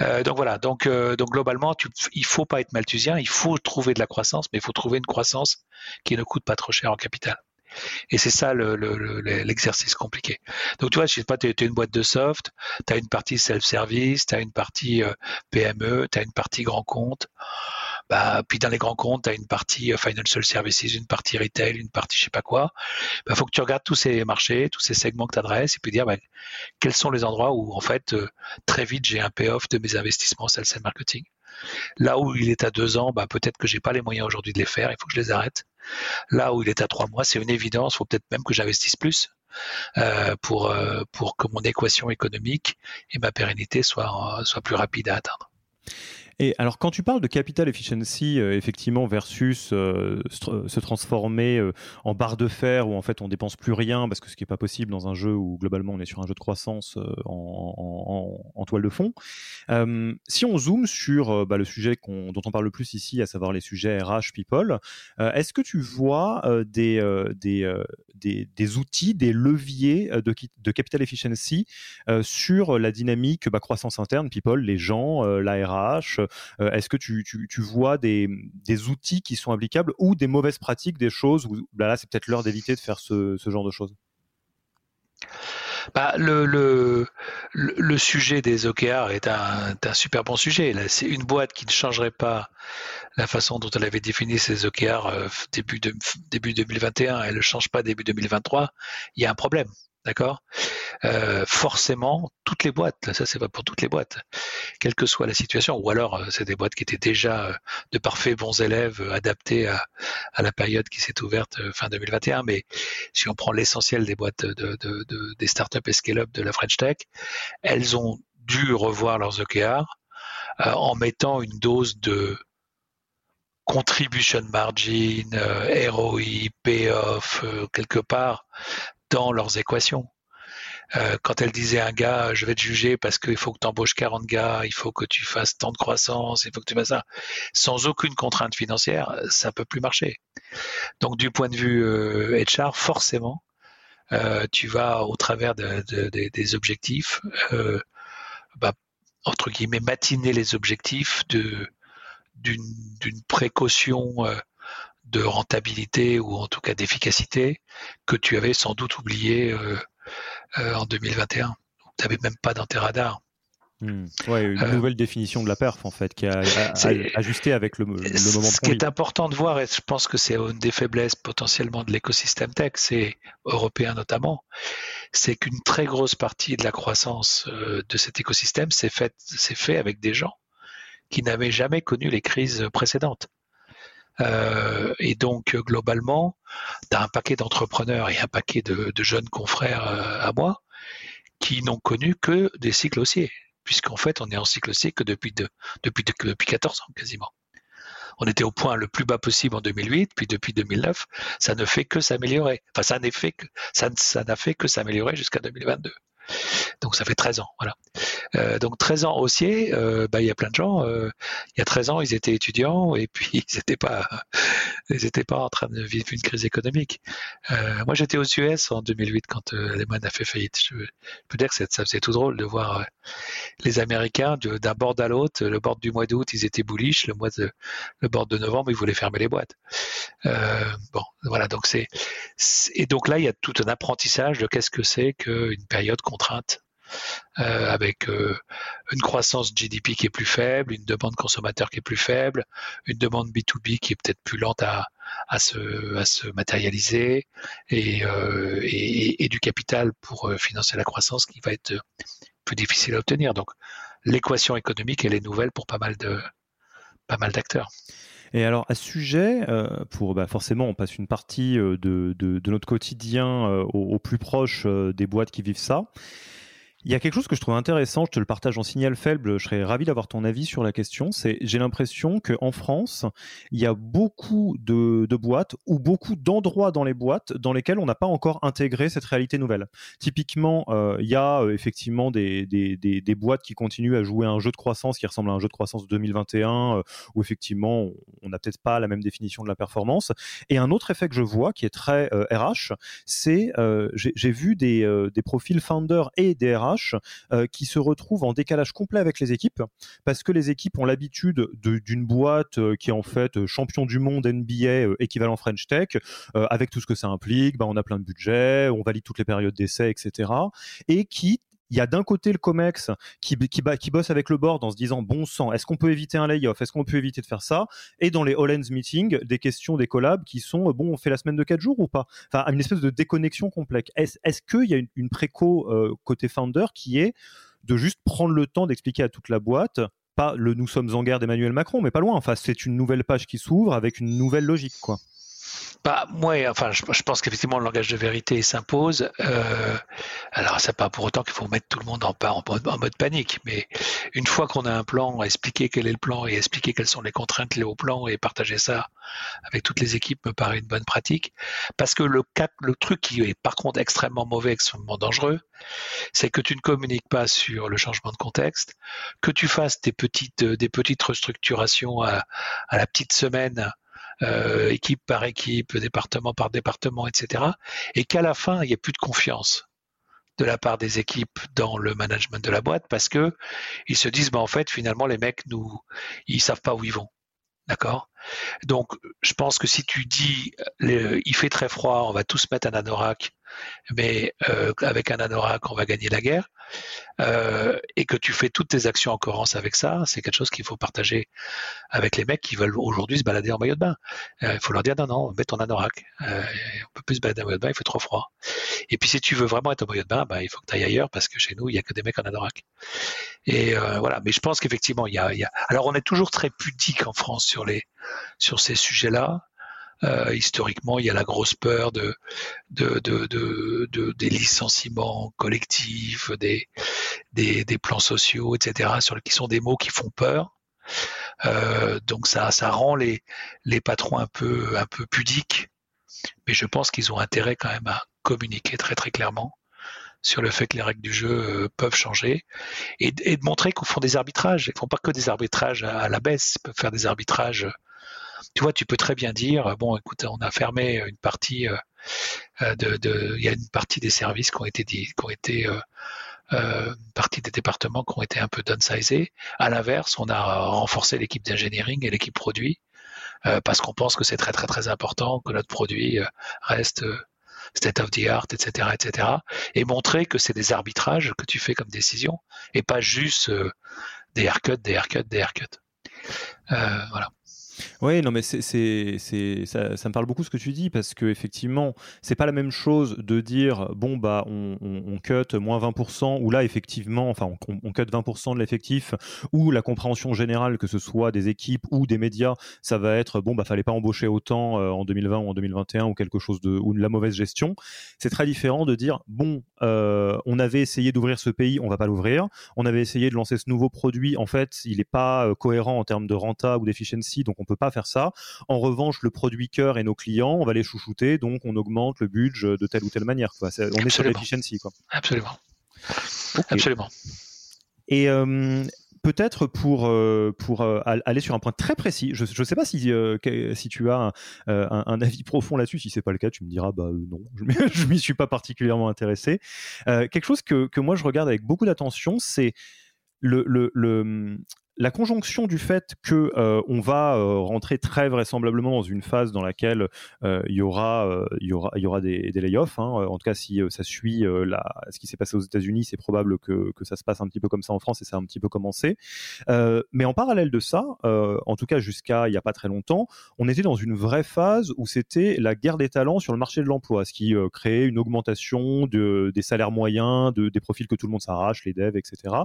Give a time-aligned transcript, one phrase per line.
[0.01, 1.75] Euh, donc voilà, donc, euh, donc globalement,
[2.13, 4.97] il faut pas être malthusien, il faut trouver de la croissance, mais il faut trouver
[4.97, 5.65] une croissance
[6.03, 7.37] qui ne coûte pas trop cher en capital.
[8.09, 10.39] Et c'est ça l'exercice compliqué.
[10.79, 12.51] Donc tu vois, je sais pas, tu es, une boîte de soft,
[12.85, 15.03] tu as une partie self-service, tu as une partie
[15.51, 17.27] PME, tu as une partie grand compte.
[18.12, 21.38] Bah, puis dans les grands comptes, tu as une partie euh, financial services, une partie
[21.38, 22.74] retail, une partie je sais pas quoi.
[23.19, 25.78] Il bah, faut que tu regardes tous ces marchés, tous ces segments que tu adresses
[25.78, 26.17] et puis dire bah,
[26.82, 28.28] quels sont les endroits où en fait euh,
[28.65, 31.24] très vite j'ai un payoff de mes investissements sales and marketing.
[32.00, 34.60] Là où il est à deux ans, peut-être que j'ai pas les moyens aujourd'hui de
[34.60, 35.63] les faire, il faut que je les arrête.
[36.32, 38.54] Là où il est à trois mois, c'est une évidence, il faut peut-être même que
[38.54, 39.30] j'investisse plus.
[39.97, 40.74] Euh, pour,
[41.12, 42.78] pour que mon équation économique
[43.12, 45.49] et ma pérennité soient, soient plus rapides à atteindre.
[46.39, 51.73] Et alors, quand tu parles de capital efficiency, euh, effectivement, versus euh, se transformer euh,
[52.03, 54.43] en barre de fer où en fait on dépense plus rien, parce que ce qui
[54.43, 56.97] n'est pas possible dans un jeu où globalement on est sur un jeu de croissance
[57.25, 59.13] en, toile de fond.
[60.27, 63.51] si on zoome sur bah, le sujet dont on parle le plus ici, à savoir
[63.51, 64.79] les sujets RH People,
[65.19, 67.01] est-ce que tu vois des,
[67.36, 71.65] des, des, outils, des leviers de, capital efficiency
[72.21, 76.20] sur la dynamique bah, croissance interne, People, les gens, la RH euh,
[76.59, 78.28] est-ce que tu, vois des,
[78.89, 82.28] outils qui sont applicables ou des mauvaises pratiques, des choses où bah là, c'est peut-être
[82.28, 83.93] l'heure d'éviter de faire ce, genre de choses?
[85.93, 87.07] Bah, le,
[87.97, 90.74] sujet des OKR est un, super bon sujet.
[90.88, 92.49] C'est une boîte qui ne changerait pas
[93.17, 95.82] la façon dont elle avait défini ses OKR euh, début,
[96.30, 98.69] début 2021, elle ne change pas début 2023,
[99.17, 99.67] il y a un problème.
[100.06, 100.41] D'accord?
[101.04, 104.18] Euh, Forcément, toutes les boîtes, ça c'est pas pour toutes les boîtes,
[104.80, 107.54] quelle que soit la situation, ou alors euh, c'est des boîtes qui étaient déjà euh,
[107.91, 109.86] de parfaits bons élèves adaptés à,
[110.39, 112.64] la période qui s'est ouverte fin 2021, mais
[113.14, 116.97] si on prend l'essentiel des boîtes de, des startups et scale-up de la French Tech,
[117.62, 119.86] elles ont dû revoir leurs OKR
[120.58, 122.38] en mettant une dose de
[123.66, 125.30] contribution margin,
[125.89, 128.45] ROI, payoff, quelque part
[129.12, 130.07] dans leurs équations.
[130.95, 133.59] Euh, quand elle disait à un gars, je vais te juger parce qu'il faut que
[133.62, 136.66] tu embauches 40 gars, il faut que tu fasses tant de croissance, il faut que
[136.66, 137.03] tu fasses ça,
[137.53, 140.18] sans aucune contrainte financière, ça peut plus marcher.
[140.99, 143.41] Donc du point de vue euh, HR, forcément,
[144.12, 147.22] euh, tu vas au travers des objectifs,
[148.57, 148.74] bah,
[149.24, 151.24] entre guillemets, matiner les objectifs
[152.36, 154.26] d'une précaution
[155.12, 157.62] de rentabilité ou en tout cas d'efficacité
[158.05, 159.78] que tu avais sans doute oublié euh,
[160.57, 161.55] euh, en 2021.
[161.97, 163.22] Tu n'avais même pas dans tes radars.
[164.28, 166.43] Ouais, une euh, nouvelle définition de la perf en fait qui a,
[167.16, 168.03] ajusté avec le, moment.
[168.03, 171.84] Ce qui est important de voir, et je pense que c'est une des faiblesses potentiellement
[171.84, 174.43] de l'écosystème tech, c'est européen notamment,
[175.12, 179.99] c'est qu'une très grosse partie de la croissance de cet écosystème s'est fait, fait avec
[179.99, 180.34] des gens
[181.09, 183.30] qui n'avaient jamais connu les crises précédentes.
[184.20, 186.38] Euh, et donc, globalement,
[186.89, 190.62] tu as un paquet d'entrepreneurs et un paquet de, jeunes confrères euh, à moi
[191.39, 193.32] qui n'ont connu que des cycles haussiers,
[193.64, 195.34] puisqu'en fait, on est en cycle haussier que depuis,
[195.84, 197.32] depuis, depuis 14 ans quasiment.
[198.20, 201.07] On était au point le plus bas possible en 2008, puis depuis 2009,
[201.39, 202.62] ça ne fait que s'améliorer.
[202.76, 205.91] Enfin, ça n'a fait que ça, ça n'a fait que s'améliorer jusqu'à 2022.
[206.82, 207.75] Donc ça fait 13 ans, voilà.
[208.36, 210.86] Euh, donc 13 ans haussier, euh, bah, il y a plein de gens.
[210.86, 211.09] Euh,
[211.55, 214.07] il y a 13 ans, ils étapeux étudiants et puis ils n'étaient pas,
[214.89, 217.01] étaient pas en train de vivre une crise économique.
[217.86, 220.57] moi, j'étais aux US en 2008 quand Lehman a fait faillite.
[220.63, 220.75] Je,
[221.27, 222.86] peux dire que ça faisait tout drôle de voir
[223.63, 225.45] les Américains d'un bord à l'autre.
[225.45, 227.07] Le bord du mois d'août, ils étaient bullish.
[227.07, 227.51] Le mois de,
[227.99, 229.55] le bord de novembre, ils voulaient fermer les boîtes.
[230.25, 231.47] bon, voilà.
[231.47, 231.88] Donc c'est
[232.73, 236.01] et donc là, il y a tout un apprentissage de qu'est-ce que c'est qu'une période
[237.39, 238.38] euh, avec euh,
[238.91, 242.43] une croissance GDP qui est plus faible, une demande consommateur qui est plus faible,
[242.86, 244.88] une demande B2B qui est peut-être plus lente à,
[245.39, 247.28] se, matérialiser
[247.69, 251.74] et, euh, et, et, du capital pour financer la croissance qui va être
[252.43, 253.34] plus difficile à obtenir.
[253.34, 253.49] Donc
[254.03, 255.95] l'équation économique, elle est nouvelle pour pas mal
[257.32, 257.69] d'acteurs.
[258.34, 259.41] Et alors à ce sujet,
[259.89, 264.17] pour bah, forcément, on passe une partie de, de, de notre quotidien au, au, plus
[264.17, 265.86] proche des boîtes qui vivent ça.
[266.84, 268.95] Il y a quelque chose que je trouve intéressant, je te le partage en signal
[268.95, 271.11] faible, je serais ravi d'avoir ton avis sur la question.
[271.11, 273.05] C'est, j'ai l'impression qu'en France,
[273.51, 277.77] il y a beaucoup de, de boîtes ou beaucoup d'endroits dans les boîtes dans lesquels
[277.77, 279.67] on n'a pas encore intégré cette réalité nouvelle.
[279.99, 284.03] Typiquement, euh, il y a euh, effectivement des, des, des, des, boîtes qui continuent à
[284.03, 287.21] jouer un jeu de croissance qui ressemble à un jeu de croissance 2021, euh, où
[287.21, 287.89] effectivement
[288.23, 290.13] on n'a peut-être pas la même définition de la performance.
[290.49, 292.73] Et un autre effet que je vois qui est très RH,
[293.05, 293.51] c'est
[293.93, 296.70] j'ai vu des, des profils founder et des RH
[297.32, 299.63] euh, qui se retrouvent en décalage complet avec les équipes
[300.05, 303.86] parce que les équipes ont l'habitude d'une boîte euh, qui est en fait euh, champion
[303.86, 305.97] du monde NBA équivalent French Tech
[306.34, 307.57] avec tout ce que ça implique.
[307.57, 310.32] Bah, on a plein de budget, on valide toutes les périodes d'essai, etc.
[310.88, 311.41] Et qui
[311.72, 312.91] il y a d'un côté le COMEX
[313.22, 316.17] qui, qui, bosse avec le board en se disant bon sang, est-ce qu'on peut éviter
[316.17, 316.61] un layoff?
[316.61, 317.67] Est-ce qu'on peut éviter de faire ça?
[317.99, 321.17] Et dans les All Meeting, des questions, des collabs qui sont bon, on fait la
[321.17, 322.05] semaine de 4 jours ou pas?
[322.32, 323.89] Enfin, une espèce de déconnexion complexe.
[323.95, 327.13] Est-ce est qu'il y a une, préco euh, côté founder qui est
[327.63, 329.80] de juste prendre le temps d'expliquer à toute la boîte
[330.15, 332.15] pas le nous sommes en guerre d'Emmanuel Macron, mais pas loin.
[332.15, 334.97] Enfin, c'est une nouvelle page qui s'ouvre avec une nouvelle logique, quoi.
[336.10, 339.10] Moi, enfin, je, pense qu'effectivement, le langage de vérité s'impose.
[339.20, 339.78] Euh,
[340.32, 342.95] alors, c'est pas pour autant qu'il faut mettre tout le monde en, en, en mode
[342.97, 343.68] panique, mais
[344.14, 347.02] une fois qu'on a un plan, expliquer quel est le plan et expliquer quelles sont
[347.02, 348.89] les contraintes liées au plan et partager ça
[349.43, 351.34] avec toutes les équipes me paraît une bonne pratique.
[351.78, 352.24] Parce que le,
[352.80, 355.39] truc qui est par contre extrêmement mauvais, extrêmement dangereux,
[356.14, 358.76] c'est que tu ne communiques pas sur le changement de contexte,
[359.22, 360.43] que tu fasses des petites,
[361.04, 362.24] restructurations à
[362.72, 363.72] la petite semaine
[364.22, 367.43] euh, équipe par équipe, département par département, etc.
[367.95, 369.65] Et qu'à la fin, il n'y ait plus de confiance
[370.38, 373.36] de la part des équipes dans le management de la boîte parce que
[373.88, 375.80] ils se disent, bah, en fait, finalement, les mecs, nous,
[376.28, 377.09] ils savent pas où ils vont.
[377.67, 378.09] D'accord?
[378.63, 382.67] Donc, je pense que si tu dis, il fait très froid, on va tous mettre
[382.67, 383.32] un anorak,
[383.95, 386.47] mais euh, avec un anorak, on va gagner la guerre,
[387.20, 390.49] euh, et que tu fais toutes tes actions en cohérence avec ça, c'est quelque chose
[390.49, 391.28] qu'il faut partager
[391.89, 393.95] avec les mecs qui veulent aujourd'hui se balader en maillot de bain.
[394.43, 396.04] Euh, il faut leur dire non, non, mets ton anorak.
[396.22, 396.26] On
[396.93, 398.32] peut plus se balader en maillot de bain, il fait trop froid.
[398.89, 400.66] Et puis si tu veux vraiment être en maillot de bain, bah, il faut que
[400.68, 402.64] tu ailles ailleurs parce que chez nous, il n'y a que des mecs en anorak.
[403.45, 405.32] Et voilà, mais je pense qu'effectivement, y a...
[405.68, 407.84] Alors on est toujours très pudique en France sur, les,
[408.38, 409.41] sur ces sujets-là.
[410.04, 412.16] Euh, historiquement, il y a la grosse peur de,
[412.70, 416.68] de, de, de, des licenciements collectifs, des,
[417.34, 420.58] des, des, plans sociaux, etc., sur, qui sont des mots qui font peur.
[421.45, 423.24] Euh, donc ça, ça rend les,
[423.64, 425.70] les patrons un peu, un peu pudiques,
[426.47, 429.54] mais je pense qu'ils ont intérêt quand même à communiquer très très clairement
[430.22, 431.30] sur le fait que les règles du jeu
[431.64, 432.45] euh, peuvent changer
[432.99, 434.68] et, de montrer qu'on font des arbitrages.
[434.68, 437.68] Ils font pas que des arbitrages à, la baisse, ils peuvent faire des arbitrages
[438.53, 441.77] tu vois, tu peux très bien dire, bon, écoute, on a fermé une partie euh,
[442.61, 445.67] euh, de, il y a une partie des services qui ont été qui ont été
[445.67, 449.31] euh, une partie des départements qui ont été un peu downsizés.
[449.59, 452.79] À l'inverse, on a renforcé l'équipe d'engineering et l'équipe produit
[453.63, 456.19] parce qu'on pense que c'est très très très important que notre produit
[456.61, 457.05] reste
[457.73, 459.27] state of the art, etc., etc.
[459.75, 462.39] Et montrer que c'est des arbitrages que tu fais comme décision
[462.73, 463.51] et pas juste
[464.35, 465.79] des haircuts, des haircuts, des haircuts.
[466.69, 467.29] voilà.
[468.01, 471.13] Oui, non, mais c'est, c'est, ça, ça, me parle beaucoup ce que tu dis parce
[471.13, 475.79] que effectivement, c'est pas la même chose de dire bon bah on, on, cut moins
[475.79, 479.13] 20% ou là effectivement, enfin on, on cut 20% de l'effectif
[479.51, 483.41] ou la compréhension générale que ce soit des équipes ou des médias, ça va être
[483.41, 486.61] bon bah fallait pas embaucher autant euh, en 2020 ou en 2021 ou quelque chose
[486.61, 487.75] de ou de la mauvaise gestion.
[488.17, 491.97] C'est très différent de dire bon euh, on avait essayé d'ouvrir ce pays, on va
[491.97, 492.47] pas l'ouvrir.
[492.77, 495.99] On avait essayé de lancer ce nouveau produit, en fait il n'est pas euh, cohérent
[495.99, 498.32] en termes de renta ou d'efficiency, donc on peut pas faire ça.
[498.67, 502.19] En revanche, le produit cœur et nos clients, on va les chouchouter, donc on augmente
[502.19, 503.53] le budget de telle ou telle manière.
[503.57, 503.69] Quoi.
[503.80, 504.78] on est sur l'efficiency.
[504.80, 504.91] Quoi.
[505.09, 505.57] Absolument.
[506.69, 507.09] Absolument.
[508.07, 508.84] Et euh,
[509.24, 512.86] peut-être pour, euh, pour euh, aller sur un point très précis, je ne sais pas
[512.86, 513.11] si,
[513.74, 514.34] si tu as
[514.67, 517.39] un, avis profond là-dessus, si c'est pas le cas, tu me diras bah non,
[517.93, 519.59] je m'y suis pas particulièrement intéressé.
[520.05, 522.74] quelque chose que, que, moi je regarde avec beaucoup d'attention, c'est
[523.39, 524.59] le, le, le,
[524.97, 529.51] la conjonction du fait que euh, on va euh, rentrer très vraisemblablement dans une phase
[529.51, 530.07] dans laquelle
[530.43, 533.03] euh, il y aura y aura y aura des, layoffs hein.
[533.03, 536.91] en tout cas si ça suit ce qui s'est passé aux États-Unis c'est probable que,
[536.91, 538.45] que ça se passe un petit peu comme ça en France et ça a un
[538.45, 539.17] petit peu commencé
[540.11, 543.27] mais en parallèle de ça en tout cas jusqu'à il y a pas très longtemps
[543.57, 546.81] on était dans une vraie phase où c'était la guerre des talents sur le marché
[546.81, 551.15] de l'emploi ce qui créait une augmentation de, des salaires moyens de, des profils que
[551.15, 552.55] tout le monde s'arrache les devs etc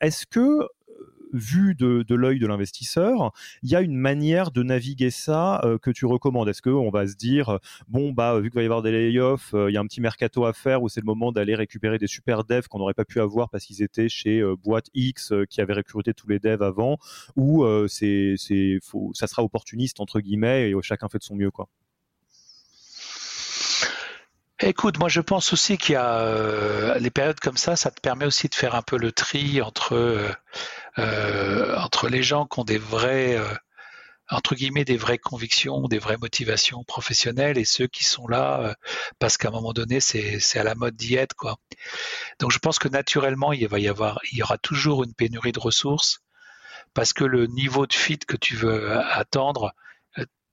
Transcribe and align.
est-ce 0.00 0.26
que 0.26 0.68
vu 1.34 1.74
de, 1.74 2.14
l'œil 2.14 2.38
de 2.38 2.46
l'investisseur, 2.46 3.32
il 3.62 3.70
y 3.70 3.76
a 3.76 3.80
une 3.80 3.96
manière 3.96 4.50
de 4.50 4.62
naviguer 4.62 5.10
ça 5.10 5.60
euh, 5.64 5.78
que 5.78 5.90
tu 5.90 6.06
recommandes 6.06 6.48
Est-ce 6.48 6.62
qu'on 6.62 6.90
va 6.90 7.06
se 7.06 7.16
dire, 7.16 7.58
bon, 7.88 8.12
bah, 8.12 8.38
vu 8.40 8.50
qu'il 8.50 8.56
va 8.56 8.62
y 8.62 8.66
avoir 8.66 8.82
des 8.82 8.92
layoffs, 8.92 9.52
euh, 9.54 9.70
il 9.70 9.74
y 9.74 9.76
a 9.76 9.80
un 9.80 9.86
petit 9.86 10.00
mercato 10.00 10.44
à 10.44 10.52
faire 10.52 10.82
où 10.82 10.88
c'est 10.88 11.00
le 11.00 11.06
moment 11.06 11.32
d'aller 11.32 11.54
récupérer 11.54 11.98
des 11.98 12.06
super 12.06 12.44
devs 12.44 12.68
qu'on 12.68 12.78
n'aurait 12.78 12.94
pas 12.94 13.04
pu 13.04 13.20
avoir 13.20 13.50
parce 13.50 13.64
qu'ils 13.64 13.82
étaient 13.82 14.08
chez 14.08 14.40
euh, 14.40 14.54
boîte 14.56 14.86
X 14.94 15.32
qui 15.50 15.60
avait 15.60 15.74
recruté 15.74 16.14
tous 16.14 16.28
les 16.28 16.38
devs 16.38 16.62
avant, 16.62 16.98
ou 17.36 17.64
c'est, 17.88 18.34
c'est, 18.36 18.78
ça 19.12 19.26
sera 19.26 19.42
opportuniste 19.42 20.00
entre 20.00 20.20
guillemets 20.20 20.70
et 20.70 20.74
chacun 20.82 21.08
fait 21.08 21.18
de 21.18 21.24
son 21.24 21.34
mieux, 21.34 21.50
quoi. 21.50 21.68
Écoute, 24.66 24.98
moi 24.98 25.10
je 25.10 25.20
pense 25.20 25.52
aussi 25.52 25.76
qu'il 25.76 25.92
y 25.92 25.96
a 25.96 26.96
les 26.98 27.10
périodes 27.10 27.38
comme 27.38 27.58
ça, 27.58 27.76
ça 27.76 27.90
te 27.90 28.00
permet 28.00 28.24
aussi 28.24 28.48
de 28.48 28.54
faire 28.54 28.74
un 28.74 28.80
peu 28.80 28.96
le 28.96 29.12
tri 29.12 29.60
entre 29.60 29.92
euh, 30.98 31.76
entre 31.76 32.08
les 32.08 32.22
gens 32.22 32.46
qui 32.46 32.60
ont 32.60 32.64
des 32.64 32.78
vrais 32.78 33.36
euh, 33.36 33.44
entre 34.30 34.54
guillemets 34.54 34.86
des 34.86 34.96
vraies 34.96 35.18
convictions, 35.18 35.86
des 35.86 35.98
vraies 35.98 36.16
motivations 36.16 36.82
professionnelles 36.84 37.58
et 37.58 37.66
ceux 37.66 37.88
qui 37.88 38.04
sont 38.04 38.26
là 38.26 38.60
euh, 38.62 38.74
parce 39.18 39.36
qu'à 39.36 39.48
un 39.48 39.50
moment 39.50 39.74
donné 39.74 40.00
c'est 40.00 40.58
à 40.58 40.64
la 40.64 40.74
mode 40.74 40.96
d'y 40.96 41.16
être 41.16 41.34
quoi. 41.36 41.56
Donc 42.40 42.50
je 42.50 42.58
pense 42.58 42.78
que 42.78 42.88
naturellement 42.88 43.52
il 43.52 43.68
va 43.68 43.78
y 43.80 43.88
avoir 43.88 44.18
il 44.32 44.38
y 44.38 44.42
aura 44.42 44.56
toujours 44.56 45.04
une 45.04 45.14
pénurie 45.14 45.52
de 45.52 45.60
ressources 45.60 46.20
parce 46.94 47.12
que 47.12 47.24
le 47.24 47.48
niveau 47.48 47.86
de 47.86 47.92
fit 47.92 48.18
que 48.18 48.36
tu 48.38 48.56
veux 48.56 48.90
attendre, 48.98 49.74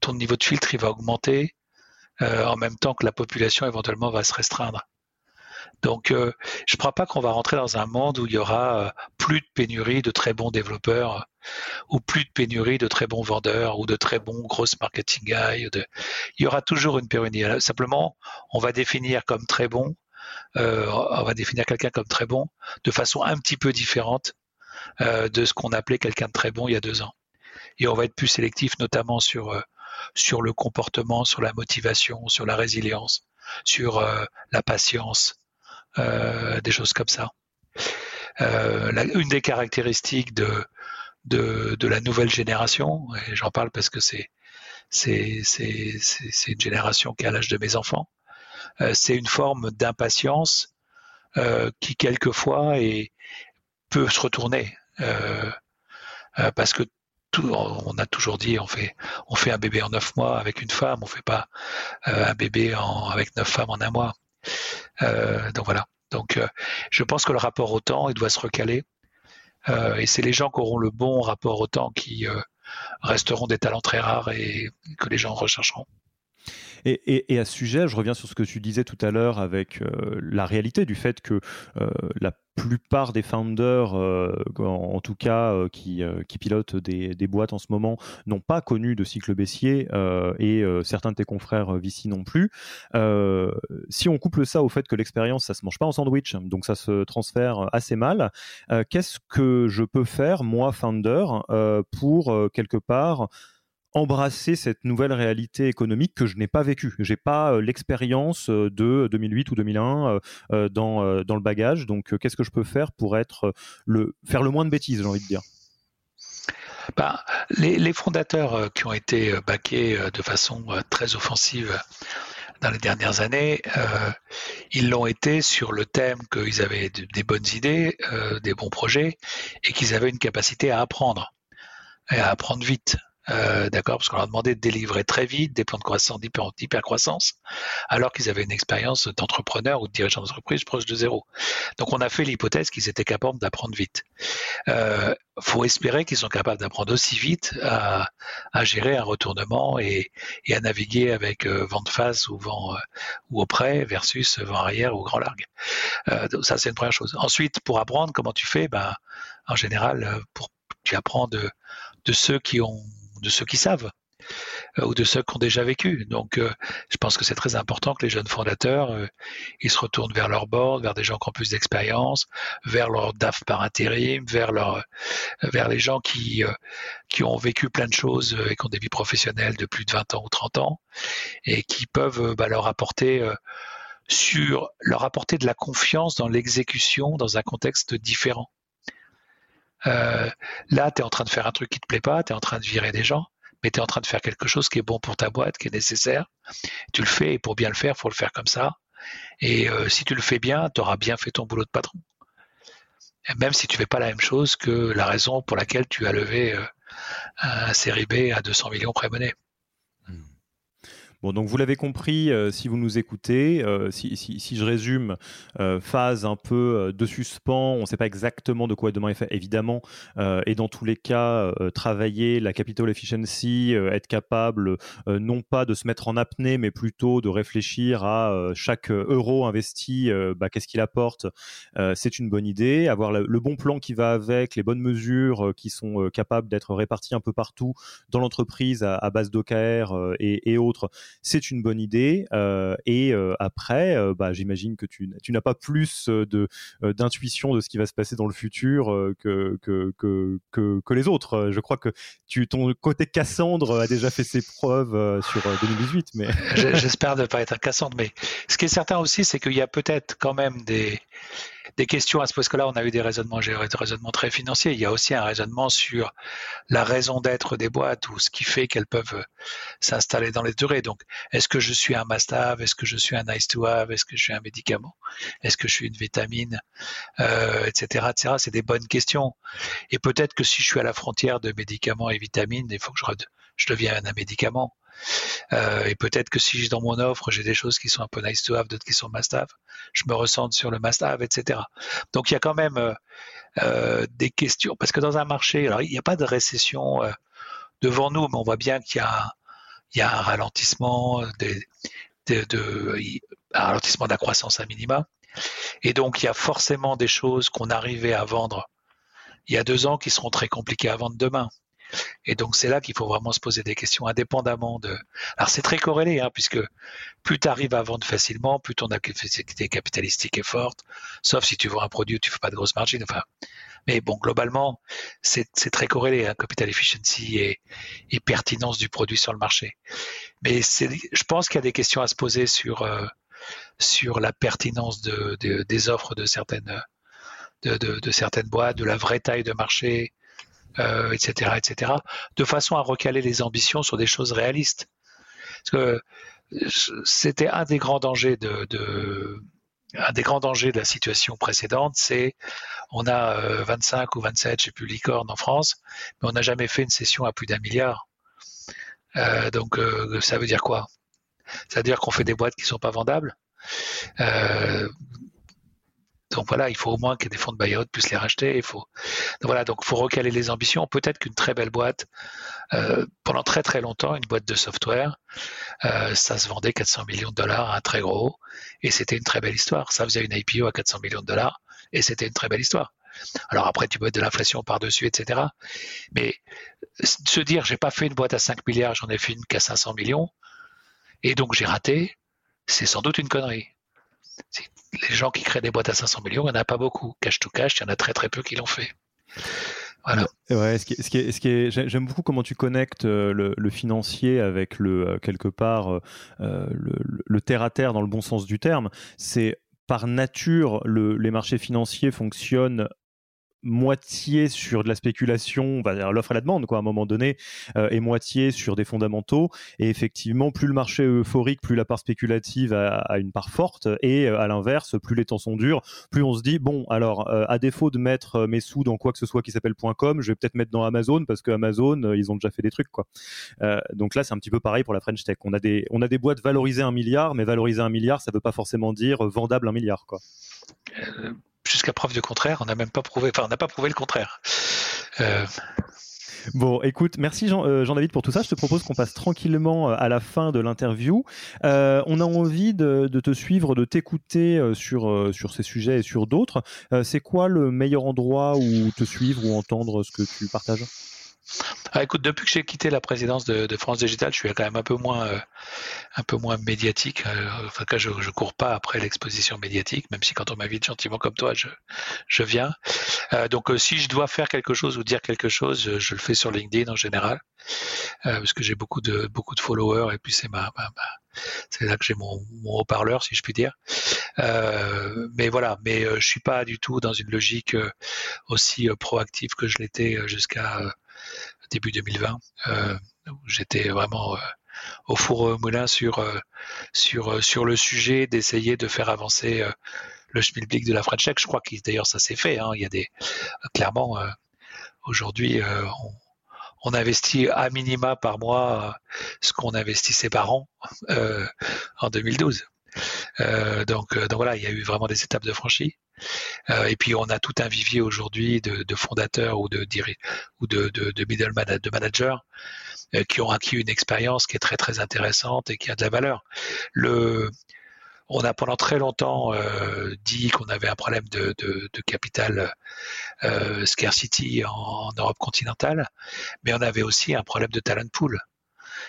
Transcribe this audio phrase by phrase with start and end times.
[0.01, 1.55] ton niveau de filtre il va augmenter
[2.19, 4.87] en même temps que la population éventuellement va se restreindre.
[5.81, 6.31] Donc, euh,
[6.67, 8.89] je ne crois pas qu'on va rentrer dans un monde où il y aura euh,
[9.17, 11.27] plus de pénurie de très bons développeurs
[11.89, 15.69] ou plus de pénurie de très bons vendeurs ou de très bons grosses marketing guys.
[16.37, 17.61] Il y aura toujours une pénurie.
[17.61, 18.15] Simplement,
[18.51, 19.95] on va définir comme très bon,
[20.57, 22.47] euh, on va définir quelqu'un comme très bon
[22.83, 24.33] de façon un petit peu différente
[24.99, 27.13] de ce qu'on appelait quelqu'un de très bon il y a deux ans.
[27.79, 29.63] Et on va être plus sélectif, notamment sur
[30.15, 33.25] sur le comportement, sur la motivation, sur la résilience,
[33.63, 35.35] sur euh, la patience,
[35.97, 37.31] euh, des choses comme ça.
[38.39, 40.65] une des caractéristiques de,
[41.25, 44.29] de, la nouvelle génération, et j'en parle parce que c'est
[46.47, 48.09] une génération qui a l'âge de mes enfants,
[48.93, 50.73] c'est une forme d'impatience
[51.79, 53.11] qui quelquefois est,
[53.89, 54.75] peut se retourner.
[56.39, 56.83] Euh, parce que
[57.39, 61.05] on a toujours dit on fait un bébé en neuf mois avec une femme, on
[61.05, 61.47] fait pas
[62.07, 62.73] euh, un bébé
[63.11, 64.13] avec neuf femmes en un mois.
[65.01, 65.85] Euh, donc voilà.
[66.11, 66.39] Donc
[66.89, 68.83] je pense que le rapport au temps il doit se recaler.
[69.97, 72.27] et c'est les gens qui auront le bon rapport au temps qui
[73.01, 75.85] resteront des talents très rares et que les gens rechercheront.
[76.85, 79.81] Et, à ce sujet, je reviens sur ce que tu disais tout à l'heure avec
[80.21, 81.39] la réalité du fait que
[82.19, 87.59] la plupart des founders, euh, en, tout cas euh, qui, euh, pilotent des, boîtes en
[87.59, 89.87] ce moment, n'ont pas connu de cycle baissier
[90.39, 92.49] et certains de tes confrères VC non plus.
[93.89, 96.65] si on couple ça au fait que l'expérience, ça se mange pas en sandwich, donc
[96.65, 98.31] ça se transfère assez mal,
[98.89, 101.25] qu'est-ce que je peux faire, moi, founder,
[101.91, 103.29] pour quelque part
[103.93, 106.93] embrasser cette nouvelle réalité économique que je n'ai pas vécue.
[106.99, 110.19] J'ai pas euh, l'expérience euh, de 2008 ou 2001
[110.51, 111.85] euh, dans, dans le bagage.
[111.85, 113.53] Donc, qu'est-ce que je peux faire pour être
[113.85, 115.41] le, faire le moins de bêtises, j'ai envie de dire?
[116.97, 117.17] Ben,
[117.49, 121.79] les, fondateurs qui ont été baqués de façon très offensive
[122.59, 123.61] dans les dernières années,
[124.71, 127.97] ils l'ont été sur le thème qu'ils avaient des bonnes idées,
[128.43, 129.17] des bons projets,
[129.63, 131.33] et qu'ils avaient une capacité à apprendre,
[132.11, 132.97] et à apprendre vite.
[133.29, 136.19] Euh, d'accord, parce qu'on leur a demandé de délivrer très vite des plans de croissance,
[136.57, 137.33] d'hypercroissance,
[137.87, 141.25] alors qu'ils avaient une expérience d'entrepreneur ou de dirigeant d'entreprise proche de zéro.
[141.77, 144.03] Donc on a fait l'hypothèse qu'ils étaient capables d'apprendre vite.
[144.69, 148.09] Euh, faut espérer qu'ils sont capables d'apprendre aussi vite à,
[148.63, 150.11] gérer un retournement et,
[150.51, 152.75] à naviguer avec euh, vent de face ou vent
[153.29, 155.45] ou au près versus vent arrière ou grand largue.
[156.41, 157.15] Ça c'est une première chose.
[157.19, 158.67] Ensuite, pour apprendre, comment tu fais?
[158.67, 158.95] Ben,
[159.47, 160.21] en général,
[160.83, 161.51] tu apprends de
[162.13, 162.83] ceux qui ont
[163.21, 163.91] de ceux qui savent
[164.79, 166.05] euh, ou de ceux qui ont déjà vécu.
[166.05, 166.51] Donc, euh,
[166.89, 169.07] je pense que c'est très important que les jeunes fondateurs, euh,
[169.61, 172.27] ils se retournent vers leur board, vers des gens qui ont plus d'expérience,
[172.65, 174.51] vers leur DAF par intérim, vers
[175.43, 176.43] vers les gens qui
[177.09, 179.91] qui ont vécu plein de choses et qui ont des vies professionnelles de plus de
[179.91, 180.81] 20 ans ou 30 ans
[181.45, 183.25] et qui peuvent bah, leur apporter
[184.07, 188.49] sur leur apporter de la confiance dans l'exécution dans un contexte différent.
[189.87, 190.29] Euh,
[190.69, 192.35] là, tu es en train de faire un truc qui te plaît pas, tu es
[192.35, 193.25] en train de virer des gens,
[193.63, 195.57] mais tu es en train de faire quelque chose qui est bon pour ta boîte,
[195.57, 196.25] qui est nécessaire.
[196.93, 198.73] Tu le fais et pour bien le faire, faut le faire comme ça.
[199.39, 201.99] Et euh, si tu le fais bien, tu auras bien fait ton boulot de patron.
[203.37, 206.11] même si tu fais pas la même chose que la raison pour laquelle tu as
[206.11, 206.65] levé euh,
[207.39, 209.33] un série B à 200 millions pré-monnaie.
[211.23, 215.17] Bon, donc vous l'avez compris, euh, si vous nous écoutez, euh, si, si, je résume,
[215.59, 219.13] euh, phase un peu de suspens, on ne sait pas exactement de quoi demain est
[219.13, 219.81] fait, évidemment,
[220.45, 225.87] et dans tous les cas, travailler la capital efficiency, être capable non pas de se
[225.87, 231.27] mettre en apnée, mais plutôt de réfléchir à chaque euro investi, bah, qu'est-ce qu'il apporte,
[231.95, 232.87] c'est une bonne idée.
[232.87, 237.15] Avoir le, bon plan qui va avec, les bonnes mesures qui sont capables d'être réparties
[237.15, 237.73] un peu partout
[238.09, 240.89] dans l'entreprise à, base d'OKR et, et autres,
[241.21, 242.25] c'est une bonne idée.
[242.33, 246.47] Euh, et euh, après, euh, bah, j'imagine que tu, n'as pas plus de
[246.81, 248.87] d'intuition de ce qui va se passer dans le futur
[249.19, 251.49] que, que, que, les autres.
[251.51, 251.89] Je crois que
[252.27, 256.07] tu, ton côté Cassandre a déjà fait ses preuves sur 2018.
[256.15, 256.27] Mais...
[256.55, 257.95] J'espère ne pas être Cassandre.
[257.97, 258.11] Mais
[258.47, 260.99] ce qui est certain aussi, c'est qu'il y a peut-être quand même des
[261.77, 263.39] des questions à ce parce que là on a eu des raisonnements,
[264.11, 264.73] très financiers.
[264.73, 266.13] Il y a aussi un raisonnement sur
[266.69, 269.23] la raison d'être des boîtes ou ce qui fait qu'elles peuvent euh,
[269.79, 270.81] s'installer dans les durées.
[270.81, 271.01] Donc,
[271.31, 274.23] est-ce que je suis un must-have Est-ce que je suis un nice-to-have Est-ce que je
[274.23, 274.95] suis un médicament?
[275.43, 276.59] Est-ce que je suis une vitamine?
[277.19, 278.05] Euh, Etc.
[278.09, 278.35] etc.
[278.37, 279.33] C'est des bonnes questions.
[279.89, 282.91] Et peut-être que si je suis à la frontière de médicaments et vitamines, il faut
[282.91, 282.99] que
[283.55, 284.75] je devienne un médicament.
[285.53, 288.21] Euh, et peut-être que si dans mon offre, j'ai des choses qui sont un peu
[288.21, 289.49] nice to have, d'autres qui sont must have,
[289.93, 291.59] je me ressens sur le must have, etc.
[292.13, 292.93] Donc il y a quand même euh,
[293.61, 297.01] euh, des questions, parce que dans un marché, alors il n'y a pas de récession
[297.81, 299.01] devant nous, mais on voit bien qu'il
[299.95, 302.47] y a, un ralentissement, de,
[303.53, 305.05] un ralentissement de la croissance à minima.
[305.83, 308.69] Et donc il y a forcément des choses qu'on arrivait à vendre
[309.47, 311.49] il y a deux ans qui seront très compliquées à vendre demain.
[312.25, 314.97] Et donc c'est là qu'il faut vraiment se poser des questions indépendamment de.
[315.37, 316.59] Alors c'est très corrélé, hein, puisque
[317.23, 320.79] plus tu arrives à vendre facilement, plus ton activité capitalistique est forte,
[321.21, 323.03] sauf si tu vends un produit où tu fais pas de grosse margine.
[323.03, 323.21] Enfin,
[323.87, 324.79] mais bon, globalement,
[325.21, 327.59] c'est très corrélé, hein, capital efficiency et,
[328.25, 329.77] pertinence du produit sur le marché.
[330.43, 333.05] Mais je pense qu'il y a des questions à se poser sur euh,
[333.79, 336.81] sur la pertinence de, de, des offres de certaines
[337.63, 340.13] de, certaines boîtes, de la vraie taille de marché,
[340.79, 341.93] euh, etc., etc.,
[342.35, 344.87] de façon à recaler les ambitions sur des choses réalistes.
[345.63, 346.01] Parce que
[347.05, 348.67] c'était un des grands dangers de,
[349.93, 352.35] la situation précédente, c'est
[352.91, 355.75] on a 25 euh, ou 27, je sais plus, licornes en France,
[356.21, 358.07] mais on n'a jamais fait une session à plus d'un milliard.
[359.17, 359.79] Euh, donc
[360.21, 360.87] ça veut dire quoi?
[361.67, 363.35] Ça veut dire qu'on fait des boîtes qui sont pas vendables.
[366.31, 368.55] Donc voilà, il faut au moins que des fonds de buyout puissent les racheter.
[368.55, 368.85] Il faut
[369.41, 370.87] donc voilà, donc faut recaler les ambitions.
[370.87, 372.05] Peut-être qu'une très belle boîte,
[372.73, 375.17] euh, pendant très très longtemps, une boîte de software,
[375.85, 378.35] euh, ça se vendait 400 millions de dollars à un très gros,
[378.81, 379.91] et c'était une très belle histoire.
[379.91, 381.61] Ça faisait une IPO à 400 millions de dollars,
[381.91, 382.93] et c'était une très belle histoire.
[383.49, 385.41] Alors après, tu peux mettre de l'inflation par-dessus, etc.
[386.13, 386.35] Mais
[387.03, 389.59] se dire, j'ai pas fait une boîte à 5 milliards, j'en ai fait une qu'à
[389.59, 390.29] 500 millions,
[391.23, 392.17] et donc j'ai raté,
[392.67, 393.67] c'est sans doute une connerie
[394.93, 397.15] les gens qui créent des boîtes à 500 millions, il n'y en a pas beaucoup.
[397.21, 398.93] Cash to cash, il y en a très très peu qui l'ont fait.
[400.05, 400.25] Voilà.
[400.49, 405.07] Ouais, ce qui ce qui j'aime beaucoup comment tu connectes euh, le, financier avec le
[405.07, 406.01] euh, quelque part
[406.39, 408.89] euh, le, terre à terre dans le bon sens du terme.
[409.17, 412.87] C'est par nature, les marchés financiers fonctionnent
[413.63, 415.81] moitié sur de la spéculation,
[416.11, 417.37] l'offre et la demande, quoi, à un moment donné,
[417.77, 419.49] euh, et moitié sur des fondamentaux.
[419.79, 423.87] Et effectivement, plus le marché est euphorique, plus la part spéculative a, une part forte.
[424.01, 427.29] Et euh, à l'inverse, plus les temps sont durs, plus on se dit, bon, alors,
[427.29, 430.21] euh, à défaut de mettre mes sous dans quoi que ce soit qui s'appelle .com,
[430.21, 432.89] je vais peut-être mettre dans Amazon parce que Amazon, ils ont déjà fait des trucs,
[432.89, 433.05] quoi.
[433.93, 435.37] donc là, c'est un petit peu pareil pour la French Tech.
[435.43, 438.31] On a des, on a des boîtes valorisées un milliard, mais valoriser un milliard, ça
[438.33, 440.19] veut pas forcément dire vendable un milliard, quoi
[441.81, 444.39] jusqu'à preuve du contraire, on n'a même pas prouvé, le contraire.
[445.19, 445.47] Euh,
[446.53, 448.43] bon, écoute, merci euh, Jean-David pour tout ça.
[448.43, 451.23] Je te propose qu'on passe tranquillement euh, à la fin de l'interview.
[451.63, 451.67] on
[452.19, 456.61] a envie de, te suivre, de t'écouter sur, sur ces sujets et sur d'autres.
[457.01, 460.85] C'est quoi le meilleur endroit où te suivre ou entendre ce que tu partages?
[461.93, 464.75] Ah, écoute, depuis que j'ai quitté la présidence de, France Digital, je suis quand même
[464.75, 465.39] un peu moins, euh,
[466.15, 467.25] un peu moins médiatique.
[467.25, 471.17] Euh, enfin, je, je cours pas après l'exposition médiatique, même si quand on m'invite gentiment
[471.17, 471.67] comme toi, je,
[472.27, 472.73] je viens.
[473.33, 476.33] Euh, donc, si je dois faire quelque chose ou dire quelque chose, je, le fais
[476.33, 477.41] sur LinkedIn en général,
[478.23, 480.71] parce que j'ai beaucoup de, beaucoup de followers et puis c'est ma,
[481.69, 483.73] c'est là que j'ai mon, mon haut-parleur, si je puis dire.
[484.37, 487.75] mais voilà, mais je suis pas du tout dans une logique
[488.47, 490.93] aussi proactive que je l'étais jusqu'à
[491.71, 492.97] début 2020, euh,
[493.47, 494.39] j'étais vraiment euh,
[495.07, 496.37] au four au moulin sur, euh,
[496.93, 499.65] sur, sur le sujet d'essayer de faire avancer
[500.29, 501.35] le schmilblick de la French Tech.
[501.39, 502.59] Je crois que d'ailleurs ça s'est fait.
[502.59, 502.71] Hein.
[502.75, 503.07] Il y a des
[503.73, 504.17] clairement
[505.05, 505.61] aujourd'hui
[506.83, 508.97] on, investit à minima par mois
[509.41, 510.69] ce qu'on investissait par an
[511.99, 512.65] en 2012.
[513.87, 515.97] donc, donc voilà, il y a eu vraiment des étapes de franchie.
[516.69, 519.85] Euh, et puis on a tout un vivier aujourd'hui de, fondateurs ou de
[520.59, 522.35] ou de, de, middle de managers
[523.15, 526.03] euh, qui ont acquis une expérience qui est très très intéressante et qui a de
[526.03, 526.43] la valeur.
[526.93, 527.49] Le,
[528.29, 532.73] on a pendant très longtemps euh, dit qu'on avait un problème de, de, capital
[533.85, 536.07] scarcity en, Europe continentale,
[536.63, 538.39] mais on avait aussi un problème de talent pool.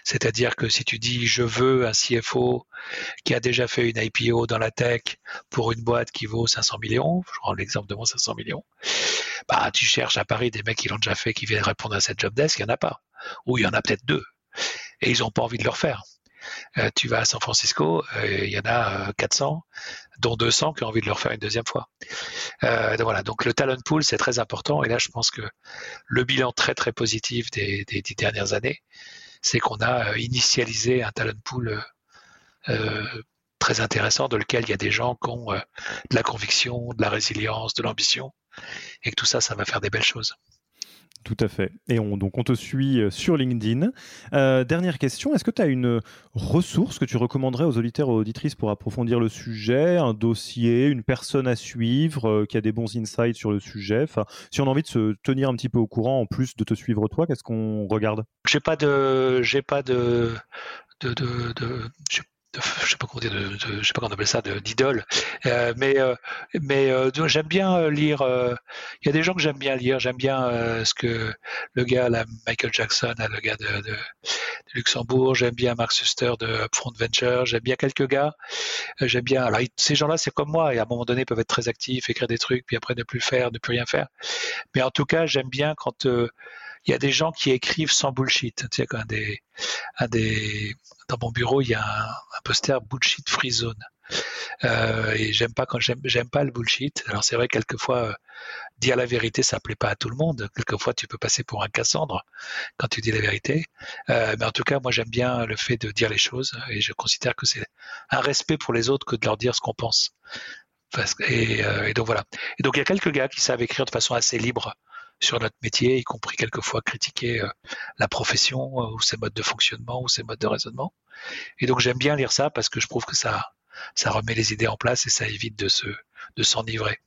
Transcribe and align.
C'est-à-dire 0.05 0.57
que 0.57 0.69
si 0.69 0.85
tu 0.85 0.99
dis 0.99 1.27
je 1.27 1.43
veux 1.43 1.87
un 1.87 1.93
CFO 1.93 2.67
qui 3.25 3.35
a 3.35 3.41
déjà 3.41 3.69
fait 3.69 3.89
une 3.89 3.99
IPO 3.99 4.47
dans 4.47 4.59
la 4.59 4.71
tech 4.71 5.03
pour 5.51 5.73
une 5.73 5.83
boîte 5.83 6.11
qui 6.11 6.27
vaut 6.27 6.47
500 6.47 6.79
millions, 6.81 7.23
je 7.27 7.39
prends 7.41 7.55
l'exemple 7.55 7.89
de 7.89 7.95
mon 7.95 8.05
500 8.05 8.35
millions, 8.35 8.65
bah 9.49 9.71
tu 9.73 9.85
cherches 9.87 10.17
à 10.17 10.25
Paris 10.25 10.51
des 10.51 10.63
mecs 10.63 10.79
qui 10.79 10.89
l'ont 10.89 10.97
déjà 10.97 11.15
fait, 11.15 11.33
qui 11.33 11.47
viennent 11.47 11.63
répondre 11.63 11.95
à 11.95 12.01
cette 12.01 12.21
job 12.21 12.35
desk, 12.35 12.59
il 12.59 12.65
n'y 12.65 12.71
en 12.71 12.75
a 12.75 12.77
pas. 12.77 13.03
Ou 13.47 13.59
il 13.59 13.63
y 13.63 13.67
en 13.67 13.73
a 13.73 13.83
peut-être 13.83 14.05
deux. 14.05 14.25
Et 15.01 15.11
ils 15.11 15.21
n'ont 15.21 15.31
pas 15.31 15.43
envie 15.43 15.59
de 15.59 15.65
le 15.65 15.71
refaire. 15.71 16.03
Euh, 16.79 16.91
tu 16.95 17.09
vas 17.09 17.21
à 17.21 17.25
San 17.25 17.41
Francisco, 17.41 18.03
euh, 18.17 18.45
il 18.45 18.51
y 18.51 18.59
en 18.59 18.65
a 18.65 19.13
400, 19.17 19.63
euh, 19.65 19.77
dont 20.19 20.37
200 20.37 20.73
qui 20.73 20.85
ont 20.85 20.89
envie 20.89 21.01
de 21.01 21.07
le 21.07 21.13
refaire 21.13 21.33
une 21.33 21.39
deuxième 21.39 21.67
fois. 21.67 21.89
donc 23.25 23.45
le 23.45 23.53
talent 23.53 23.77
pool 23.85 24.03
c'est 24.05 24.17
très 24.17 24.39
important 24.39 24.83
et 24.83 24.89
là 24.89 24.99
je 24.99 25.09
pense 25.09 25.31
que 25.31 25.43
le 26.07 26.25
bilan 26.25 26.53
très 26.53 26.75
très 26.75 26.93
positif 26.93 27.51
des 27.51 27.85
dix 27.87 28.15
dernières 28.15 28.53
années, 28.55 28.83
c'est 29.43 29.59
qu'on 29.59 29.77
a 29.77 30.11
euh, 30.11 30.19
initialisé 30.19 31.03
un 31.03 31.11
talent 31.11 31.39
pool 31.45 31.69
euh, 31.69 31.81
euh, 32.69 33.23
très 33.59 33.81
intéressant 33.81 34.29
dans 34.29 34.39
lequel 34.39 34.65
il 34.65 34.71
y 34.71 34.73
a 34.73 34.79
des 34.79 34.91
gens 34.91 35.17
qui 35.17 35.29
ont 35.29 35.53
de 35.53 36.15
la 36.15 36.23
conviction, 36.23 36.89
de 36.97 37.03
la 37.03 37.11
résilience, 37.11 37.75
de 37.75 37.83
l'ambition, 37.83 38.33
et 39.03 39.11
que 39.11 39.17
tout 39.17 39.27
ça, 39.27 39.41
ça 39.41 39.55
va 39.55 39.65
faire 39.65 39.81
des 39.81 39.91
belles 39.91 40.03
choses. 40.03 40.35
Tout 41.25 41.37
à 41.39 41.49
fait. 41.49 41.73
Et 41.89 42.01
on, 42.01 42.17
donc 42.17 42.37
on 42.37 42.43
te 42.43 42.53
suit 42.53 43.01
euh, 43.01 43.11
sur 43.11 43.37
LinkedIn. 43.37 43.91
Euh, 44.33 44.65
dernière 44.65 44.99
question, 44.99 45.35
est-ce 45.35 45.45
que 45.45 45.51
tu 45.53 45.63
as 45.63 45.67
une 45.67 46.01
ressource 46.35 46.99
que 46.99 47.05
tu 47.05 47.17
recommanderais 47.17 47.65
aux 47.65 47.79
auditeurs 47.79 48.09
et 48.09 48.11
aux 48.11 48.17
auditrices 48.17 48.55
pour 48.57 48.71
approfondir 48.71 49.21
le 49.21 49.29
sujet, 49.29 49.99
un 49.99 50.15
dossier, 50.15 50.89
une 50.89 51.05
personne 51.05 51.47
à 51.47 51.55
suivre 51.55 52.29
euh, 52.29 52.47
qui 52.47 52.57
a 52.57 52.61
des 52.61 52.73
bons 52.73 52.97
insights 52.97 53.37
sur 53.37 53.53
le 53.53 53.61
sujet? 53.61 54.07
Si 54.51 54.61
on 54.61 54.67
a 54.67 54.71
envie 54.71 54.83
de 54.83 54.89
se 54.89 55.15
tenir 55.23 55.49
un 55.49 55.55
petit 55.55 55.69
peu 55.69 55.79
au 55.79 55.87
courant 55.87 56.21
en 56.21 56.27
plus 56.27 56.57
de 56.57 56.65
te 56.65 56.75
suivre 56.75 57.07
toi, 57.09 57.27
qu'est-ce 57.27 57.45
qu'on 57.45 57.87
regarde? 57.87 58.25
J'ai 58.49 58.61
pas 58.61 58.77
de, 58.77 59.43
j'ai 59.43 59.63
pas 59.63 59.83
de, 59.83 60.33
je 62.55 62.91
sais 62.91 62.97
pas 62.97 63.07
comment 63.07 63.21
dire, 63.21 63.33
je 63.33 63.87
sais 63.87 63.93
pas 63.95 64.01
comment 64.01 64.09
on 64.11 64.13
appelle 64.15 64.27
ça, 64.27 64.43
d'idole. 64.43 65.05
Euh, 65.47 65.73
mais 65.77 65.99
euh, 65.99 66.15
mais 66.61 66.91
euh, 66.91 67.11
j'aime 67.27 67.47
bien 67.47 67.89
lire. 67.89 68.23
Il 69.03 69.07
y 69.07 69.09
a 69.09 69.13
des 69.13 69.23
gens 69.23 69.35
que 69.35 69.41
j'aime 69.41 69.59
bien 69.59 69.77
lire. 69.77 69.99
J'aime 69.99 70.17
bien 70.17 70.85
ce 70.85 70.93
que 70.95 71.33
le 71.75 71.85
gars, 71.85 72.09
là, 72.09 72.25
Michael 72.47 72.73
Jackson, 72.73 73.15
le 73.19 73.41
gars 73.41 73.57
de, 73.57 73.97
Luxembourg. 74.75 75.35
J'aime 75.35 75.55
bien 75.55 75.75
Mark 75.75 75.93
Suster 75.93 76.33
de 76.39 76.65
Upfront 76.65 76.93
Venture. 76.99 77.47
J'aime 77.47 77.61
bien 77.63 77.77
quelques 77.77 78.07
gars. 78.07 78.35
j'aime 79.01 79.25
bien. 79.25 79.45
Alors 79.45 79.61
ces 79.77 79.95
gens-là, 79.95 80.19
c'est 80.19 80.33
comme 80.33 80.51
moi. 80.51 80.75
Et 80.75 80.79
à 80.79 80.83
un 80.83 80.87
moment 80.89 81.05
donné, 81.05 81.25
peuvent 81.25 81.41
être 81.41 81.49
très 81.49 81.69
actifs, 81.69 82.11
écrire 82.11 82.29
des 82.29 82.39
trucs, 82.39 82.67
puis 82.67 82.77
après 82.77 82.95
ne 82.95 83.03
plus 83.03 83.21
faire, 83.21 83.51
ne 83.51 83.59
plus 83.59 83.73
rien 83.73 83.87
faire. 83.87 84.09
Mais 84.75 84.83
en 84.83 84.91
tout 84.91 85.05
cas, 85.05 85.27
j'aime 85.27 85.49
bien 85.49 85.75
quand 85.77 86.07
il 86.85 86.91
y 86.91 86.95
a 86.95 86.99
des 86.99 87.13
gens 87.13 87.33
qui 87.33 87.51
écrivent 87.51 87.93
sans 87.93 88.13
bullshit. 88.13 88.69
Tu 88.71 88.83
sais, 88.83 88.87
un 88.95 89.05
des, 89.05 89.41
un 89.99 90.09
des, 90.09 90.75
dans 91.09 91.17
mon 91.21 91.31
bureau, 91.31 91.61
il 91.61 91.69
y 91.69 91.75
a 91.75 91.85
un, 91.85 92.09
poster 92.45 92.81
bullshit 92.81 93.29
free 93.29 93.51
zone. 93.51 93.79
Euh, 94.65 95.13
et 95.13 95.33
j'aime 95.33 95.55
pas 95.55 95.65
quand 95.65 95.79
j'aime, 95.79 96.29
pas 96.29 96.45
le 96.45 96.51
bullshit. 96.51 97.05
Alors 97.07 97.25
c'est 97.25 97.37
vrai 97.37 97.49
quelquefois 97.49 98.09
euh, 98.09 98.13
dire 98.79 98.97
la 98.97 99.07
vérité 99.07 99.43
ça 99.43 99.61
plaît 99.61 99.77
pas 99.77 99.91
à 99.91 99.97
tout 99.97 100.11
le 100.11 100.17
monde. 100.17 100.49
Quelquefois 100.55 100.93
tu 100.93 101.07
peux 101.07 101.19
passer 101.19 101.45
pour 101.45 101.63
un 101.63 101.69
Cassandre 101.69 102.23
quand 102.77 102.89
tu 102.89 103.01
dis 103.01 103.13
la 103.13 103.21
vérité. 103.21 103.65
Euh, 104.11 104.35
mais 104.39 104.45
en 104.45 104.51
tout 104.51 104.65
cas 104.65 104.81
moi 104.81 104.91
j'aime 104.91 105.09
bien 105.09 105.47
le 105.47 105.57
fait 105.57 105.77
de 105.77 105.91
dire 105.93 106.11
les 106.11 106.19
choses 106.19 106.53
et 106.71 106.81
je 106.81 106.93
considère 106.93 107.35
que 107.37 107.47
c'est 107.47 107.65
un 108.11 108.21
respect 108.21 108.59
pour 108.59 108.75
les 108.75 108.91
autres 108.91 109.07
que 109.07 109.17
de 109.17 109.25
leur 109.25 109.37
dire 109.37 109.55
ce 109.55 109.61
qu'on 109.61 109.75
pense. 109.75 110.11
et, 111.29 111.61
et, 111.61 111.95
donc 111.95 112.07
voilà. 112.07 112.25
Et 112.59 112.63
donc 112.63 112.77
il 112.77 112.81
y 112.81 112.83
a 112.83 112.85
quelques 112.85 113.13
gars 113.13 113.29
qui 113.29 113.41
savent 113.41 113.63
écrire 113.63 113.85
de 113.87 113.91
façon 113.91 114.15
assez 114.15 114.39
libre 114.39 114.75
sur 115.23 115.41
notre 115.41 115.57
métier, 115.63 115.99
y 115.99 116.05
compris 116.05 116.37
quelquefois 116.37 116.83
critiquer 116.83 117.41
euh, 117.41 117.49
la 117.99 118.09
profession 118.09 118.81
euh, 118.81 118.95
ou 118.95 119.01
ses 119.01 119.17
modes 119.17 119.33
de 119.33 119.43
fonctionnement 119.43 120.03
ou 120.03 120.09
ses 120.09 120.23
modes 120.23 120.39
de 120.39 120.47
raisonnement. 120.47 120.93
Et 121.59 121.67
donc 121.67 121.81
j'aime 121.81 121.99
bien 121.99 122.17
lire 122.17 122.33
ça 122.33 122.51
parce 122.51 122.69
que 122.69 122.81
je 122.81 122.89
trouve 122.89 123.05
que 123.05 123.17
ça, 123.17 123.53
ça 123.95 124.11
remet 124.11 124.35
les 124.35 124.53
idées 124.53 124.67
en 124.67 124.77
place 124.77 125.07
et 125.07 125.11
ça 125.11 125.29
évite 125.29 125.59
de 125.59 125.69
se, 125.69 125.87
de 126.37 126.43
s'enivrer. 126.43 127.01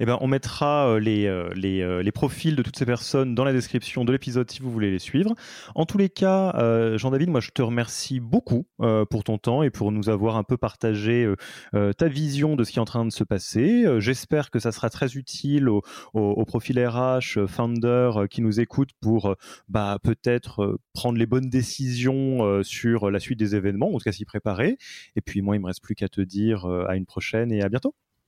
Eh 0.00 0.06
ben, 0.06 0.18
on 0.20 0.26
mettra 0.26 0.88
euh, 0.88 0.98
les, 0.98 1.26
euh, 1.26 1.50
euh, 1.64 2.02
les, 2.02 2.12
profils 2.12 2.56
de 2.56 2.62
toutes 2.62 2.76
ces 2.76 2.86
personnes 2.86 3.34
dans 3.34 3.44
la 3.44 3.52
description 3.52 4.04
de 4.04 4.12
l'épisode 4.12 4.50
si 4.50 4.60
vous 4.60 4.70
voulez 4.70 4.90
les 4.90 4.98
suivre. 4.98 5.34
En 5.74 5.86
tous 5.86 5.98
les 5.98 6.08
cas, 6.08 6.52
Jean-David, 6.96 7.28
moi 7.28 7.40
je 7.40 7.50
te 7.50 7.62
remercie 7.62 8.20
beaucoup 8.20 8.66
pour 8.78 9.24
ton 9.24 9.38
temps 9.38 9.62
et 9.62 9.70
pour 9.70 9.92
nous 9.92 10.08
avoir 10.08 10.36
un 10.36 10.44
peu 10.44 10.56
partagé 10.56 11.32
ta 11.72 12.08
vision 12.08 12.56
de 12.56 12.64
ce 12.64 12.70
qui 12.70 12.78
est 12.78 12.82
en 12.82 12.84
train 12.84 13.04
de 13.04 13.10
se 13.10 13.24
passer. 13.24 13.84
J'espère 13.98 14.50
que 14.50 14.58
ça 14.58 14.72
sera 14.72 14.90
très 14.90 15.14
utile 15.14 15.68
aux 15.68 15.82
au, 16.12 16.20
au 16.20 16.44
profils 16.44 16.78
RH, 16.78 17.46
founder 17.46 18.12
qui 18.30 18.42
nous 18.42 18.60
écoutent 18.60 18.92
pour 19.00 19.34
bah, 19.68 19.98
peut-être 20.02 20.78
prendre 20.92 21.18
les 21.18 21.26
bonnes 21.26 21.48
décisions 21.48 22.62
sur 22.62 23.10
la 23.10 23.20
suite 23.20 23.38
des 23.38 23.56
événements, 23.56 23.88
en 23.88 23.98
tout 23.98 24.04
cas 24.04 24.12
s'y 24.12 24.24
préparer. 24.24 24.78
Et 25.16 25.20
puis 25.20 25.42
moi, 25.42 25.56
il 25.56 25.60
me 25.60 25.66
reste 25.66 25.82
plus 25.82 25.94
qu'à 25.94 26.08
te 26.08 26.20
dire 26.20 26.66
à 26.66 26.96
une 26.96 27.06
prochaine 27.06 27.52
et 27.52 27.62
à 27.62 27.68
bientôt. 27.68 27.94